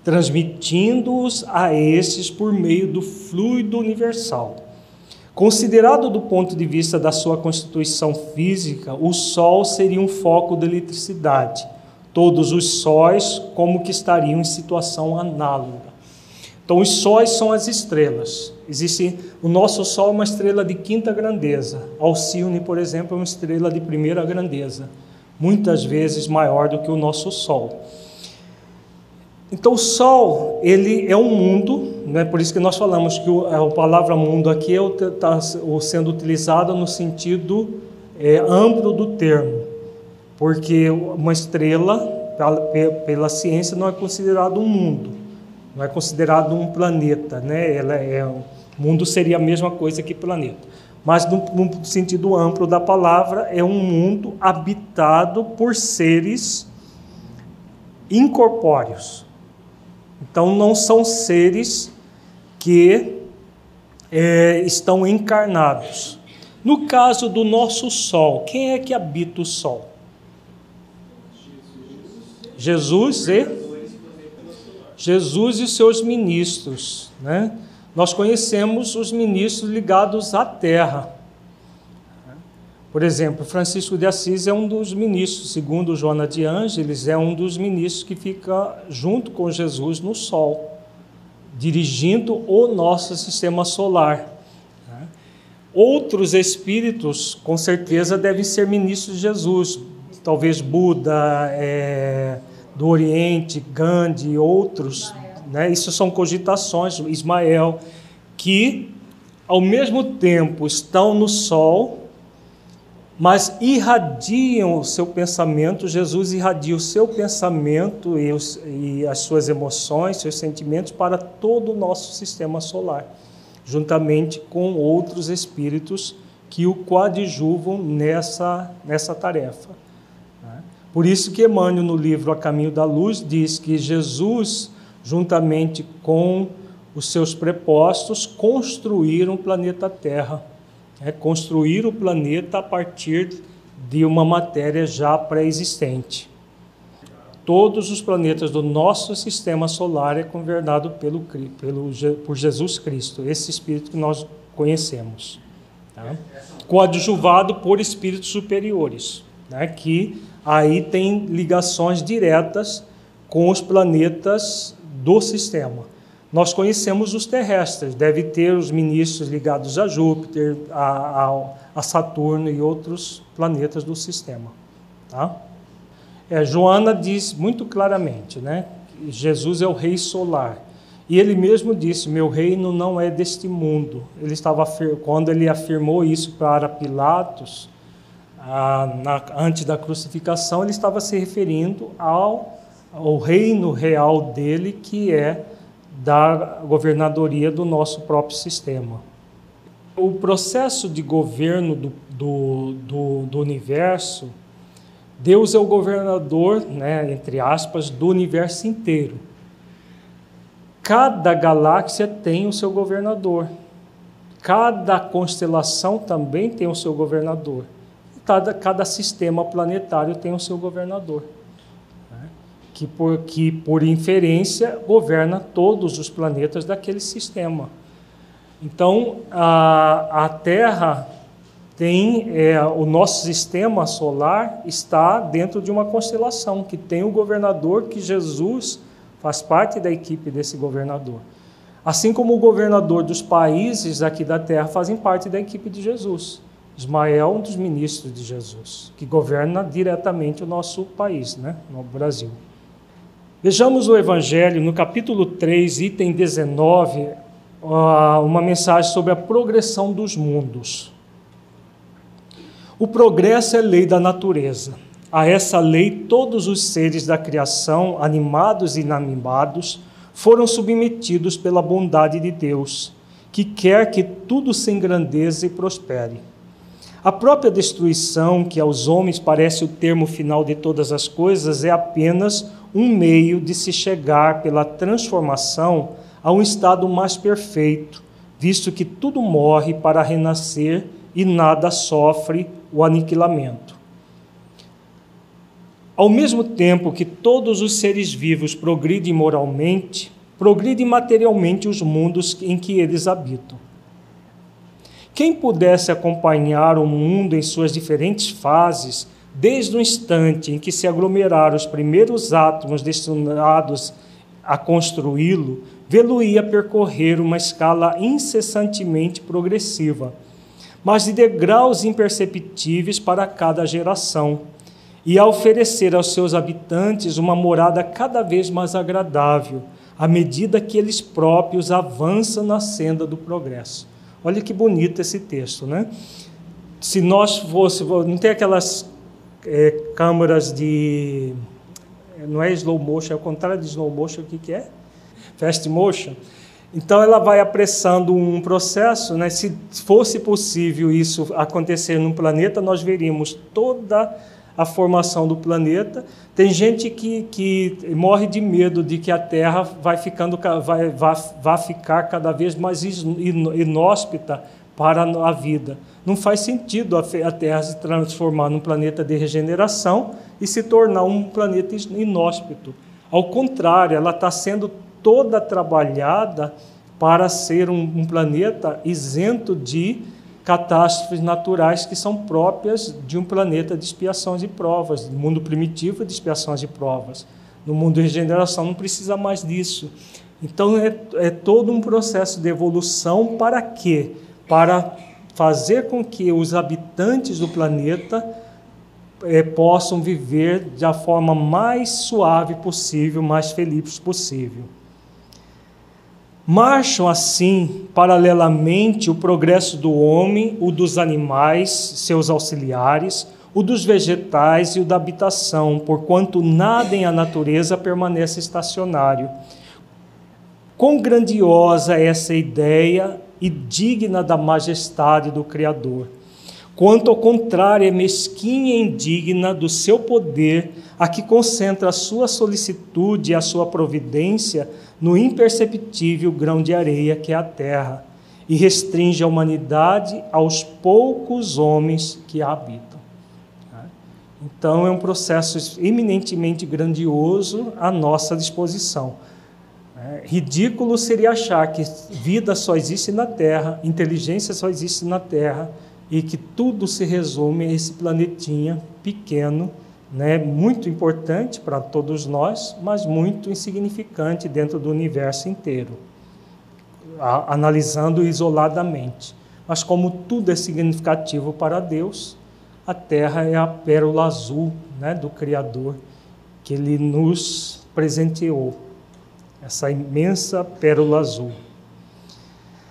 transmitindo-os 0.03 1.43
a 1.49 1.73
esses 1.73 2.29
por 2.29 2.53
meio 2.53 2.87
do 2.87 3.01
fluido 3.01 3.77
universal. 3.77 4.55
Considerado 5.35 6.09
do 6.09 6.21
ponto 6.21 6.55
de 6.55 6.65
vista 6.65 6.97
da 6.97 7.11
sua 7.11 7.37
constituição 7.37 8.13
física, 8.13 8.93
o 8.93 9.11
Sol 9.13 9.65
seria 9.65 9.99
um 9.99 10.07
foco 10.07 10.55
de 10.55 10.65
eletricidade. 10.65 11.67
Todos 12.17 12.51
os 12.51 12.81
sóis 12.81 13.39
como 13.53 13.83
que 13.83 13.91
estariam 13.91 14.41
em 14.41 14.43
situação 14.43 15.19
análoga. 15.19 15.93
Então, 16.65 16.79
os 16.79 16.89
sóis 16.89 17.29
são 17.29 17.51
as 17.51 17.67
estrelas. 17.67 18.51
Existe 18.67 19.19
o 19.39 19.47
nosso 19.47 19.85
Sol 19.85 20.07
é 20.07 20.11
uma 20.13 20.23
estrela 20.23 20.65
de 20.65 20.73
quinta 20.73 21.13
grandeza. 21.13 21.79
Alcione, 21.99 22.59
por 22.59 22.79
exemplo, 22.79 23.15
é 23.15 23.19
uma 23.19 23.23
estrela 23.23 23.69
de 23.69 23.79
primeira 23.79 24.25
grandeza, 24.25 24.89
muitas 25.39 25.85
vezes 25.85 26.27
maior 26.27 26.67
do 26.67 26.79
que 26.79 26.89
o 26.89 26.95
nosso 26.95 27.31
Sol. 27.31 27.83
Então 29.51 29.73
o 29.73 29.77
Sol, 29.77 30.59
ele 30.63 31.05
é 31.07 31.15
um 31.15 31.29
mundo, 31.29 32.01
né? 32.07 32.25
por 32.25 32.41
isso 32.41 32.51
que 32.51 32.59
nós 32.59 32.77
falamos 32.77 33.19
que 33.19 33.29
a 33.29 33.63
palavra 33.67 34.15
mundo 34.15 34.49
aqui 34.49 34.73
está 34.73 35.39
sendo 35.39 36.09
utilizada 36.09 36.73
no 36.73 36.87
sentido 36.87 37.79
é, 38.19 38.39
amplo 38.39 38.91
do 38.91 39.15
termo, 39.17 39.66
porque 40.37 40.89
uma 40.89 41.33
estrela, 41.33 41.97
pela, 43.05 43.29
ciência, 43.29 43.75
não 43.75 43.87
é 43.87 43.91
considerado 43.91 44.59
um 44.59 44.67
mundo, 44.67 45.11
não 45.75 45.83
é 45.83 45.87
considerado 45.87 46.53
um 46.53 46.67
planeta, 46.67 47.39
né? 47.39 47.75
Ela 47.75 47.95
é, 47.95 48.25
o 48.25 48.43
mundo 48.77 49.05
seria 49.05 49.37
a 49.37 49.39
mesma 49.39 49.71
coisa 49.71 50.03
que 50.03 50.13
planeta. 50.13 50.67
Mas 51.03 51.29
no, 51.29 51.37
no 51.53 51.85
sentido 51.85 52.35
amplo 52.35 52.67
da 52.67 52.79
palavra, 52.79 53.49
é 53.51 53.63
um 53.63 53.79
mundo 53.79 54.35
habitado 54.39 55.43
por 55.43 55.75
seres 55.75 56.67
incorpóreos, 58.09 59.27
então, 60.21 60.55
não 60.55 60.73
são 60.73 61.05
seres 61.05 61.91
que 62.59 63.21
é, 64.11 64.61
estão 64.61 65.05
encarnados. 65.05 66.19
No 66.63 66.87
caso 66.87 67.29
do 67.29 67.43
nosso 67.43 67.89
Sol, 67.89 68.41
quem 68.41 68.71
é 68.71 68.79
que 68.79 68.93
habita 68.93 69.41
o 69.41 69.45
Sol? 69.45 69.86
Jesus 72.57 73.27
e 73.27 73.67
Jesus 74.97 75.59
e 75.59 75.67
seus 75.67 76.01
ministros, 76.01 77.11
né? 77.21 77.55
nós 77.95 78.13
conhecemos 78.13 78.95
os 78.95 79.11
ministros 79.11 79.69
ligados 79.69 80.33
à 80.33 80.43
terra. 80.43 81.15
Por 82.91 83.03
exemplo, 83.03 83.45
Francisco 83.45 83.95
de 83.95 84.07
Assis 84.07 84.47
é 84.47 84.53
um 84.53 84.67
dos 84.67 84.93
ministros, 84.93 85.51
segundo 85.51 85.95
Joana 85.95 86.27
de 86.27 86.45
Ângeles, 86.45 87.07
é 87.07 87.15
um 87.15 87.35
dos 87.35 87.57
ministros 87.57 88.03
que 88.03 88.15
fica 88.15 88.83
junto 88.89 89.29
com 89.29 89.51
Jesus 89.51 89.99
no 89.99 90.15
Sol, 90.15 90.79
dirigindo 91.59 92.43
o 92.47 92.67
nosso 92.67 93.15
sistema 93.15 93.63
solar. 93.63 94.33
Outros 95.73 96.33
espíritos, 96.33 97.35
com 97.35 97.55
certeza, 97.55 98.17
devem 98.17 98.43
ser 98.43 98.65
ministros 98.65 99.17
de 99.17 99.21
Jesus, 99.21 99.79
talvez 100.23 100.59
Buda, 100.59 101.49
é, 101.51 102.39
do 102.77 102.87
Oriente, 102.87 103.59
Gandhi, 103.73 104.37
outros. 104.37 105.13
Né? 105.51 105.71
Isso 105.71 105.91
são 105.91 106.11
cogitações, 106.11 106.99
Ismael, 106.99 107.79
que 108.37 108.93
ao 109.47 109.59
mesmo 109.59 110.03
tempo 110.15 110.67
estão 110.67 111.13
no 111.13 111.27
Sol 111.27 112.07
mas 113.19 113.57
irradiam 113.59 114.79
o 114.79 114.83
seu 114.83 115.07
pensamento, 115.07 115.87
Jesus 115.87 116.33
irradia 116.33 116.75
o 116.75 116.79
seu 116.79 117.07
pensamento 117.07 118.17
e, 118.17 118.31
os, 118.31 118.59
e, 118.63 119.07
as 119.07 119.19
suas 119.19 119.49
emoções, 119.49 120.17
seus 120.17 120.37
sentimentos 120.37 120.91
para 120.91 121.17
todo 121.17 121.71
o 121.71 121.75
nosso 121.75 122.13
sistema 122.13 122.61
solar, 122.61 123.07
juntamente 123.65 124.39
com 124.51 124.75
outros 124.75 125.29
espíritos 125.29 126.15
que 126.47 126.67
o 126.67 126.75
coadjuvam 126.75 127.79
nessa, 127.79 128.71
nessa 128.85 129.15
tarefa. 129.15 129.69
Por 130.97 131.05
isso 131.05 131.29
que 131.29 131.45
Emmanuel, 131.45 131.83
no 131.83 131.95
livro 131.95 132.31
A 132.31 132.35
Caminho 132.35 132.71
da 132.71 132.83
Luz, 132.83 133.23
diz 133.23 133.59
que 133.59 133.77
Jesus, 133.77 134.71
juntamente 135.03 135.85
com 136.01 136.47
os 136.95 137.11
seus 137.11 137.35
prepostos, 137.35 138.25
construíram 138.25 139.35
o 139.35 139.37
planeta 139.37 139.87
Terra 139.91 140.43
é 140.99 141.11
construir 141.11 141.85
o 141.85 141.93
planeta 141.93 142.57
a 142.57 142.63
partir 142.63 143.43
de 143.87 144.03
uma 144.03 144.25
matéria 144.25 144.87
já 144.87 145.15
pré-existente. 145.15 146.27
Todos 147.45 147.91
os 147.91 148.01
planetas 148.01 148.49
do 148.49 148.63
nosso 148.63 149.15
sistema 149.15 149.67
solar 149.67 150.17
é 150.17 150.23
governado 150.23 150.89
pelo, 150.99 151.19
pelo, 151.61 151.91
por 152.25 152.35
Jesus 152.35 152.79
Cristo, 152.79 153.21
esse 153.23 153.51
Espírito 153.51 153.91
que 153.91 153.97
nós 153.97 154.25
conhecemos. 154.55 155.39
Tá? 155.93 156.15
Coadjuvado 156.67 157.53
por 157.53 157.79
espíritos 157.79 158.29
superiores, 158.29 159.23
né? 159.47 159.67
que 159.67 160.19
aí 160.47 160.81
tem 160.81 161.25
ligações 161.25 162.01
diretas 162.01 162.81
com 163.27 163.49
os 163.49 163.59
planetas 163.59 164.73
do 165.03 165.19
sistema. 165.19 165.83
Nós 166.31 166.53
conhecemos 166.53 167.13
os 167.13 167.25
terrestres, 167.25 167.93
deve 167.93 168.23
ter 168.23 168.53
os 168.53 168.71
ministros 168.71 169.27
ligados 169.27 169.77
a 169.77 169.89
Júpiter, 169.89 170.55
a, 170.71 171.25
a, 171.25 171.53
a 171.75 171.81
Saturno 171.81 172.49
e 172.49 172.61
outros 172.61 173.21
planetas 173.35 173.83
do 173.83 173.93
sistema. 173.93 174.49
Tá? 175.09 175.35
É, 176.29 176.45
Joana 176.45 176.95
diz 176.95 177.33
muito 177.33 177.65
claramente, 177.65 178.39
né? 178.39 178.67
Jesus 179.09 179.61
é 179.61 179.67
o 179.67 179.73
rei 179.73 179.97
solar. 179.97 180.65
E 181.09 181.19
ele 181.19 181.35
mesmo 181.35 181.75
disse: 181.75 182.09
Meu 182.09 182.29
reino 182.29 182.71
não 182.71 182.99
é 182.99 183.09
deste 183.09 183.47
mundo. 183.49 184.03
Ele 184.21 184.33
estava 184.33 184.65
quando 185.03 185.29
ele 185.29 185.47
afirmou 185.49 186.03
isso 186.05 186.31
para 186.33 186.69
Pilatos, 186.69 187.69
ah, 188.49 188.89
na, 189.03 189.21
antes 189.35 189.65
da 189.65 189.77
crucificação, 189.77 190.61
ele 190.61 190.71
estava 190.71 191.01
se 191.01 191.19
referindo 191.19 191.91
ao, 191.99 192.59
ao 192.93 193.17
reino 193.17 193.73
real 193.73 194.31
dele, 194.31 194.71
que 194.71 195.13
é 195.13 195.45
da 195.97 196.61
governadoria 196.65 197.51
do 197.51 197.65
nosso 197.65 198.01
próprio 198.01 198.37
sistema. 198.37 199.01
O 199.97 200.13
processo 200.13 200.87
de 200.87 201.01
governo 201.01 201.75
do, 201.75 201.91
do, 202.09 202.73
do, 202.83 203.25
do 203.25 203.39
universo, 203.39 204.29
Deus 205.19 205.53
é 205.53 205.59
o 205.59 205.65
governador, 205.65 206.61
né, 206.61 207.11
entre 207.11 207.41
aspas, 207.41 207.89
do 207.89 208.07
universo 208.07 208.65
inteiro. 208.65 209.15
Cada 210.81 211.33
galáxia 211.33 212.07
tem 212.07 212.47
o 212.47 212.53
seu 212.53 212.71
governador. 212.71 213.49
Cada 214.41 215.01
constelação 215.01 215.97
também 215.97 216.49
tem 216.49 216.65
o 216.65 216.75
seu 216.75 216.93
governador. 216.93 217.65
Cada, 218.27 218.53
cada 218.53 218.85
sistema 218.85 219.43
planetário 219.43 220.15
tem 220.15 220.33
o 220.33 220.39
seu 220.39 220.57
governador 220.57 221.23
que 222.77 222.85
por, 222.85 223.17
que 223.23 223.51
por 223.51 223.81
inferência 223.81 224.79
governa 224.85 225.39
todos 225.39 225.97
os 225.97 226.11
planetas 226.11 226.63
daquele 226.63 226.99
sistema. 226.99 227.71
Então, 228.61 229.21
a, 229.31 230.25
a 230.25 230.29
Terra 230.29 231.09
tem 231.75 232.37
é, 232.37 232.63
o 232.63 232.85
nosso 232.85 233.25
sistema 233.25 233.87
solar 233.87 234.61
está 234.63 235.19
dentro 235.19 235.59
de 235.59 235.71
uma 235.71 235.85
constelação 235.85 236.63
que 236.63 236.77
tem 236.77 237.01
o 237.01 237.09
governador 237.09 237.85
que 237.85 237.99
Jesus 237.99 238.79
faz 239.23 239.41
parte 239.41 239.79
da 239.79 239.89
equipe 239.89 240.29
desse 240.29 240.55
governador. 240.55 241.21
Assim 241.83 242.13
como 242.13 242.35
o 242.35 242.37
governador 242.37 243.01
dos 243.01 243.23
países 243.23 244.03
aqui 244.03 244.23
da 244.23 244.37
Terra 244.37 244.67
fazem 244.67 244.97
parte 244.97 245.29
da 245.29 245.39
equipe 245.39 245.67
de 245.67 245.81
Jesus. 245.81 246.43
Ismael, 246.77 247.33
um 247.33 247.41
dos 247.41 247.55
ministros 247.55 248.13
de 248.13 248.23
Jesus, 248.23 248.93
que 248.95 249.05
governa 249.05 249.63
diretamente 249.63 250.43
o 250.43 250.45
nosso 250.45 250.83
país, 250.83 251.35
né, 251.35 251.55
no 251.71 251.81
Brasil. 251.81 252.29
Vejamos 253.41 253.87
o 253.87 253.97
Evangelho 253.97 254.61
no 254.61 254.71
capítulo 254.71 255.25
3, 255.25 255.81
item 255.81 256.11
19, 256.11 257.09
uma 257.61 258.41
mensagem 258.41 258.91
sobre 258.91 259.11
a 259.11 259.15
progressão 259.15 259.91
dos 259.91 260.15
mundos. 260.15 260.93
O 262.77 262.87
progresso 262.87 263.57
é 263.57 263.61
lei 263.61 263.87
da 263.87 263.99
natureza. 263.99 264.75
A 265.11 265.25
essa 265.27 265.59
lei, 265.59 265.89
todos 265.89 266.47
os 266.47 266.63
seres 266.63 267.07
da 267.07 267.17
criação, 267.17 267.97
animados 267.99 268.77
e 268.77 268.81
inanimados, 268.81 269.79
foram 270.13 270.45
submetidos 270.45 271.35
pela 271.35 271.61
bondade 271.61 272.19
de 272.19 272.29
Deus, 272.29 272.93
que 273.31 273.43
quer 273.43 273.89
que 273.89 274.03
tudo 274.03 274.53
se 274.53 274.71
engrandeza 274.71 275.45
e 275.45 275.49
prospere. 275.49 276.19
A 277.03 277.11
própria 277.11 277.51
destruição, 277.51 278.43
que 278.43 278.59
aos 278.59 278.87
homens 278.87 279.19
parece 279.19 279.63
o 279.63 279.67
termo 279.67 280.07
final 280.07 280.43
de 280.43 280.55
todas 280.55 280.91
as 280.91 281.07
coisas, 281.07 281.63
é 281.63 281.69
apenas 281.69 282.51
um 282.73 282.87
meio 282.89 283.39
de 283.39 283.53
se 283.53 283.71
chegar 283.71 284.41
pela 284.41 284.65
transformação 284.65 285.91
a 286.23 286.31
um 286.31 286.41
estado 286.41 286.89
mais 286.89 287.15
perfeito, 287.15 288.03
visto 288.39 288.71
que 288.71 288.83
tudo 288.83 289.21
morre 289.21 289.73
para 289.73 290.01
renascer 290.01 290.85
e 291.15 291.23
nada 291.23 291.71
sofre 291.71 292.47
o 292.73 292.83
aniquilamento. 292.83 293.77
Ao 295.95 296.09
mesmo 296.09 296.43
tempo 296.43 296.91
que 296.91 297.05
todos 297.05 297.61
os 297.61 297.79
seres 297.79 298.13
vivos 298.13 298.53
progridem 298.53 299.13
moralmente, 299.13 300.11
progridem 300.37 300.85
materialmente 300.85 301.67
os 301.67 301.81
mundos 301.81 302.37
em 302.41 302.57
que 302.57 302.79
eles 302.79 303.07
habitam. 303.07 303.66
Quem 305.17 305.33
pudesse 305.33 305.91
acompanhar 305.91 306.77
o 306.77 306.85
mundo 306.85 307.35
em 307.35 307.41
suas 307.41 307.71
diferentes 307.71 308.29
fases, 308.29 309.07
desde 309.33 309.75
o 309.75 309.81
instante 309.81 310.51
em 310.51 310.59
que 310.59 310.71
se 310.71 310.87
aglomeraram 310.87 311.55
os 311.55 311.65
primeiros 311.65 312.33
átomos 312.33 312.83
destinados 312.83 313.95
a 314.43 314.59
construí-lo, 314.59 315.63
vê-lo-ia 315.89 316.43
percorrer 316.43 317.19
uma 317.19 317.35
escala 317.35 317.95
incessantemente 317.99 319.19
progressiva, 319.19 320.13
mas 320.83 321.05
de 321.05 321.13
degraus 321.13 321.83
imperceptíveis 321.83 322.99
para 322.99 323.25
cada 323.25 323.65
geração, 323.65 324.41
e 325.03 325.17
a 325.17 325.25
oferecer 325.25 325.95
aos 325.95 326.13
seus 326.13 326.35
habitantes 326.35 327.17
uma 327.17 327.35
morada 327.35 327.83
cada 327.83 328.21
vez 328.21 328.51
mais 328.51 328.75
agradável, 328.75 329.63
à 329.97 330.07
medida 330.07 330.61
que 330.61 330.77
eles 330.77 331.01
próprios 331.01 331.71
avançam 331.71 332.43
na 332.43 332.59
senda 332.59 333.07
do 333.07 333.17
progresso. 333.17 333.96
Olha 334.27 334.41
que 334.41 334.51
bonito 334.51 334.99
esse 334.99 335.21
texto, 335.21 335.65
né? 335.65 335.89
Se 336.81 336.99
nós 336.99 337.37
fôssemos, 337.37 338.05
não 338.05 338.17
tem 338.17 338.29
aquelas 338.29 338.85
é, 339.45 339.71
câmeras 339.95 340.51
de. 340.51 341.33
Não 342.27 342.43
é 342.43 342.51
slow 342.51 342.77
motion, 342.77 343.13
é 343.13 343.15
o 343.15 343.19
contrário 343.19 343.57
de 343.57 343.67
slow 343.67 343.89
motion, 343.89 344.23
o 344.23 344.25
que, 344.25 344.37
que 344.37 344.51
é? 344.51 344.67
Fast 345.37 345.69
motion. 345.69 346.13
Então 346.73 347.01
ela 347.01 347.19
vai 347.19 347.39
apressando 347.39 348.13
um 348.13 348.41
processo, 348.41 349.13
né? 349.13 349.29
Se 349.29 349.57
fosse 349.85 350.19
possível 350.19 350.91
isso 350.91 351.33
acontecer 351.33 351.97
num 351.97 352.11
planeta, 352.11 352.59
nós 352.59 352.81
veríamos 352.81 353.33
toda 353.53 354.13
a 354.57 354.65
formação 354.65 355.27
do 355.27 355.35
planeta. 355.35 356.03
Tem 356.35 356.51
gente 356.51 356.89
que, 356.89 357.23
que 357.29 357.77
morre 357.95 358.25
de 358.25 358.41
medo 358.41 358.83
de 358.83 358.97
que 358.97 359.11
a 359.11 359.19
Terra 359.19 359.61
vai 359.61 359.97
ficando 359.97 360.37
vai, 360.65 360.89
vai, 360.89 361.15
vai 361.41 361.57
ficar 361.59 362.03
cada 362.03 362.31
vez 362.31 362.55
mais 362.55 362.81
inóspita 362.83 364.43
para 364.75 365.03
a 365.03 365.31
vida. 365.31 365.77
Não 366.05 366.15
faz 366.15 366.39
sentido 366.39 366.97
a 366.97 367.31
Terra 367.31 367.61
se 367.61 367.77
transformar 367.77 368.49
num 368.49 368.59
planeta 368.59 369.03
de 369.03 369.15
regeneração 369.15 370.11
e 370.41 370.47
se 370.47 370.63
tornar 370.63 371.03
um 371.03 371.23
planeta 371.23 371.75
inóspito. 371.75 372.73
Ao 373.11 373.25
contrário, 373.25 373.95
ela 373.95 374.11
está 374.11 374.29
sendo 374.31 374.69
toda 375.01 375.39
trabalhada 375.39 376.53
para 376.99 377.29
ser 377.29 377.69
um, 377.69 377.81
um 377.81 378.05
planeta 378.05 378.79
isento 378.83 379.55
de 379.55 380.01
catástrofes 380.47 381.19
naturais 381.19 381.85
que 381.85 381.93
são 381.93 382.15
próprias 382.15 382.95
de 383.05 383.17
um 383.17 383.23
planeta 383.25 383.75
de 383.75 383.83
expiações 383.83 384.41
e 384.41 384.47
provas, 384.47 385.03
do 385.03 385.19
mundo 385.19 385.41
primitivo 385.41 386.05
de 386.05 386.13
expiações 386.13 386.63
e 386.63 386.67
provas. 386.67 387.27
No 387.65 387.73
mundo 387.73 387.95
de 387.95 388.03
regeneração 388.03 388.63
não 388.63 388.73
precisa 388.73 389.17
mais 389.17 389.43
disso. 389.43 389.91
Então 390.41 390.77
é, 390.77 390.95
é 391.15 391.29
todo 391.29 391.69
um 391.69 391.81
processo 391.81 392.39
de 392.39 392.47
evolução 392.47 393.35
para 393.35 393.61
quê? 393.61 394.11
Para 394.47 394.95
fazer 395.35 395.89
com 395.89 396.01
que 396.01 396.31
os 396.31 396.53
habitantes 396.53 397.39
do 397.39 397.49
planeta 397.49 398.25
é, 399.25 399.43
possam 399.43 400.01
viver 400.01 400.63
da 400.79 400.93
forma 400.93 401.35
mais 401.35 401.89
suave 401.89 402.55
possível, 402.55 403.21
mais 403.21 403.51
feliz 403.51 403.99
possível. 403.99 404.63
Marcham 406.49 407.09
assim, 407.09 407.87
paralelamente, 407.93 409.11
o 409.11 409.15
progresso 409.15 409.75
do 409.75 409.91
homem, 409.91 410.57
o 410.61 410.71
dos 410.71 410.97
animais, 410.97 411.69
seus 411.69 412.29
auxiliares, 412.29 413.27
o 413.53 413.61
dos 413.61 413.83
vegetais 413.83 414.77
e 414.77 414.79
o 414.79 414.85
da 414.85 414.95
habitação, 414.95 415.77
porquanto 415.77 416.41
nada 416.41 416.95
em 416.95 417.03
a 417.03 417.11
natureza 417.11 417.75
permanece 417.75 418.39
estacionário. 418.39 419.29
Quão 420.77 421.01
grandiosa 421.01 421.95
é 421.95 422.05
essa 422.05 422.33
ideia 422.33 423.19
e 423.41 423.49
digna 423.49 424.23
da 424.23 424.37
majestade 424.37 425.31
do 425.31 425.43
Criador! 425.43 426.07
Quanto 426.77 427.09
ao 427.09 427.17
contrário, 427.17 427.85
é 427.85 427.91
mesquinha 427.91 428.75
e 428.75 428.81
indigna 428.83 429.53
do 429.53 429.67
seu 429.67 429.99
poder, 429.99 430.71
a 430.97 431.07
que 431.07 431.21
concentra 431.21 431.89
a 431.89 431.91
sua 431.91 432.27
solicitude 432.27 433.31
e 433.31 433.35
a 433.35 433.41
sua 433.41 433.65
providência 433.67 434.69
no 434.99 435.17
imperceptível 435.17 436.31
grão 436.31 436.61
de 436.61 436.73
areia 436.73 437.15
que 437.15 437.31
é 437.31 437.35
a 437.35 437.43
terra, 437.43 438.03
e 438.49 438.55
restringe 438.55 439.23
a 439.23 439.27
humanidade 439.27 440.23
aos 440.31 440.63
poucos 440.63 441.57
homens 441.57 442.17
que 442.27 442.41
a 442.41 442.51
habitam. 442.51 442.97
Então 444.41 444.87
é 444.87 444.91
um 444.91 444.97
processo 444.97 445.79
eminentemente 445.81 446.65
grandioso 446.65 447.73
à 447.77 447.91
nossa 447.91 448.35
disposição. 448.35 449.15
Ridículo 450.23 450.97
seria 450.97 451.31
achar 451.31 451.67
que 451.73 451.83
vida 452.11 452.55
só 452.55 452.75
existe 452.75 453.11
na 453.11 453.25
Terra, 453.25 453.79
inteligência 453.83 454.53
só 454.53 454.69
existe 454.69 455.03
na 455.03 455.19
Terra 455.19 455.69
e 456.09 456.21
que 456.21 456.37
tudo 456.37 456.87
se 456.87 457.03
resume 457.03 457.65
a 457.65 457.71
esse 457.73 457.93
planetinha 457.93 458.81
pequeno 459.03 459.71
né, 460.11 460.37
muito 460.37 460.87
importante 460.87 461.59
para 461.59 461.79
todos 461.79 462.25
nós, 462.25 462.75
mas 462.81 463.05
muito 463.05 463.49
insignificante 463.49 464.47
dentro 464.47 464.79
do 464.79 464.89
universo 464.89 465.49
inteiro, 465.49 465.91
a, 467.19 467.53
analisando 467.53 468.23
isoladamente. 468.23 469.35
Mas 469.67 469.83
como 469.83 470.11
tudo 470.27 470.51
é 470.51 470.55
significativo 470.55 471.51
para 471.51 471.79
Deus, 471.79 472.37
a 472.85 472.93
Terra 472.93 473.43
é 473.43 473.55
a 473.55 473.67
pérola 473.67 474.25
azul 474.25 474.71
né, 474.99 475.13
do 475.13 475.29
Criador 475.29 475.95
que 476.63 476.73
Ele 476.73 476.97
nos 476.97 477.85
presenteou, 477.93 478.77
essa 479.61 479.91
imensa 479.91 480.63
pérola 480.63 481.19
azul. 481.19 481.51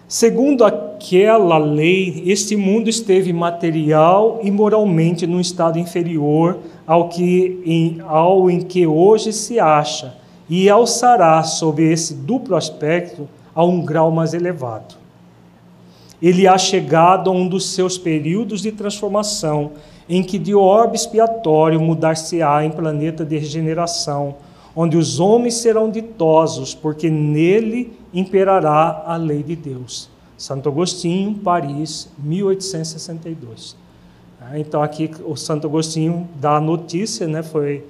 Segundo 0.08 0.64
aquela 0.64 1.58
lei, 1.58 2.22
este 2.26 2.56
mundo 2.56 2.88
esteve 2.88 3.32
material 3.32 4.40
e 4.42 4.50
moralmente 4.50 5.26
num 5.26 5.40
estado 5.40 5.78
inferior 5.78 6.58
ao, 6.86 7.08
que, 7.08 7.60
em, 7.64 8.00
ao 8.06 8.50
em 8.50 8.60
que 8.60 8.86
hoje 8.86 9.32
se 9.32 9.58
acha, 9.58 10.14
e 10.48 10.70
alçará 10.70 11.42
sob 11.42 11.82
esse 11.82 12.14
duplo 12.14 12.54
aspecto 12.54 13.28
a 13.54 13.64
um 13.64 13.84
grau 13.84 14.10
mais 14.10 14.32
elevado. 14.32 14.94
Ele 16.22 16.46
há 16.46 16.56
chegado 16.56 17.28
a 17.28 17.32
um 17.32 17.48
dos 17.48 17.70
seus 17.70 17.98
períodos 17.98 18.62
de 18.62 18.72
transformação, 18.72 19.72
em 20.08 20.22
que 20.22 20.38
de 20.38 20.54
orbe 20.54 20.96
expiatório 20.96 21.80
mudar-se-á 21.80 22.64
em 22.64 22.70
planeta 22.70 23.24
de 23.24 23.36
regeneração, 23.36 24.36
onde 24.74 24.96
os 24.96 25.18
homens 25.18 25.54
serão 25.54 25.90
ditosos, 25.90 26.74
porque 26.74 27.10
nele 27.10 27.92
imperará 28.14 29.02
a 29.06 29.16
lei 29.16 29.42
de 29.42 29.56
Deus. 29.56 30.08
Santo 30.36 30.68
Agostinho, 30.68 31.34
Paris, 31.34 32.08
1862. 32.18 33.85
Ah, 34.48 34.58
então 34.58 34.80
aqui 34.80 35.10
o 35.24 35.34
Santo 35.34 35.66
Agostinho 35.66 36.28
dá 36.36 36.56
a 36.56 36.60
notícia, 36.60 37.26
né, 37.26 37.42
foi 37.42 37.84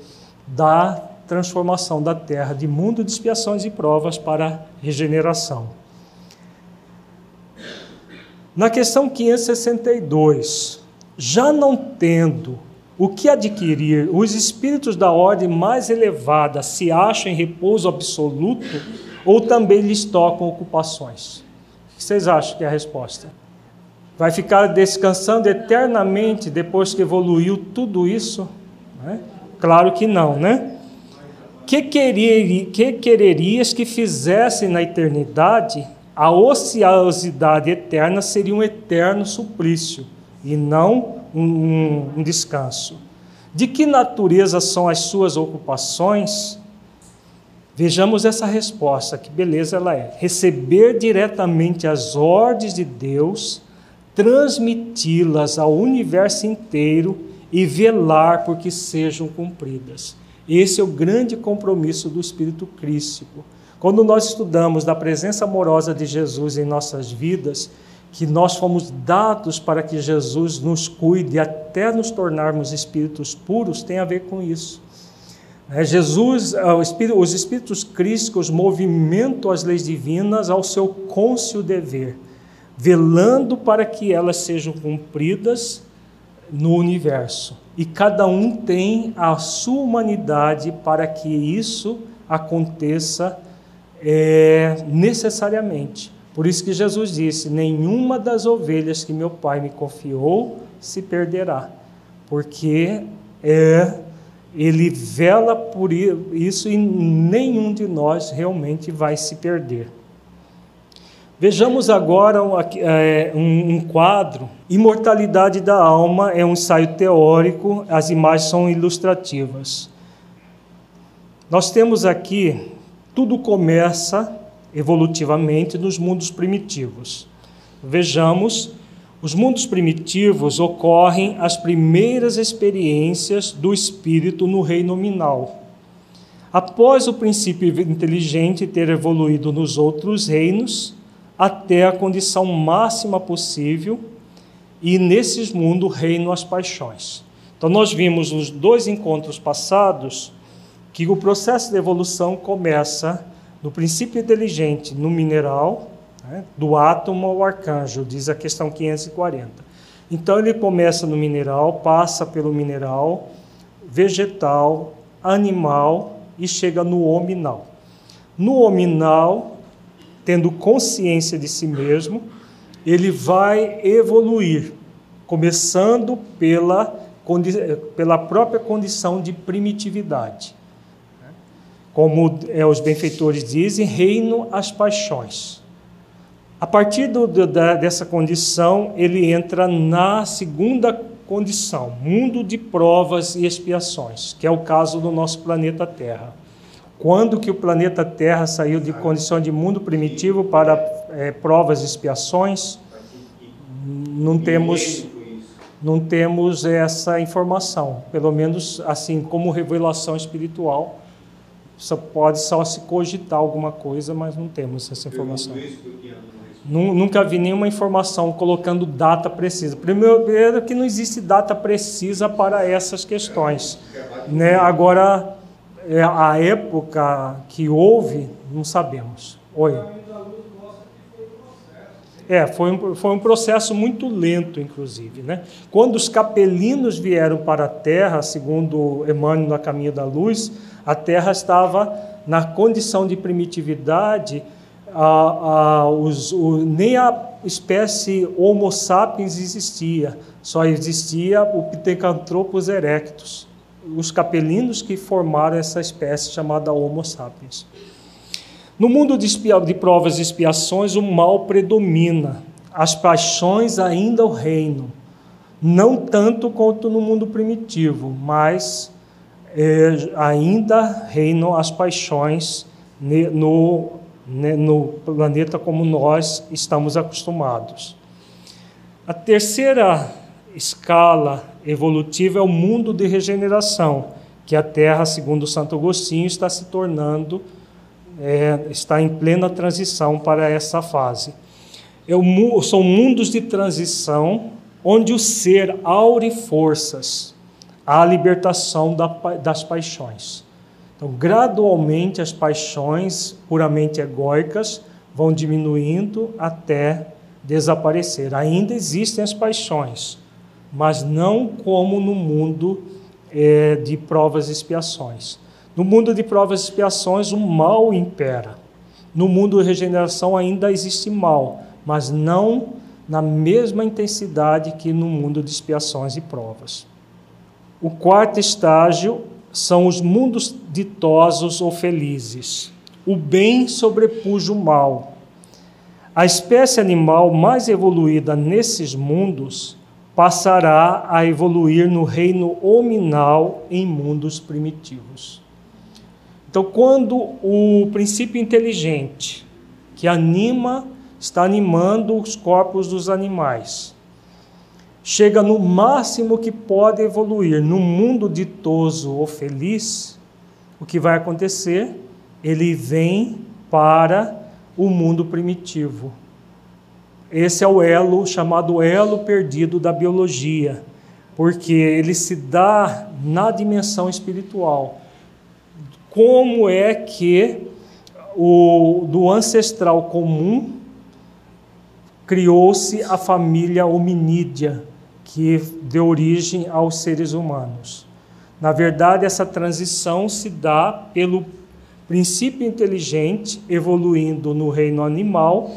da 0.47 1.03
transformação 1.27 2.03
da 2.03 2.15
terra 2.15 2.55
de 2.55 2.67
mundo 2.67 3.05
de 3.05 3.11
expiações 3.11 3.65
e 3.65 3.71
provas 3.71 4.17
para 4.17 4.65
regeneração. 4.81 5.69
Na 8.55 8.71
questão 8.71 9.07
562, 9.07 10.81
já 11.19 11.53
não 11.53 11.77
tendo 11.77 12.59
o 12.97 13.11
que 13.11 13.29
adquirir, 13.29 14.09
os 14.11 14.35
espíritos 14.35 14.97
da 14.97 15.13
ordem 15.13 15.49
mais 15.49 15.91
elevada 15.91 16.63
se 16.63 16.91
acham 16.91 17.31
em 17.31 17.35
repouso 17.35 17.87
absoluto 17.87 18.81
ou 19.27 19.43
também 19.43 19.83
lhes 19.83 20.07
tocam 20.07 20.49
ocupações? 20.49 21.41
O 21.93 21.97
que 21.99 22.05
vocês 22.05 22.27
acham 22.27 22.57
que 22.57 22.65
é 22.65 22.67
a 22.67 22.71
resposta? 22.71 23.29
Vai 24.19 24.31
ficar 24.31 24.69
descansando 24.69 25.49
eternamente 25.49 26.49
depois 26.49 26.95
que 26.95 27.03
evoluiu 27.03 27.57
tudo 27.57 28.09
isso? 28.09 28.49
Né? 29.03 29.21
Claro 29.61 29.93
que 29.93 30.07
não, 30.07 30.37
né? 30.37 30.73
Que, 31.67 31.83
querer, 31.83 32.67
que 32.67 32.93
quererias 32.93 33.73
que 33.73 33.85
fizessem 33.85 34.69
na 34.69 34.83
eternidade? 34.83 35.87
A 36.15 36.31
ociosidade 36.31 37.71
eterna 37.71 38.23
seria 38.23 38.55
um 38.55 38.63
eterno 38.63 39.27
suplício 39.27 40.07
e 40.43 40.57
não 40.57 41.17
um, 41.35 42.09
um 42.17 42.23
descanso. 42.23 42.97
De 43.55 43.67
que 43.67 43.85
natureza 43.85 44.61
são 44.61 44.89
as 44.89 45.01
suas 45.01 45.37
ocupações? 45.37 46.59
Vejamos 47.75 48.25
essa 48.25 48.47
resposta, 48.47 49.19
que 49.19 49.29
beleza 49.29 49.77
ela 49.77 49.95
é. 49.95 50.15
Receber 50.19 50.99
diretamente 50.99 51.87
as 51.87 52.17
ordens 52.17 52.73
de 52.73 52.85
Deus, 52.85 53.61
transmiti-las 54.17 55.59
ao 55.59 55.73
universo 55.73 56.47
inteiro 56.47 57.19
e 57.53 57.65
velar 57.65 58.45
por 58.45 58.57
que 58.57 58.71
sejam 58.71 59.29
cumpridas. 59.29 60.17
Esse 60.49 60.81
é 60.81 60.85
o 60.85 60.89
grande 60.89 61.37
compromisso 61.37 62.09
do 62.09 62.19
Espírito 62.19 62.67
Crístico. 62.67 63.45
Quando 63.79 64.03
nós 64.03 64.27
estudamos 64.27 64.85
da 64.85 64.95
presença 64.95 65.45
amorosa 65.45 65.95
de 65.95 66.07
Jesus 66.07 66.57
em 66.57 66.65
nossas 66.65 67.13
vidas, 67.13 67.71
que 68.11 68.27
nós 68.27 68.57
fomos 68.57 68.91
dados 69.05 69.59
para 69.59 69.83
que 69.83 70.01
Jesus 70.01 70.59
nos 70.61 70.89
cuide 70.89 71.39
até 71.39 71.93
nos 71.93 72.11
tornarmos 72.11 72.73
espíritos 72.73 73.35
puros, 73.35 73.83
tem 73.83 73.99
a 73.99 74.05
ver 74.07 74.21
com 74.21 74.43
isso. 74.43 74.83
É, 75.69 75.85
Jesus, 75.85 76.55
é, 76.55 76.63
os 76.73 77.35
espíritos 77.35 77.85
crísticos 77.85 78.49
movimentam 78.49 79.51
as 79.51 79.65
leis 79.65 79.85
divinas 79.85 80.49
ao 80.49 80.63
seu 80.63 80.89
côncio 80.89 81.63
dever, 81.63 82.17
velando 82.77 83.57
para 83.57 83.85
que 83.85 84.13
elas 84.13 84.39
sejam 84.39 84.73
cumpridas 84.73 85.83
no 86.53 86.75
universo. 86.75 87.57
E 87.77 87.85
cada 87.85 88.27
um 88.27 88.57
tem 88.57 89.13
a 89.17 89.37
sua 89.37 89.83
humanidade 89.83 90.73
para 90.85 91.07
que 91.07 91.29
isso 91.29 92.01
aconteça 92.29 93.39
é, 94.03 94.85
necessariamente. 94.89 96.13
Por 96.35 96.47
isso 96.47 96.65
que 96.65 96.73
Jesus 96.73 97.15
disse: 97.15 97.49
Nenhuma 97.49 98.19
das 98.19 98.47
ovelhas 98.47 99.05
que 99.05 99.13
meu 99.13 99.31
Pai 99.31 99.61
me 99.61 99.71
confiou 99.71 100.59
se 100.81 101.03
perderá, 101.03 101.71
porque 102.29 103.03
é, 103.43 103.95
ele 104.55 104.89
vela 104.89 105.55
por 105.55 105.93
isso 105.93 106.69
e 106.69 106.77
nenhum 106.77 107.75
de 107.75 107.87
nós 107.87 108.31
realmente 108.31 108.91
vai 108.91 109.17
se 109.17 109.37
perder. 109.37 109.89
Vejamos 111.39 111.91
agora 111.91 112.39
é, 112.77 113.31
um, 113.35 113.81
quadro. 113.81 114.49
Imortalidade 114.71 115.61
da 115.61 115.77
alma 115.77 116.31
é 116.31 116.43
um 116.43 116.53
ensaio 116.55 116.95
teórico, 116.95 117.85
as 117.91 118.09
imagens 118.09 118.49
são 118.49 118.71
ilustrativas. 118.71 119.91
Nós 121.51 121.71
temos 121.71 122.07
aqui, 122.07 122.73
tudo 123.15 123.39
começa 123.39 124.35
evolutivamente 124.75 125.77
nos 125.77 125.99
mundos 125.99 126.31
primitivos. 126.31 127.29
Vejamos, 127.85 128.73
os 129.21 129.35
mundos 129.35 129.67
primitivos 129.67 130.59
ocorrem 130.59 131.37
as 131.39 131.59
primeiras 131.59 132.39
experiências 132.39 133.53
do 133.53 133.75
espírito 133.75 134.47
no 134.47 134.63
reino 134.63 134.97
nominal. 134.97 135.65
Após 136.51 137.07
o 137.07 137.13
princípio 137.13 137.79
inteligente 137.83 138.67
ter 138.67 138.89
evoluído 138.89 139.53
nos 139.53 139.77
outros 139.77 140.29
reinos, 140.29 140.96
até 141.39 141.87
a 141.87 141.93
condição 141.93 142.45
máxima 142.45 143.21
possível, 143.21 144.01
e 144.81 144.99
nesses 144.99 145.53
mundos 145.53 145.95
reinam 145.95 146.33
as 146.33 146.45
paixões. 146.45 147.25
Então, 147.57 147.69
nós 147.69 147.93
vimos 147.93 148.31
nos 148.31 148.51
dois 148.51 148.87
encontros 148.87 149.39
passados 149.39 150.33
que 150.93 151.07
o 151.07 151.17
processo 151.17 151.71
de 151.71 151.77
evolução 151.77 152.37
começa 152.37 153.25
no 153.63 153.71
princípio 153.71 154.21
inteligente 154.21 154.95
no 154.95 155.11
mineral, 155.11 155.91
né? 156.29 156.45
do 156.57 156.77
átomo 156.77 157.27
ao 157.27 157.45
arcanjo, 157.45 158.05
diz 158.05 158.29
a 158.29 158.35
questão 158.35 158.71
540. 158.71 159.67
Então 160.11 160.39
ele 160.39 160.55
começa 160.55 161.07
no 161.07 161.17
mineral, 161.17 161.75
passa 161.75 162.25
pelo 162.25 162.53
mineral, 162.53 163.29
vegetal, 163.89 164.95
animal 165.23 166.21
e 166.39 166.47
chega 166.47 166.85
no 166.85 167.05
hominal. 167.05 167.67
No 168.39 168.61
hominal, 168.61 169.56
tendo 170.27 170.51
consciência 170.51 171.39
de 171.39 171.47
si 171.47 171.69
mesmo, 171.69 172.21
ele 172.85 173.13
vai 173.13 173.81
evoluir, 173.85 174.73
começando 175.25 176.19
pela, 176.39 176.95
pela 177.97 178.19
própria 178.19 178.59
condição 178.59 179.23
de 179.23 179.33
primitividade. 179.33 180.55
Como 181.95 182.39
é, 182.49 182.67
os 182.67 182.81
benfeitores 182.81 183.45
dizem, 183.45 183.87
reino 183.87 184.49
as 184.51 184.71
paixões. 184.71 185.63
A 186.61 186.67
partir 186.67 187.07
do, 187.07 187.27
da, 187.47 187.75
dessa 187.75 188.05
condição, 188.05 188.93
ele 188.97 189.33
entra 189.33 189.69
na 189.69 190.27
segunda 190.27 190.93
condição, 191.27 191.93
mundo 192.03 192.43
de 192.43 192.59
provas 192.59 193.37
e 193.37 193.47
expiações, 193.47 194.37
que 194.39 194.47
é 194.47 194.51
o 194.51 194.59
caso 194.59 195.01
do 195.01 195.13
nosso 195.13 195.39
planeta 195.41 195.87
Terra. 195.87 196.35
Quando 196.99 197.39
que 197.39 197.51
o 197.51 197.55
planeta 197.55 198.05
Terra 198.05 198.47
saiu 198.47 198.81
de 198.81 198.93
condição 198.93 199.41
de 199.41 199.53
mundo 199.53 199.81
primitivo 199.81 200.45
para 200.45 200.75
é, 201.11 201.31
provas 201.31 201.83
e 201.83 201.85
expiações, 201.85 202.79
não 203.85 204.39
temos 204.39 205.07
não 205.83 206.01
temos 206.01 206.65
essa 206.65 207.21
informação, 207.21 208.03
pelo 208.11 208.33
menos 208.33 208.83
assim 208.87 209.21
como 209.21 209.51
revelação 209.51 210.17
espiritual, 210.17 210.99
só 211.77 211.97
pode 211.97 212.41
só 212.41 212.65
se 212.65 212.81
cogitar 212.81 213.39
alguma 213.39 213.71
coisa, 213.71 214.15
mas 214.15 214.35
não 214.35 214.49
temos 214.49 214.91
essa 214.91 215.09
informação. 215.09 215.55
Nunca 216.65 217.23
vi 217.23 217.39
nenhuma 217.39 217.69
informação 217.69 218.33
colocando 218.33 218.85
data 218.85 219.31
precisa. 219.31 219.77
Primeiro 219.77 220.63
que 220.63 220.75
não 220.75 220.85
existe 220.85 221.21
data 221.21 221.55
precisa 221.55 222.29
para 222.29 222.67
essas 222.67 223.05
questões, 223.05 223.79
né? 224.27 224.57
Agora 224.57 225.36
é, 225.36 225.36
a 226.03 226.39
época 226.39 227.37
que 227.49 227.69
houve, 227.69 228.29
não 228.51 228.65
sabemos. 228.65 229.39
Oi. 229.55 229.75
É, 232.29 232.47
foi 232.47 232.73
um, 232.73 232.95
foi 232.95 233.11
um 233.13 233.19
processo 233.19 233.73
muito 233.73 234.09
lento, 234.09 234.61
inclusive. 234.61 235.23
Né? 235.23 235.45
Quando 235.71 235.95
os 235.95 236.09
capelinos 236.09 236.99
vieram 236.99 237.39
para 237.39 237.67
a 237.67 237.69
Terra, 237.69 238.21
segundo 238.21 239.05
Emmanuel 239.09 239.49
na 239.49 239.59
Caminho 239.59 239.93
da 239.93 240.05
Luz, 240.05 240.51
a 240.85 240.95
Terra 240.95 241.31
estava 241.31 241.97
na 242.27 242.45
condição 242.45 243.07
de 243.07 243.17
primitividade, 243.17 244.43
a, 244.93 245.05
a, 245.05 245.91
os, 245.91 246.33
o, 246.33 246.57
nem 246.57 246.97
a 246.97 247.31
espécie 247.45 248.29
Homo 248.37 248.73
sapiens 248.73 249.39
existia, 249.39 250.19
só 250.43 250.65
existia 250.65 251.43
o 251.43 251.65
Pithecanthropus 251.65 252.69
erectus, 252.69 253.47
os 253.95 254.11
capelinos 254.11 254.83
que 254.83 254.97
formaram 254.97 255.57
essa 255.57 255.81
espécie 255.81 256.31
chamada 256.31 256.73
Homo 256.73 257.05
sapiens. 257.05 257.67
No 258.79 258.89
mundo 258.89 259.17
de, 259.17 259.27
de 259.27 259.75
provas 259.75 260.19
e 260.19 260.23
expiações, 260.23 260.97
o 260.97 261.03
mal 261.03 261.47
predomina, 261.47 262.43
as 262.73 262.95
paixões 262.95 263.79
ainda 263.79 264.25
o 264.25 264.33
reino, 264.33 264.91
não 265.63 265.97
tanto 265.97 266.51
quanto 266.51 266.91
no 266.91 267.01
mundo 267.01 267.27
primitivo, 267.27 268.11
mas 268.11 268.93
é, 269.55 270.11
ainda 270.17 271.07
reinam 271.09 271.57
as 271.57 271.71
paixões 271.71 272.67
no, 273.01 273.93
no 274.27 274.83
planeta 275.05 275.59
como 275.59 275.85
nós 275.85 276.47
estamos 276.51 276.97
acostumados. 276.97 277.97
A 279.07 279.15
terceira 279.15 280.11
escala 280.55 281.45
evolutiva 281.67 282.39
é 282.39 282.43
o 282.43 282.49
mundo 282.49 282.95
de 282.95 283.07
regeneração, 283.07 284.15
que 284.47 284.55
a 284.55 284.63
Terra, 284.63 285.05
segundo 285.05 285.47
Santo 285.47 285.75
Agostinho, 285.75 286.27
está 286.27 286.49
se 286.49 286.67
tornando 286.67 287.43
é, 288.21 288.67
está 288.71 289.01
em 289.01 289.09
plena 289.09 289.51
transição 289.51 290.19
para 290.19 290.49
essa 290.49 290.81
fase. 290.81 291.35
Eu, 292.09 292.23
são 292.63 292.83
mundos 292.83 293.31
de 293.31 293.41
transição 293.41 294.53
onde 294.83 295.13
o 295.13 295.19
ser 295.19 295.77
aure 295.83 296.31
forças 296.31 297.35
à 297.87 298.05
libertação 298.05 298.95
da, 298.95 299.07
das 299.43 299.65
paixões. 299.65 300.45
Então, 300.97 301.09
gradualmente, 301.09 302.23
as 302.23 302.33
paixões 302.33 303.37
puramente 303.49 304.01
egóicas 304.01 304.81
vão 305.15 305.33
diminuindo 305.33 306.35
até 306.39 307.09
desaparecer. 307.43 308.35
Ainda 308.35 308.73
existem 308.73 309.23
as 309.23 309.35
paixões, 309.35 310.19
mas 310.73 311.03
não 311.03 311.49
como 311.49 312.01
no 312.01 312.15
mundo 312.15 312.83
é, 313.33 313.77
de 313.77 313.97
provas 313.97 314.49
e 314.49 314.53
expiações. 314.53 315.39
No 315.77 315.85
mundo 315.85 316.15
de 316.15 316.23
provas 316.23 316.61
e 316.61 316.65
expiações, 316.65 317.33
o 317.33 317.37
mal 317.39 317.93
impera. 317.93 318.57
No 319.15 319.29
mundo 319.29 319.61
de 319.61 319.67
regeneração 319.67 320.37
ainda 320.37 320.71
existe 320.71 321.11
mal, 321.11 321.63
mas 321.85 322.11
não 322.11 322.75
na 323.09 323.23
mesma 323.23 323.85
intensidade 323.85 324.73
que 324.73 324.93
no 324.93 325.07
mundo 325.07 325.43
de 325.43 325.51
expiações 325.51 326.17
e 326.17 326.21
provas. 326.21 326.87
O 327.81 327.91
quarto 327.91 328.41
estágio 328.41 329.23
são 329.53 329.87
os 329.87 330.01
mundos 330.01 330.55
ditosos 330.73 331.61
ou 331.61 331.71
felizes. 331.71 332.73
O 333.07 333.17
bem 333.17 333.69
sobrepuja 333.69 334.53
o 334.53 334.57
mal. 334.57 335.13
A 336.15 336.25
espécie 336.25 336.81
animal 336.81 337.33
mais 337.33 337.69
evoluída 337.69 338.35
nesses 338.35 338.95
mundos 338.95 339.77
passará 340.17 341.07
a 341.11 341.27
evoluir 341.27 341.91
no 341.91 342.03
reino 342.03 342.57
hominal 342.63 343.67
em 343.71 343.87
mundos 343.87 344.41
primitivos. 344.41 345.43
Então, 346.49 346.65
quando 346.65 347.15
o 347.15 347.87
princípio 347.93 348.41
inteligente 348.41 349.47
que 349.95 350.09
anima, 350.09 350.87
está 351.21 351.45
animando 351.45 352.17
os 352.17 352.35
corpos 352.35 352.89
dos 352.89 353.11
animais, 353.11 353.95
chega 355.05 355.43
no 355.43 355.59
máximo 355.59 356.39
que 356.39 356.51
pode 356.51 357.03
evoluir 357.03 357.63
no 357.63 357.79
mundo 357.79 358.29
ditoso 358.29 359.13
ou 359.13 359.27
feliz, 359.27 360.19
o 360.81 360.87
que 360.87 360.99
vai 360.99 361.17
acontecer? 361.17 361.95
Ele 362.43 362.75
vem 362.75 363.39
para 363.71 364.51
o 364.77 364.89
mundo 364.89 365.27
primitivo. 365.27 366.13
Esse 367.39 367.63
é 367.63 367.69
o 367.69 367.83
elo 367.83 368.27
chamado 368.27 368.81
elo 368.81 369.19
perdido 369.19 369.79
da 369.79 369.93
biologia, 369.93 370.83
porque 371.37 371.75
ele 371.75 372.15
se 372.15 372.35
dá 372.35 373.11
na 373.23 373.51
dimensão 373.51 374.09
espiritual 374.09 375.03
como 376.09 376.67
é 376.67 376.95
que 376.95 377.69
o, 378.35 379.07
do 379.07 379.31
ancestral 379.31 380.05
comum 380.05 380.77
criou-se 382.27 383.03
a 383.03 383.19
família 383.19 383.85
hominídea, 383.85 384.83
que 385.23 385.59
deu 385.83 386.07
origem 386.07 386.67
aos 386.71 387.03
seres 387.03 387.35
humanos. 387.35 388.07
Na 388.59 388.73
verdade, 388.73 389.27
essa 389.27 389.45
transição 389.45 390.27
se 390.27 390.49
dá 390.49 390.91
pelo 391.13 391.45
princípio 392.09 392.67
inteligente 392.67 393.61
evoluindo 393.69 394.55
no 394.55 394.71
reino 394.71 395.03
animal, 395.03 395.71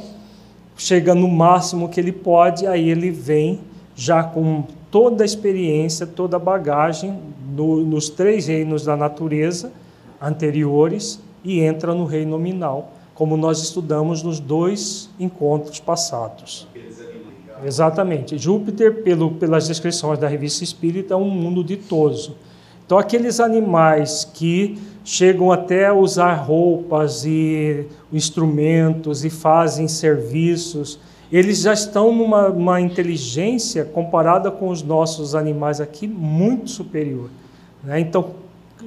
chega 0.80 1.14
no 1.14 1.28
máximo 1.28 1.90
que 1.90 2.00
ele 2.00 2.14
pode, 2.14 2.66
aí 2.66 2.90
ele 2.90 3.12
vem 3.12 3.60
já 3.96 4.24
com 4.24 4.64
toda 4.90 5.24
a 5.24 5.26
experiência, 5.26 6.08
toda 6.08 6.38
a 6.38 6.40
bagagem 6.40 7.20
no, 7.54 7.84
nos 7.84 8.10
três 8.10 8.48
reinos 8.48 8.86
da 8.86 8.96
natureza 8.96 9.72
anteriores 10.22 11.20
e 11.44 11.60
entra 11.60 11.94
no 11.94 12.06
reino 12.06 12.32
nominal, 12.32 12.94
como 13.14 13.36
nós 13.36 13.62
estudamos 13.62 14.24
nos 14.24 14.40
dois 14.40 15.10
encontros 15.20 15.82
passados. 15.82 16.66
Exatamente. 17.64 18.38
Júpiter, 18.38 19.04
pelo, 19.04 19.32
pelas 19.32 19.68
descrições 19.68 20.18
da 20.18 20.30
revista 20.30 20.64
Espírita, 20.64 21.14
é 21.14 21.18
um 21.18 21.30
mundo 21.30 21.62
ditoso. 21.62 22.38
Então, 22.86 22.98
aqueles 22.98 23.42
animais 23.42 24.24
que 24.34 24.80
chegam 25.10 25.52
até 25.52 25.88
a 25.88 25.94
usar 25.94 26.36
roupas 26.36 27.26
e 27.26 27.88
instrumentos 28.14 29.26
e 29.26 29.30
fazem 29.32 29.88
serviços, 29.88 31.00
eles 31.32 31.62
já 31.62 31.74
estão 31.74 32.14
numa 32.14 32.80
inteligência 32.80 33.84
comparada 33.84 34.52
com 34.52 34.70
os 34.70 34.84
nossos 34.84 35.34
animais 35.34 35.82
aqui 35.82 36.08
muito 36.08 36.70
superior. 36.70 37.32
Né? 37.84 38.02
Então, 38.02 38.34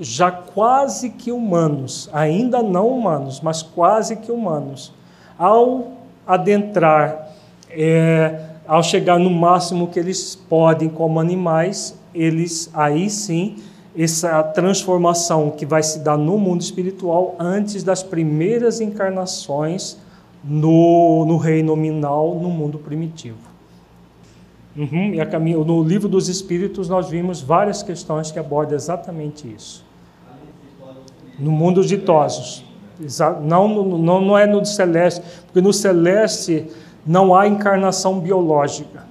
já 0.01 0.31
quase 0.31 1.11
que 1.11 1.33
humanos, 1.33 2.09
ainda 2.13 2.63
não 2.63 2.87
humanos, 2.87 3.41
mas 3.41 3.61
quase 3.61 4.15
que 4.15 4.31
humanos, 4.31 4.93
ao 5.37 5.91
adentrar, 6.25 7.33
é, 7.69 8.45
ao 8.65 8.85
chegar 8.85 9.19
no 9.19 9.29
máximo 9.29 9.89
que 9.89 9.99
eles 9.99 10.37
podem 10.37 10.89
como 10.89 11.19
animais, 11.19 11.99
eles 12.15 12.71
aí 12.73 13.11
sim 13.11 13.57
essa 13.97 14.43
transformação 14.43 15.51
que 15.51 15.67
vai 15.67 15.83
se 15.83 15.99
dar 15.99 16.17
no 16.17 16.39
mundo 16.39 16.63
espiritual 16.63 17.37
antes 17.39 17.83
das 17.83 18.03
primeiras 18.03 18.81
encarnações 18.81 19.99
no, 20.43 21.25
no 21.27 21.37
reino 21.37 21.77
nominal, 21.77 22.39
no 22.41 22.49
mundo 22.49 22.79
primitivo. 22.79 23.53
Uhum, 24.75 25.15
e 25.15 25.21
a 25.21 25.27
caminho, 25.27 25.65
no 25.65 25.83
livro 25.83 26.09
dos 26.09 26.29
Espíritos 26.29 26.89
nós 26.89 27.09
vimos 27.09 27.43
várias 27.43 27.83
questões 27.83 28.31
que 28.31 28.39
abordam 28.39 28.75
exatamente 28.75 29.47
isso. 29.47 29.85
No 31.39 31.51
mundo 31.51 31.85
ditosos. 31.85 32.65
Não, 33.43 33.69
não, 33.99 34.21
não 34.21 34.39
é 34.39 34.47
no 34.47 34.65
celeste, 34.65 35.23
porque 35.47 35.61
no 35.61 35.73
celeste 35.73 36.67
não 37.07 37.35
há 37.35 37.47
encarnação 37.47 38.21
biológica. 38.21 39.05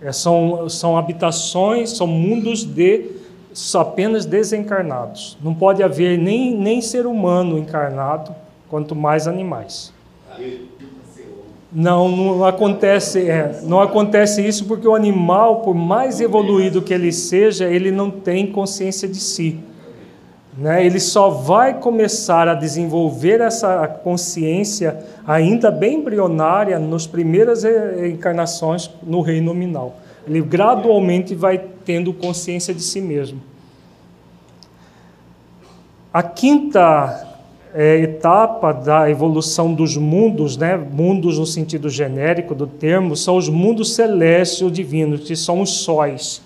É, 0.00 0.10
são, 0.12 0.68
são 0.68 0.98
habitações, 0.98 1.90
são 1.90 2.06
mundos 2.06 2.64
de 2.64 3.21
apenas 3.74 4.24
desencarnados. 4.24 5.36
Não 5.42 5.54
pode 5.54 5.82
haver 5.82 6.18
nem, 6.18 6.56
nem 6.56 6.80
ser 6.80 7.06
humano 7.06 7.58
encarnado, 7.58 8.34
quanto 8.68 8.94
mais 8.94 9.28
animais. 9.28 9.92
Não, 11.74 12.08
não 12.08 12.44
acontece, 12.44 13.28
é, 13.30 13.60
não 13.62 13.80
acontece 13.80 14.46
isso 14.46 14.66
porque 14.66 14.86
o 14.86 14.94
animal, 14.94 15.60
por 15.60 15.74
mais 15.74 16.20
evoluído 16.20 16.82
que 16.82 16.92
ele 16.92 17.10
seja, 17.12 17.64
ele 17.64 17.90
não 17.90 18.10
tem 18.10 18.52
consciência 18.52 19.08
de 19.08 19.16
si. 19.16 19.58
Né? 20.56 20.84
Ele 20.84 21.00
só 21.00 21.30
vai 21.30 21.78
começar 21.78 22.46
a 22.46 22.54
desenvolver 22.54 23.40
essa 23.40 23.88
consciência 23.88 24.98
ainda 25.26 25.70
bem 25.70 26.00
embrionária 26.00 26.78
nas 26.78 27.06
primeiras 27.06 27.64
encarnações 27.64 28.90
no 29.02 29.22
reino 29.22 29.46
nominal. 29.46 29.96
Ele 30.26 30.40
gradualmente 30.40 31.34
vai 31.34 31.58
tendo 31.84 32.12
consciência 32.12 32.72
de 32.72 32.82
si 32.82 33.00
mesmo. 33.00 33.40
A 36.12 36.22
quinta 36.22 37.32
é, 37.74 38.00
etapa 38.00 38.72
da 38.72 39.08
evolução 39.08 39.72
dos 39.72 39.96
mundos, 39.96 40.56
né? 40.56 40.76
mundos 40.76 41.38
no 41.38 41.46
sentido 41.46 41.88
genérico 41.88 42.54
do 42.54 42.66
termo, 42.66 43.16
são 43.16 43.36
os 43.36 43.48
mundos 43.48 43.94
celestes 43.94 44.62
ou 44.62 44.70
divinos, 44.70 45.26
que 45.26 45.34
são 45.34 45.60
os 45.60 45.70
sóis, 45.70 46.42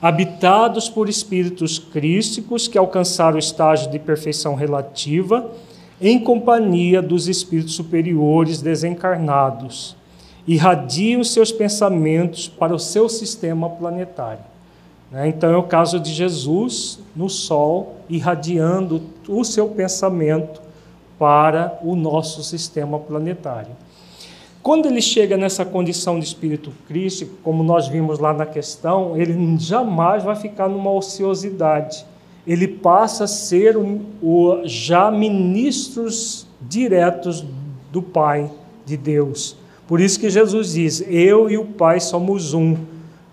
habitados 0.00 0.88
por 0.88 1.08
espíritos 1.08 1.78
crísticos 1.78 2.66
que 2.66 2.78
alcançaram 2.78 3.36
o 3.36 3.38
estágio 3.38 3.90
de 3.90 3.98
perfeição 3.98 4.54
relativa 4.54 5.52
em 6.00 6.18
companhia 6.18 7.00
dos 7.00 7.28
espíritos 7.28 7.74
superiores 7.74 8.60
desencarnados, 8.60 9.94
irradiam 10.46 11.22
seus 11.22 11.52
pensamentos 11.52 12.48
para 12.48 12.74
o 12.74 12.78
seu 12.78 13.08
sistema 13.08 13.68
planetário. 13.70 14.44
Né? 15.10 15.28
Então 15.28 15.50
é 15.50 15.56
o 15.56 15.62
caso 15.62 16.00
de 16.00 16.12
Jesus 16.12 16.98
no 17.14 17.28
Sol, 17.28 17.96
irradiando 18.08 19.02
o 19.28 19.44
seu 19.44 19.68
pensamento 19.68 20.60
para 21.18 21.78
o 21.82 21.94
nosso 21.94 22.42
sistema 22.42 22.98
planetário. 22.98 23.70
Quando 24.62 24.86
ele 24.86 25.02
chega 25.02 25.36
nessa 25.36 25.64
condição 25.64 26.18
de 26.18 26.24
espírito 26.24 26.72
crístico, 26.86 27.34
como 27.42 27.64
nós 27.64 27.88
vimos 27.88 28.18
lá 28.20 28.32
na 28.32 28.46
questão, 28.46 29.16
ele 29.16 29.56
jamais 29.58 30.22
vai 30.22 30.36
ficar 30.36 30.68
numa 30.68 30.90
ociosidade. 30.92 32.06
Ele 32.46 32.66
passa 32.66 33.24
a 33.24 33.28
ser 33.28 33.76
o, 33.76 34.00
o 34.22 34.62
já 34.64 35.10
ministros 35.10 36.46
diretos 36.60 37.44
do 37.90 38.00
Pai, 38.00 38.50
de 38.86 38.96
Deus. 38.96 39.56
Por 39.92 40.00
isso 40.00 40.18
que 40.18 40.30
Jesus 40.30 40.72
diz: 40.72 41.04
Eu 41.06 41.50
e 41.50 41.58
o 41.58 41.66
Pai 41.66 42.00
somos 42.00 42.54
um 42.54 42.78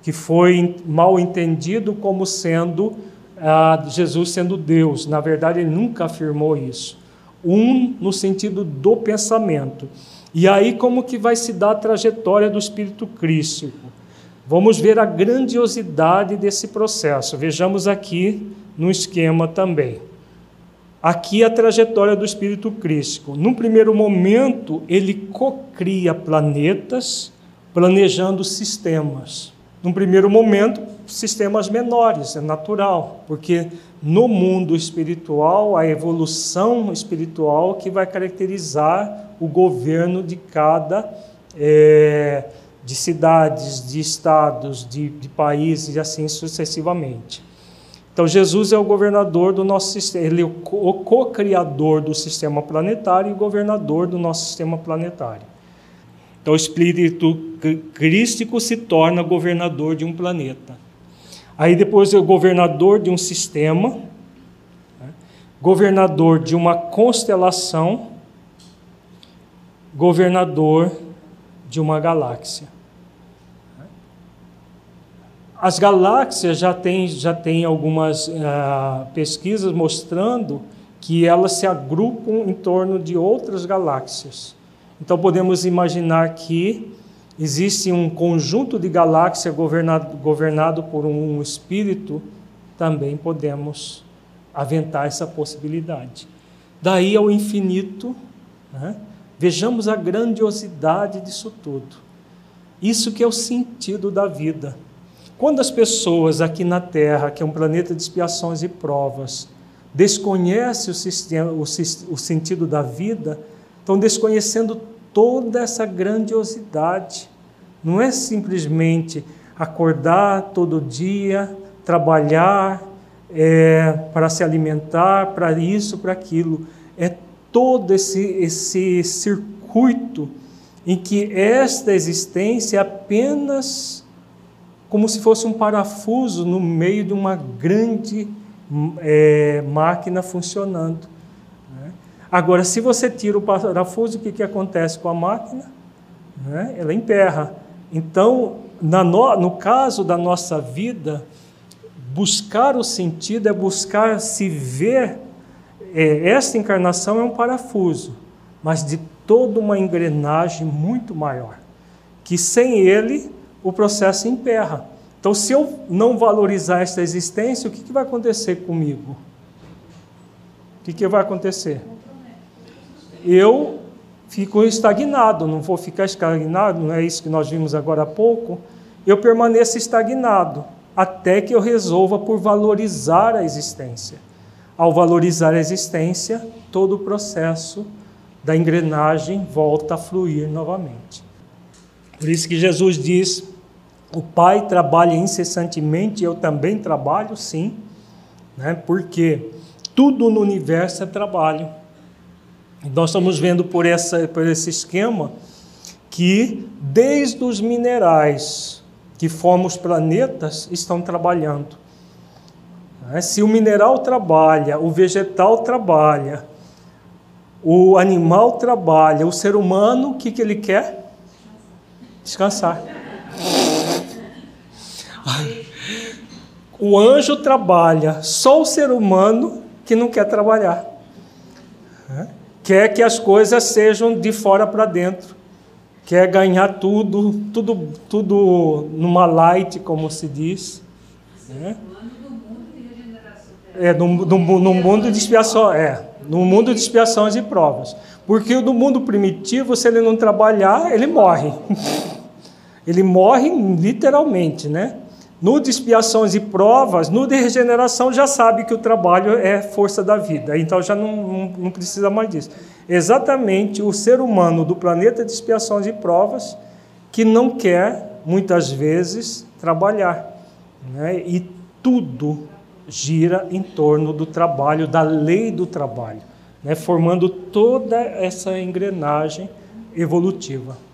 que 0.03 0.11
foi 0.11 0.76
mal 0.86 1.18
entendido 1.18 1.94
como 1.94 2.26
sendo 2.26 2.98
ah, 3.38 3.81
Jesus 3.88 4.31
sendo 4.31 4.57
Deus. 4.57 5.06
Na 5.06 5.22
verdade, 5.22 5.61
ele 5.61 5.69
nunca 5.69 6.03
afirmou 6.03 6.57
isso. 6.57 6.99
Um 7.45 7.95
no 8.02 8.11
sentido 8.11 8.65
do 8.65 8.98
pensamento. 8.98 9.88
E 10.34 10.49
aí, 10.49 10.73
como 10.73 11.03
que 11.03 11.18
vai 11.18 11.38
se 11.38 11.53
dar 11.53 11.72
a 11.72 11.76
trajetória 11.76 12.49
do 12.49 12.60
Espírito 12.60 13.07
Crístico? 13.07 13.88
Vamos 14.45 14.77
ver 14.81 14.99
a 14.99 15.06
grandiosidade 15.06 16.36
desse 16.36 16.68
processo. 16.68 17.38
Vejamos 17.38 17.88
aqui 17.88 18.52
no 18.77 18.91
esquema 18.91 19.48
também. 19.48 20.09
Aqui 21.02 21.46
a 21.46 21.50
trajetória 21.50 22.14
do 22.14 22.26
Espírito 22.26 22.70
Crístico. 22.72 23.34
Num 23.34 23.54
primeiro 23.54 23.96
momento, 23.96 24.84
ele 24.90 25.14
cocria 25.14 26.14
planetas, 26.14 27.32
planejando 27.74 28.44
sistemas. 28.44 29.54
Num 29.82 29.94
primeiro 29.94 30.30
momento, 30.30 30.82
sistemas 31.08 31.70
menores, 31.70 32.36
é 32.36 32.42
natural, 32.42 33.24
porque 33.28 33.68
no 34.04 34.28
mundo 34.28 34.76
espiritual, 34.76 35.78
a 35.78 35.88
evolução 35.88 36.92
espiritual 36.92 37.76
que 37.76 37.90
vai 37.90 38.06
caracterizar 38.06 39.30
o 39.40 39.48
governo 39.48 40.22
de 40.22 40.36
cada, 40.36 41.10
é, 41.58 42.44
de 42.84 42.94
cidades, 42.94 43.90
de 43.90 44.02
estados, 44.02 44.86
de, 44.86 45.08
de 45.08 45.30
países 45.30 45.96
e 45.96 46.00
assim 46.00 46.28
sucessivamente. 46.28 47.42
Então, 48.14 48.27
Jesus 48.27 48.73
é 48.73 48.77
o 48.77 48.84
governador 48.84 49.53
do 49.53 49.64
nosso 49.64 49.91
sistema, 49.91 50.26
ele 50.26 50.41
é 50.41 50.45
o 50.45 50.49
co-criador 50.49 52.02
do 52.02 52.14
sistema 52.14 52.61
planetário 52.61 53.31
e 53.31 53.34
governador 53.34 54.07
do 54.07 54.18
nosso 54.18 54.48
sistema 54.48 54.77
planetário. 54.77 55.48
Então, 56.41 56.53
o 56.53 56.57
espírito 56.57 57.36
crístico 57.94 58.60
se 58.60 58.76
torna 58.76 59.22
governador 59.22 59.95
de 59.95 60.06
um 60.06 60.14
planeta. 60.14 60.77
Aí, 61.57 61.76
depois, 61.76 62.14
é 62.14 62.18
o 62.18 62.23
governador 62.23 62.99
de 62.99 63.10
um 63.10 63.18
sistema, 63.18 63.99
né? 64.99 65.10
governador 65.61 66.40
de 66.40 66.56
uma 66.56 66.76
constelação, 66.76 68.07
governador 69.94 70.91
de 71.69 71.80
uma 71.80 71.99
galáxia. 71.99 72.68
As 75.61 75.77
galáxias 75.77 76.57
já 76.57 76.73
têm 76.73 77.06
já 77.07 77.34
tem 77.34 77.65
algumas 77.65 78.30
uh, 78.30 79.06
pesquisas 79.14 79.73
mostrando 79.73 80.61
que 81.02 81.26
elas 81.26 81.53
se 81.53 81.68
agrupam 81.68 82.49
em 82.49 82.53
torno 82.53 82.98
de 82.98 83.18
outras 83.18 83.65
galáxias. 83.65 84.56
Então 85.02 85.18
podemos 85.18 85.65
imaginar 85.65 86.34
que 86.36 86.94
existe 87.38 87.91
um 87.91 88.10
conjunto 88.10 88.80
de 88.80 88.88
galáxias 88.88 89.53
governado, 89.53 90.15
governado 90.18 90.84
por 90.84 91.06
um 91.06 91.41
espírito, 91.41 92.22
também 92.77 93.18
podemos 93.18 94.03
aventar 94.53 95.07
essa 95.07 95.27
possibilidade. 95.27 96.26
Daí 96.81 97.18
ao 97.18 97.30
infinito, 97.30 98.15
né? 98.72 98.95
vejamos 99.38 99.90
a 99.90 99.95
grandiosidade 99.98 101.19
disso 101.19 101.53
tudo. 101.61 101.98
Isso 102.81 103.11
que 103.11 103.22
é 103.22 103.27
o 103.27 103.31
sentido 103.31 104.10
da 104.10 104.26
vida. 104.26 104.77
Quando 105.40 105.61
as 105.61 105.72
pessoas 105.72 106.41
aqui 106.41 106.66
na 106.66 106.82
Terra, 106.82 107.32
que 107.32 107.41
é 107.41 107.45
um 107.45 107.52
planeta 107.52 107.95
de 107.95 108.02
expiações 108.02 108.61
e 108.61 108.68
provas, 108.68 109.48
desconhecem 109.94 110.91
o, 110.91 110.94
sistema, 110.94 111.49
o, 111.49 111.61
o 111.61 112.18
sentido 112.18 112.68
da 112.68 112.82
vida, 112.82 113.40
estão 113.80 113.98
desconhecendo 113.98 114.82
toda 115.14 115.61
essa 115.61 115.86
grandiosidade. 115.86 117.30
Não 117.82 118.02
é 118.02 118.11
simplesmente 118.11 119.24
acordar 119.57 120.52
todo 120.53 120.82
dia, 120.82 121.56
trabalhar 121.86 122.84
é, 123.34 123.94
para 124.14 124.30
se 124.30 124.44
alimentar, 124.44 125.28
para 125.28 125.53
isso, 125.53 125.99
para 125.99 126.11
aquilo. 126.11 126.68
É 126.98 127.16
todo 127.49 127.94
esse, 127.94 128.20
esse 128.20 129.06
circuito 129.06 130.28
em 130.86 130.98
que 130.98 131.32
esta 131.34 131.94
existência 131.94 132.76
é 132.76 132.82
apenas 132.82 134.03
como 134.90 135.07
se 135.07 135.20
fosse 135.22 135.45
um 135.45 135.53
parafuso 135.53 136.45
no 136.45 136.60
meio 136.60 137.03
de 137.03 137.14
uma 137.14 137.36
grande 137.36 138.28
é, 138.99 139.64
máquina 139.68 140.22
funcionando. 140.22 141.07
Agora, 142.32 142.64
se 142.64 142.80
você 142.80 143.10
tira 143.10 143.38
o 143.38 143.41
parafuso, 143.41 144.18
o 144.18 144.22
que, 144.22 144.32
que 144.32 144.44
acontece 144.44 144.99
com 144.99 145.10
a 145.10 145.14
máquina? 145.14 145.66
Né? 146.45 146.76
Ela 146.78 146.94
emperra. 146.94 147.56
Então, 147.91 148.57
no, 148.80 149.36
no 149.36 149.52
caso 149.52 150.03
da 150.03 150.16
nossa 150.16 150.61
vida, 150.61 151.26
buscar 152.14 152.76
o 152.76 152.84
sentido 152.84 153.49
é 153.49 153.53
buscar 153.53 154.20
se 154.20 154.48
ver. 154.48 155.18
É, 155.94 156.30
esta 156.30 156.56
encarnação 156.56 157.20
é 157.20 157.24
um 157.24 157.32
parafuso, 157.32 158.16
mas 158.61 158.86
de 158.86 158.98
toda 159.26 159.60
uma 159.60 159.80
engrenagem 159.80 160.68
muito 160.68 161.16
maior, 161.16 161.57
que 162.24 162.38
sem 162.38 162.78
ele 162.80 163.32
o 163.64 163.72
processo 163.73 164.27
emperra. 164.27 164.86
Então, 165.19 165.34
se 165.34 165.52
eu 165.53 165.80
não 165.90 166.18
valorizar 166.18 166.81
esta 166.81 167.02
existência, 167.02 167.69
o 167.69 167.72
que, 167.72 167.84
que 167.84 167.91
vai 167.91 168.03
acontecer 168.03 168.57
comigo? 168.65 169.18
O 170.81 170.86
que, 170.86 170.94
que 170.94 171.07
vai 171.07 171.22
acontecer? 171.22 171.81
eu 173.26 173.80
fico 174.27 174.64
estagnado, 174.64 175.48
não 175.48 175.61
vou 175.61 175.77
ficar 175.77 176.06
estagnado, 176.06 176.80
não 176.80 176.94
é 176.94 177.03
isso 177.03 177.23
que 177.23 177.30
nós 177.30 177.49
vimos 177.49 177.73
agora 177.73 178.03
há 178.03 178.06
pouco. 178.06 178.60
Eu 179.06 179.18
permaneço 179.18 179.77
estagnado 179.77 180.64
até 180.95 181.41
que 181.41 181.53
eu 181.53 181.60
resolva 181.60 182.19
por 182.19 182.40
valorizar 182.40 183.36
a 183.36 183.44
existência. 183.44 184.18
Ao 184.77 184.94
valorizar 184.94 185.53
a 185.53 185.60
existência, 185.60 186.45
todo 186.72 186.95
o 186.95 186.99
processo 186.99 187.86
da 188.44 188.56
engrenagem 188.56 189.45
volta 189.52 189.95
a 189.95 189.98
fluir 189.98 190.48
novamente. 190.48 191.23
Por 192.20 192.28
isso 192.28 192.48
que 192.48 192.60
Jesus 192.60 192.98
diz: 192.98 193.44
o 194.14 194.22
Pai 194.22 194.68
trabalha 194.68 195.14
incessantemente, 195.14 196.24
eu 196.24 196.36
também 196.36 196.78
trabalho, 196.78 197.38
sim, 197.38 197.76
né? 198.58 198.74
porque 198.74 199.52
tudo 199.96 200.30
no 200.30 200.41
universo 200.41 201.04
é 201.04 201.06
trabalho. 201.06 201.70
E 202.84 202.90
nós 202.90 203.10
estamos 203.10 203.40
vendo 203.40 203.64
por, 203.64 203.86
essa, 203.86 204.28
por 204.28 204.48
esse 204.48 204.70
esquema 204.70 205.32
que, 206.10 206.68
desde 206.82 207.44
os 207.44 207.62
minerais 207.62 208.84
que 209.18 209.28
formam 209.28 209.68
os 209.68 209.76
planetas, 209.76 210.70
estão 210.72 211.02
trabalhando. 211.02 211.78
Né? 213.06 213.22
Se 213.22 213.44
o 213.44 213.48
mineral 213.48 214.00
trabalha, 214.00 214.80
o 214.80 214.90
vegetal 214.90 215.60
trabalha, 215.60 216.46
o 217.62 217.98
animal 217.98 218.54
trabalha, 218.54 219.28
o 219.28 219.32
ser 219.32 219.56
humano, 219.56 220.12
o 220.12 220.16
que, 220.16 220.32
que 220.32 220.41
ele 220.41 220.56
quer? 220.56 220.99
Descansar. 222.30 222.80
O 226.78 226.96
anjo 226.96 227.38
trabalha, 227.38 228.22
só 228.22 228.62
o 228.62 228.66
ser 228.66 228.92
humano 228.92 229.64
que 229.84 229.96
não 229.96 230.10
quer 230.10 230.26
trabalhar. 230.26 230.86
Quer 232.62 232.90
que 232.90 233.02
as 233.02 233.18
coisas 233.18 233.64
sejam 233.64 234.20
de 234.20 234.32
fora 234.32 234.68
para 234.68 234.86
dentro. 234.86 235.36
Quer 236.06 236.28
ganhar 236.28 236.76
tudo, 236.76 237.34
tudo, 237.52 237.94
tudo 238.08 238.88
numa 238.94 239.26
light, 239.26 239.80
como 239.80 240.08
se 240.12 240.28
diz. 240.28 240.84
É, 243.76 243.92
no, 243.92 244.08
no, 244.08 244.60
no 244.60 244.74
mundo 244.76 245.12
de 245.12 245.18
expiação, 245.18 245.74
é, 245.74 246.04
no 246.30 246.46
mundo 246.46 246.76
de 246.76 246.80
expiações 246.80 247.36
e 247.36 247.42
provas. 247.42 247.96
Porque 248.28 248.54
no 248.62 248.76
mundo 248.76 249.02
primitivo, 249.02 249.76
se 249.76 249.88
ele 249.88 250.02
não 250.02 250.16
trabalhar, 250.16 250.94
ele 250.94 251.08
morre. 251.08 251.52
ele 252.90 253.03
morre 253.03 253.52
literalmente, 253.76 254.68
né? 254.68 254.95
No 255.40 255.60
de 255.60 255.70
expiações 255.70 256.34
e 256.34 256.40
provas, 256.40 257.07
no 257.07 257.28
de 257.28 257.36
regeneração, 257.36 258.11
já 258.11 258.26
sabe 258.26 258.66
que 258.66 258.74
o 258.74 258.80
trabalho 258.80 259.38
é 259.38 259.61
força 259.61 260.03
da 260.03 260.18
vida, 260.18 260.57
então 260.57 260.82
já 260.82 260.95
não, 260.95 261.16
não, 261.16 261.53
não 261.56 261.72
precisa 261.72 262.10
mais 262.10 262.30
disso. 262.30 262.49
Exatamente 262.90 263.84
o 263.84 263.94
ser 263.94 264.20
humano 264.20 264.66
do 264.66 264.76
planeta 264.76 265.24
de 265.24 265.32
expiações 265.32 265.86
e 265.86 265.94
provas 265.94 266.57
que 267.11 267.24
não 267.24 267.52
quer, 267.52 268.22
muitas 268.26 268.72
vezes, 268.72 269.45
trabalhar. 269.61 270.36
Né? 270.91 271.20
E 271.20 271.48
tudo 271.84 272.48
gira 272.88 273.48
em 273.52 273.61
torno 273.61 274.11
do 274.11 274.26
trabalho, 274.26 274.88
da 274.88 275.03
lei 275.03 275.52
do 275.52 275.68
trabalho, 275.68 276.22
né? 276.64 276.74
formando 276.74 277.30
toda 277.30 277.98
essa 277.98 278.60
engrenagem 278.60 279.48
evolutiva. 279.95 280.89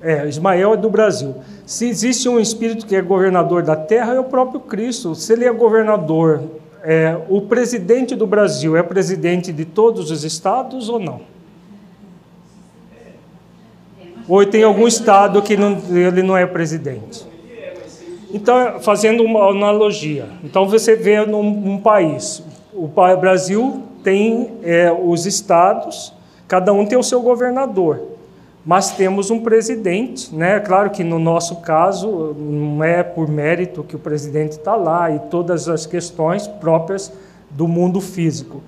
É, 0.00 0.26
Ismael 0.28 0.74
é 0.74 0.76
do 0.76 0.88
Brasil. 0.88 1.34
Se 1.66 1.88
existe 1.88 2.28
um 2.28 2.38
espírito 2.38 2.86
que 2.86 2.94
é 2.94 3.02
governador 3.02 3.62
da 3.62 3.74
terra, 3.74 4.14
é 4.14 4.20
o 4.20 4.24
próprio 4.24 4.60
Cristo. 4.60 5.14
Se 5.14 5.32
ele 5.32 5.44
é 5.44 5.52
governador, 5.52 6.40
é, 6.82 7.16
o 7.28 7.40
presidente 7.40 8.14
do 8.14 8.26
Brasil 8.26 8.76
é 8.76 8.82
presidente 8.82 9.52
de 9.52 9.64
todos 9.64 10.10
os 10.10 10.24
estados 10.24 10.88
ou 10.88 10.98
não? 10.98 11.20
Ou 14.28 14.44
tem 14.44 14.62
algum 14.62 14.86
estado 14.86 15.42
que 15.42 15.56
não, 15.56 15.80
ele 15.90 16.22
não 16.22 16.36
é 16.36 16.46
presidente? 16.46 17.26
Então, 18.32 18.78
fazendo 18.80 19.22
uma 19.24 19.48
analogia, 19.48 20.26
então 20.44 20.68
você 20.68 20.94
vê 20.94 21.24
num, 21.24 21.40
um 21.40 21.78
país, 21.78 22.42
o 22.74 22.86
Brasil 22.86 23.82
tem 24.04 24.52
é, 24.62 24.92
os 24.92 25.24
estados, 25.24 26.12
cada 26.46 26.72
um 26.74 26.84
tem 26.84 26.98
o 26.98 27.02
seu 27.02 27.22
governador, 27.22 28.02
mas 28.68 28.90
temos 28.90 29.30
um 29.30 29.40
presidente, 29.40 30.34
né? 30.34 30.60
Claro 30.60 30.90
que 30.90 31.02
no 31.02 31.18
nosso 31.18 31.56
caso 31.62 32.36
não 32.38 32.84
é 32.84 33.02
por 33.02 33.26
mérito 33.26 33.82
que 33.82 33.96
o 33.96 33.98
presidente 33.98 34.58
está 34.58 34.76
lá 34.76 35.10
e 35.10 35.18
todas 35.20 35.70
as 35.70 35.86
questões 35.86 36.46
próprias 36.46 37.10
do 37.48 37.66
mundo 37.66 37.98
físico. 37.98 38.60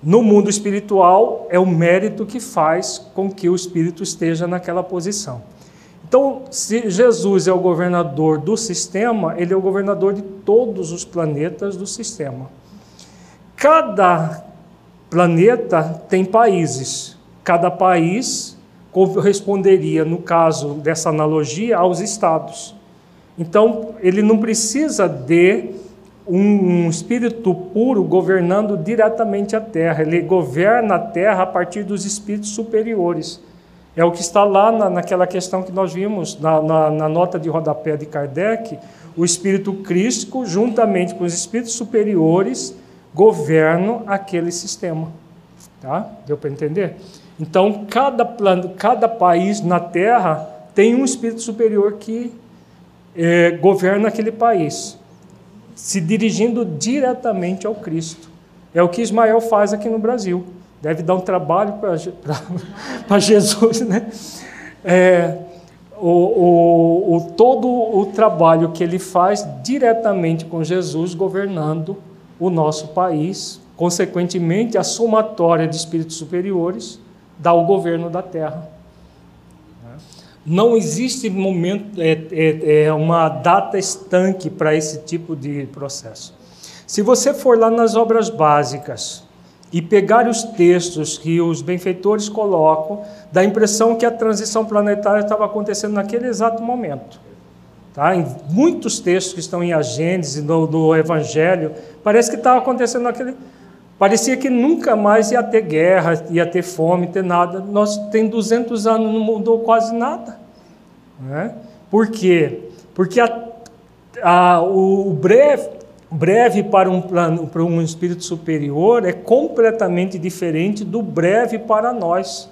No 0.00 0.22
mundo 0.22 0.48
espiritual 0.48 1.48
é 1.50 1.58
o 1.58 1.66
mérito 1.66 2.24
que 2.24 2.38
faz 2.38 2.98
com 3.12 3.28
que 3.28 3.48
o 3.48 3.56
espírito 3.56 4.04
esteja 4.04 4.46
naquela 4.46 4.84
posição. 4.84 5.42
Então, 6.08 6.42
se 6.48 6.88
Jesus 6.88 7.48
é 7.48 7.52
o 7.52 7.58
governador 7.58 8.38
do 8.38 8.56
sistema, 8.56 9.34
ele 9.36 9.52
é 9.52 9.56
o 9.56 9.60
governador 9.60 10.14
de 10.14 10.22
todos 10.22 10.92
os 10.92 11.04
planetas 11.04 11.76
do 11.76 11.88
sistema. 11.88 12.48
Cada 13.56 14.44
planeta 15.10 16.04
tem 16.08 16.24
países. 16.24 17.16
Cada 17.42 17.68
país 17.68 18.59
corresponderia, 18.92 20.04
no 20.04 20.18
caso 20.18 20.74
dessa 20.74 21.08
analogia, 21.08 21.76
aos 21.76 22.00
estados. 22.00 22.74
Então, 23.38 23.94
ele 24.00 24.22
não 24.22 24.38
precisa 24.38 25.08
de 25.08 25.70
um 26.26 26.88
espírito 26.88 27.54
puro 27.54 28.04
governando 28.04 28.76
diretamente 28.76 29.56
a 29.56 29.60
Terra. 29.60 30.02
Ele 30.02 30.20
governa 30.20 30.96
a 30.96 30.98
Terra 30.98 31.42
a 31.42 31.46
partir 31.46 31.82
dos 31.82 32.04
espíritos 32.04 32.50
superiores. 32.50 33.40
É 33.96 34.04
o 34.04 34.12
que 34.12 34.20
está 34.20 34.44
lá 34.44 34.70
na, 34.70 34.88
naquela 34.88 35.26
questão 35.26 35.62
que 35.62 35.72
nós 35.72 35.92
vimos, 35.92 36.38
na, 36.38 36.62
na, 36.62 36.90
na 36.90 37.08
nota 37.08 37.38
de 37.38 37.48
rodapé 37.48 37.96
de 37.96 38.06
Kardec, 38.06 38.78
o 39.16 39.24
espírito 39.24 39.72
crístico, 39.72 40.46
juntamente 40.46 41.14
com 41.14 41.24
os 41.24 41.34
espíritos 41.34 41.72
superiores, 41.72 42.74
governam 43.12 44.04
aquele 44.06 44.52
sistema. 44.52 45.08
Tá? 45.80 46.08
Deu 46.26 46.36
para 46.36 46.50
entender? 46.50 46.96
Então, 47.40 47.86
cada, 47.88 48.22
cada 48.76 49.08
país 49.08 49.62
na 49.62 49.80
Terra 49.80 50.46
tem 50.74 50.94
um 50.94 51.06
espírito 51.06 51.40
superior 51.40 51.94
que 51.94 52.30
é, 53.16 53.52
governa 53.52 54.08
aquele 54.08 54.30
país, 54.30 54.98
se 55.74 56.02
dirigindo 56.02 56.66
diretamente 56.66 57.66
ao 57.66 57.74
Cristo. 57.74 58.28
É 58.74 58.82
o 58.82 58.90
que 58.90 59.00
Ismael 59.00 59.40
faz 59.40 59.72
aqui 59.72 59.88
no 59.88 59.98
Brasil. 59.98 60.44
Deve 60.82 61.02
dar 61.02 61.14
um 61.14 61.20
trabalho 61.20 61.74
para 63.08 63.18
Jesus, 63.18 63.80
né? 63.80 64.06
É, 64.84 65.38
o, 65.98 66.08
o, 66.08 67.16
o, 67.16 67.20
todo 67.32 67.68
o 67.68 68.06
trabalho 68.14 68.70
que 68.70 68.84
ele 68.84 68.98
faz 68.98 69.46
diretamente 69.62 70.44
com 70.44 70.62
Jesus 70.62 71.14
governando 71.14 71.96
o 72.38 72.50
nosso 72.50 72.88
país, 72.88 73.60
consequentemente, 73.76 74.76
a 74.76 74.82
somatória 74.82 75.66
de 75.66 75.76
espíritos 75.76 76.16
superiores 76.16 77.00
dá 77.40 77.52
o 77.52 77.64
governo 77.64 78.08
da 78.08 78.22
terra. 78.22 78.68
Não 80.46 80.76
existe 80.76 81.28
momento, 81.28 82.00
é, 82.00 82.12
é, 82.30 82.82
é 82.84 82.92
uma 82.92 83.28
data 83.28 83.78
estanque 83.78 84.48
para 84.48 84.74
esse 84.74 85.00
tipo 85.00 85.36
de 85.36 85.66
processo. 85.66 86.34
Se 86.86 87.02
você 87.02 87.34
for 87.34 87.58
lá 87.58 87.70
nas 87.70 87.94
obras 87.94 88.30
básicas, 88.30 89.22
e 89.72 89.80
pegar 89.80 90.28
os 90.28 90.42
textos 90.42 91.16
que 91.16 91.40
os 91.40 91.62
benfeitores 91.62 92.28
colocam, 92.28 93.02
dá 93.30 93.40
a 93.40 93.44
impressão 93.44 93.94
que 93.94 94.04
a 94.04 94.10
transição 94.10 94.64
planetária 94.64 95.20
estava 95.20 95.44
acontecendo 95.44 95.92
naquele 95.92 96.26
exato 96.26 96.62
momento. 96.62 97.20
Tá? 97.94 98.14
Em 98.14 98.26
muitos 98.50 98.98
textos 98.98 99.32
que 99.32 99.40
estão 99.40 99.62
em 99.62 99.72
a 99.72 99.82
Gênesis, 99.82 100.42
no, 100.42 100.66
no 100.66 100.94
Evangelho, 100.94 101.72
parece 102.02 102.30
que 102.30 102.36
estava 102.36 102.58
acontecendo 102.58 103.02
naquele. 103.02 103.34
Parecia 104.00 104.34
que 104.38 104.48
nunca 104.48 104.96
mais 104.96 105.30
ia 105.30 105.42
ter 105.42 105.60
guerra, 105.60 106.24
ia 106.30 106.46
ter 106.46 106.62
fome, 106.62 107.08
ter 107.08 107.22
nada. 107.22 107.60
Nós 107.60 107.98
tem 108.08 108.28
200 108.28 108.86
anos, 108.86 109.12
não 109.12 109.20
mudou 109.20 109.58
quase 109.58 109.94
nada. 109.94 110.38
Né? 111.20 111.54
Por 111.90 112.06
quê? 112.06 112.60
Porque 112.94 113.20
a, 113.20 113.48
a, 114.22 114.62
o 114.62 115.12
breve 115.12 115.68
breve 116.10 116.62
para 116.62 116.90
um, 116.90 117.02
plano, 117.02 117.46
para 117.46 117.62
um 117.62 117.82
espírito 117.82 118.24
superior 118.24 119.04
é 119.04 119.12
completamente 119.12 120.18
diferente 120.18 120.82
do 120.82 121.02
breve 121.02 121.58
para 121.58 121.92
nós. 121.92 122.48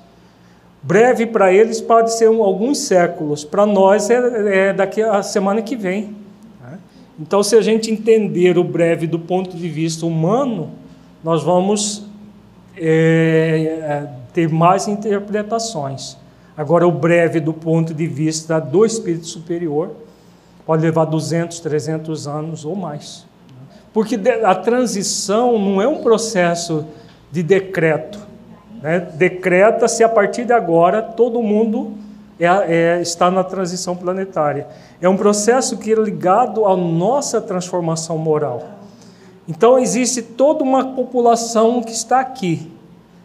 Breve 0.82 1.24
para 1.24 1.50
eles 1.50 1.80
pode 1.80 2.12
ser 2.12 2.28
um, 2.28 2.42
alguns 2.42 2.76
séculos, 2.76 3.42
para 3.42 3.64
nós 3.64 4.10
é, 4.10 4.68
é, 4.68 4.72
daqui 4.74 5.00
a 5.00 5.22
semana 5.22 5.62
que 5.62 5.74
vem. 5.74 6.14
Né? 6.60 6.78
Então, 7.18 7.42
se 7.42 7.56
a 7.56 7.62
gente 7.62 7.90
entender 7.90 8.58
o 8.58 8.64
breve 8.64 9.06
do 9.06 9.18
ponto 9.18 9.56
de 9.56 9.68
vista 9.68 10.04
humano, 10.04 10.72
nós 11.22 11.42
vamos 11.42 12.04
é, 12.76 13.78
é 13.80 14.08
ter 14.32 14.48
mais 14.48 14.86
interpretações. 14.86 16.16
Agora, 16.56 16.86
o 16.86 16.92
breve 16.92 17.40
do 17.40 17.52
ponto 17.52 17.94
de 17.94 18.06
vista 18.06 18.60
do 18.60 18.84
espírito 18.84 19.26
superior 19.26 19.90
pode 20.66 20.82
levar 20.82 21.04
200, 21.04 21.60
300 21.60 22.26
anos 22.26 22.64
ou 22.64 22.76
mais. 22.76 23.26
Porque 23.92 24.20
a 24.44 24.54
transição 24.54 25.58
não 25.58 25.80
é 25.80 25.88
um 25.88 26.02
processo 26.02 26.84
de 27.30 27.42
decreto. 27.42 28.18
Né? 28.82 29.00
Decreta-se 29.14 30.04
a 30.04 30.08
partir 30.08 30.44
de 30.44 30.52
agora 30.52 31.02
todo 31.02 31.42
mundo 31.42 31.92
é, 32.38 32.46
é, 32.46 33.00
está 33.00 33.30
na 33.30 33.42
transição 33.42 33.96
planetária. 33.96 34.66
É 35.00 35.08
um 35.08 35.16
processo 35.16 35.78
que 35.78 35.92
é 35.92 35.96
ligado 35.96 36.66
à 36.66 36.76
nossa 36.76 37.40
transformação 37.40 38.18
moral. 38.18 38.77
Então 39.48 39.78
existe 39.78 40.20
toda 40.20 40.62
uma 40.62 40.92
população 40.92 41.82
que 41.82 41.92
está 41.92 42.20
aqui, 42.20 42.70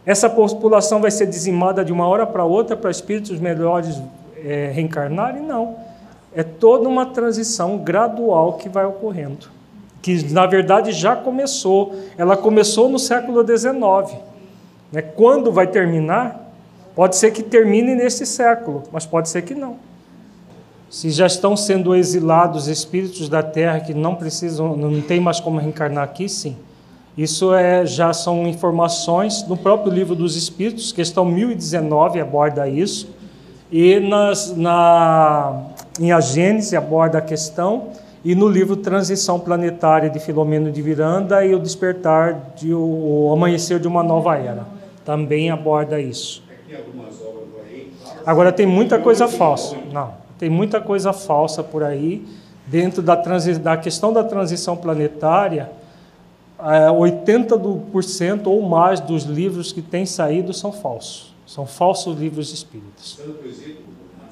Essa 0.06 0.28
população 0.28 1.00
vai 1.00 1.10
ser 1.10 1.26
dizimada 1.26 1.82
de 1.82 1.90
uma 1.90 2.06
hora 2.06 2.26
para 2.26 2.44
outra 2.44 2.76
para 2.76 2.90
espíritos 2.90 3.38
melhores 3.40 4.00
é, 4.36 4.70
reencarnarem? 4.74 5.42
Não. 5.42 5.76
É 6.34 6.42
toda 6.42 6.86
uma 6.88 7.06
transição 7.06 7.78
gradual 7.78 8.54
que 8.54 8.68
vai 8.68 8.84
ocorrendo. 8.84 9.48
Que 10.02 10.30
na 10.30 10.44
verdade 10.44 10.92
já 10.92 11.16
começou. 11.16 11.94
Ela 12.18 12.36
começou 12.36 12.88
no 12.88 12.98
século 12.98 13.42
XIX. 13.46 14.18
Né? 14.92 15.00
Quando 15.00 15.50
vai 15.50 15.66
terminar? 15.66 16.52
Pode 16.94 17.16
ser 17.16 17.30
que 17.30 17.42
termine 17.42 17.94
nesse 17.94 18.26
século, 18.26 18.82
mas 18.92 19.06
pode 19.06 19.28
ser 19.28 19.42
que 19.42 19.54
não. 19.54 19.76
Se 20.94 21.10
já 21.10 21.26
estão 21.26 21.56
sendo 21.56 21.92
exilados 21.92 22.68
espíritos 22.68 23.28
da 23.28 23.42
Terra 23.42 23.80
que 23.80 23.92
não 23.92 24.14
precisam, 24.14 24.76
não 24.76 25.00
tem 25.00 25.18
mais 25.18 25.40
como 25.40 25.58
reencarnar 25.58 26.04
aqui, 26.04 26.28
sim. 26.28 26.56
Isso 27.18 27.52
é, 27.52 27.84
já 27.84 28.12
são 28.12 28.46
informações 28.46 29.44
no 29.48 29.56
próprio 29.56 29.92
livro 29.92 30.14
dos 30.14 30.36
Espíritos, 30.36 30.92
questão 30.92 31.24
1019 31.24 32.20
aborda 32.20 32.68
isso, 32.68 33.08
e 33.72 33.98
nas, 33.98 34.56
na, 34.56 35.64
em 35.98 36.12
A 36.12 36.20
Gênese 36.20 36.76
aborda 36.76 37.18
a 37.18 37.20
questão, 37.20 37.88
e 38.24 38.36
no 38.36 38.48
livro 38.48 38.76
Transição 38.76 39.40
Planetária 39.40 40.08
de 40.08 40.20
Filomeno 40.20 40.70
de 40.70 40.80
Miranda 40.80 41.44
e 41.44 41.56
o 41.56 41.58
Despertar 41.58 42.52
de 42.54 42.72
o, 42.72 43.26
o 43.26 43.32
Amanhecer 43.32 43.80
de 43.80 43.88
uma 43.88 44.04
Nova 44.04 44.36
Era, 44.36 44.64
também 45.04 45.50
aborda 45.50 46.00
isso. 46.00 46.40
Agora 48.24 48.52
tem 48.52 48.64
muita 48.64 48.96
coisa 49.00 49.26
falsa, 49.26 49.76
não, 49.92 50.22
tem 50.38 50.50
muita 50.50 50.80
coisa 50.80 51.12
falsa 51.12 51.62
por 51.62 51.82
aí 51.82 52.26
dentro 52.66 53.02
da, 53.02 53.14
da 53.14 53.76
questão 53.76 54.12
da 54.12 54.24
transição 54.24 54.76
planetária 54.76 55.70
80% 56.58 58.46
é, 58.46 58.48
ou 58.48 58.62
mais 58.62 59.00
dos 59.00 59.24
livros 59.24 59.72
que 59.72 59.82
têm 59.82 60.06
saído 60.06 60.52
são 60.52 60.72
falsos. 60.72 61.34
São 61.46 61.66
falsos 61.66 62.18
livros 62.18 62.52
espíritas. 62.52 63.18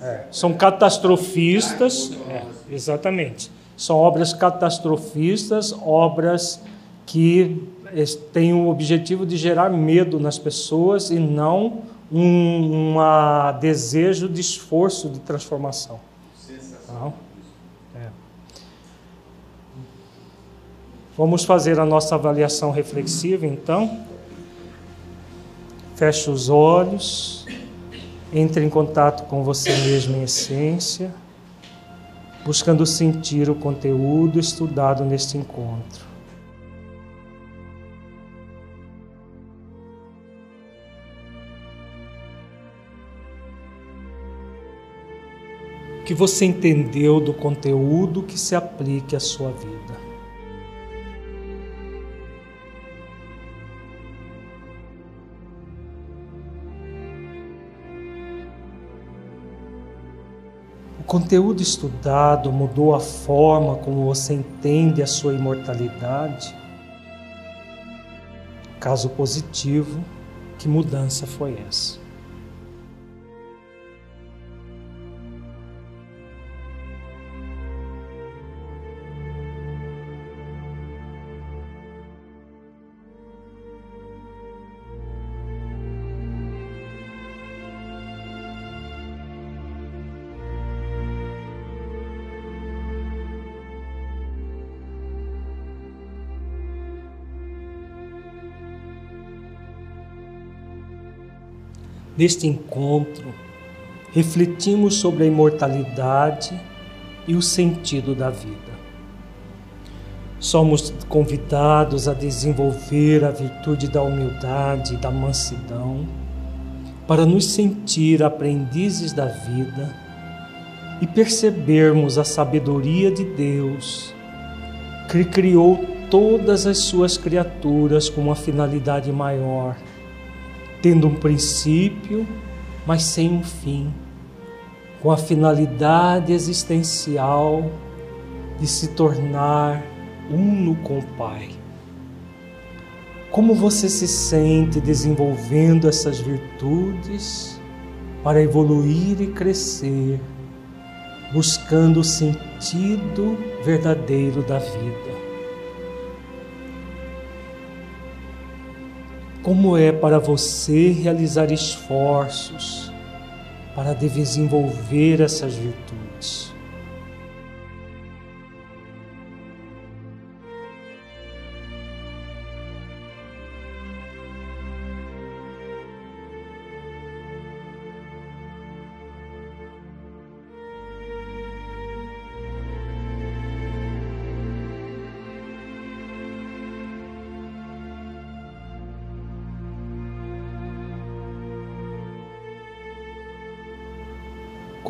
É, 0.01 0.25
são 0.31 0.55
catastrofistas, 0.55 2.13
é, 2.29 2.43
exatamente. 2.71 3.51
São 3.77 3.97
obras 3.97 4.33
catastrofistas, 4.33 5.75
obras 5.85 6.61
que 7.05 7.69
têm 8.33 8.55
o 8.55 8.69
objetivo 8.69 9.27
de 9.27 9.37
gerar 9.37 9.69
medo 9.69 10.19
nas 10.19 10.39
pessoas 10.39 11.11
e 11.11 11.19
não 11.19 11.83
um 12.13 12.97
desejo 13.61 14.29
de 14.29 14.41
esforço 14.41 15.09
de 15.09 15.21
transformação. 15.21 15.99
Sensacional. 16.37 17.15
Vamos 21.17 21.45
fazer 21.45 21.79
a 21.79 21.85
nossa 21.85 22.15
avaliação 22.15 22.71
reflexiva 22.71 23.47
então. 23.47 24.05
Feche 25.95 26.31
os 26.31 26.49
olhos, 26.49 27.47
entre 28.33 28.65
em 28.65 28.71
contato 28.71 29.25
com 29.29 29.45
você 29.45 29.71
mesmo 29.77 30.17
em 30.17 30.23
essência, 30.23 31.15
buscando 32.45 32.85
sentir 32.87 33.51
o 33.51 33.55
conteúdo 33.55 34.41
estudado 34.41 35.05
neste 35.05 35.37
encontro. 35.37 36.12
Que 46.05 46.15
você 46.15 46.45
entendeu 46.45 47.21
do 47.21 47.33
conteúdo 47.33 48.23
que 48.23 48.39
se 48.39 48.55
aplique 48.55 49.15
à 49.15 49.21
sua 49.21 49.51
vida. 49.51 50.13
conteúdo 61.13 61.61
estudado 61.61 62.51
mudou 62.51 62.95
a 62.95 63.01
forma 63.01 63.77
como 63.77 64.07
você 64.07 64.33
entende 64.33 65.03
a 65.03 65.07
sua 65.07 65.35
imortalidade? 65.35 66.57
Caso 68.81 69.11
positivo, 69.11 70.03
que 70.59 70.67
mudança 70.67 71.27
foi 71.27 71.59
essa? 71.69 72.02
Neste 102.23 102.47
encontro, 102.47 103.35
refletimos 104.13 104.95
sobre 104.95 105.25
a 105.25 105.27
imortalidade 105.27 106.57
e 107.27 107.35
o 107.35 107.43
sentido 107.43 108.15
da 108.15 108.31
vida. 108.31 108.73
Somos 110.39 110.95
convidados 111.09 112.07
a 112.07 112.15
desenvolver 112.15 113.25
a 113.25 113.33
virtude 113.33 113.89
da 113.89 114.05
humildade 114.05 114.95
e 114.95 114.99
da 114.99 115.11
mansidão 115.11 116.07
para 117.09 117.27
nos 117.27 117.45
sentir 117.45 118.23
aprendizes 118.23 119.13
da 119.13 119.27
vida 119.27 119.93
e 121.01 121.09
percebermos 121.09 122.19
a 122.19 122.25
sabedoria 122.25 123.11
de 123.11 123.25
Deus 123.25 124.15
que 125.11 125.25
criou 125.25 125.85
todas 126.09 126.69
as 126.69 126.79
suas 126.79 127.17
criaturas 127.19 128.09
com 128.09 128.21
uma 128.21 128.37
finalidade 128.37 129.11
maior 129.11 129.75
tendo 130.83 131.07
um 131.07 131.15
princípio, 131.15 132.27
mas 132.85 133.05
sem 133.05 133.31
um 133.33 133.45
fim, 133.45 133.95
com 135.01 135.13
a 135.13 135.17
finalidade 135.17 136.33
existencial 136.33 137.71
de 138.59 138.67
se 138.67 138.89
tornar 138.89 139.83
uno 140.29 140.75
com 140.77 140.99
o 140.99 141.07
Pai. 141.17 141.51
Como 143.31 143.55
você 143.55 143.89
se 143.89 144.07
sente 144.07 144.81
desenvolvendo 144.81 145.89
essas 145.89 146.19
virtudes 146.21 147.59
para 148.23 148.43
evoluir 148.43 149.23
e 149.23 149.29
crescer, 149.29 150.21
buscando 151.33 152.01
o 152.01 152.05
sentido 152.05 153.39
verdadeiro 153.65 154.43
da 154.43 154.59
vida? 154.59 155.32
Como 159.43 159.77
é 159.77 159.91
para 159.91 160.21
você 160.21 160.93
realizar 160.93 161.51
esforços 161.51 162.93
para 163.75 163.93
desenvolver 163.93 165.21
essas 165.21 165.55
virtudes? 165.55 166.52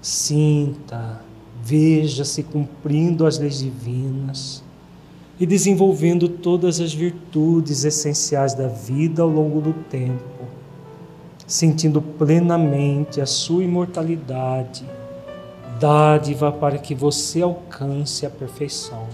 Sinta, 0.00 1.20
veja-se 1.62 2.42
cumprindo 2.44 3.26
as 3.26 3.38
leis 3.38 3.58
divinas 3.58 4.62
e 5.40 5.46
desenvolvendo 5.46 6.28
todas 6.28 6.80
as 6.80 6.92
virtudes 6.94 7.84
essenciais 7.84 8.54
da 8.54 8.68
vida 8.68 9.22
ao 9.22 9.28
longo 9.28 9.60
do 9.60 9.72
tempo, 9.72 10.44
sentindo 11.46 12.00
plenamente 12.00 13.20
a 13.20 13.26
sua 13.26 13.64
imortalidade, 13.64 14.84
dádiva 15.80 16.50
para 16.52 16.78
que 16.78 16.94
você 16.94 17.42
alcance 17.42 18.24
a 18.24 18.30
perfeição. 18.30 19.06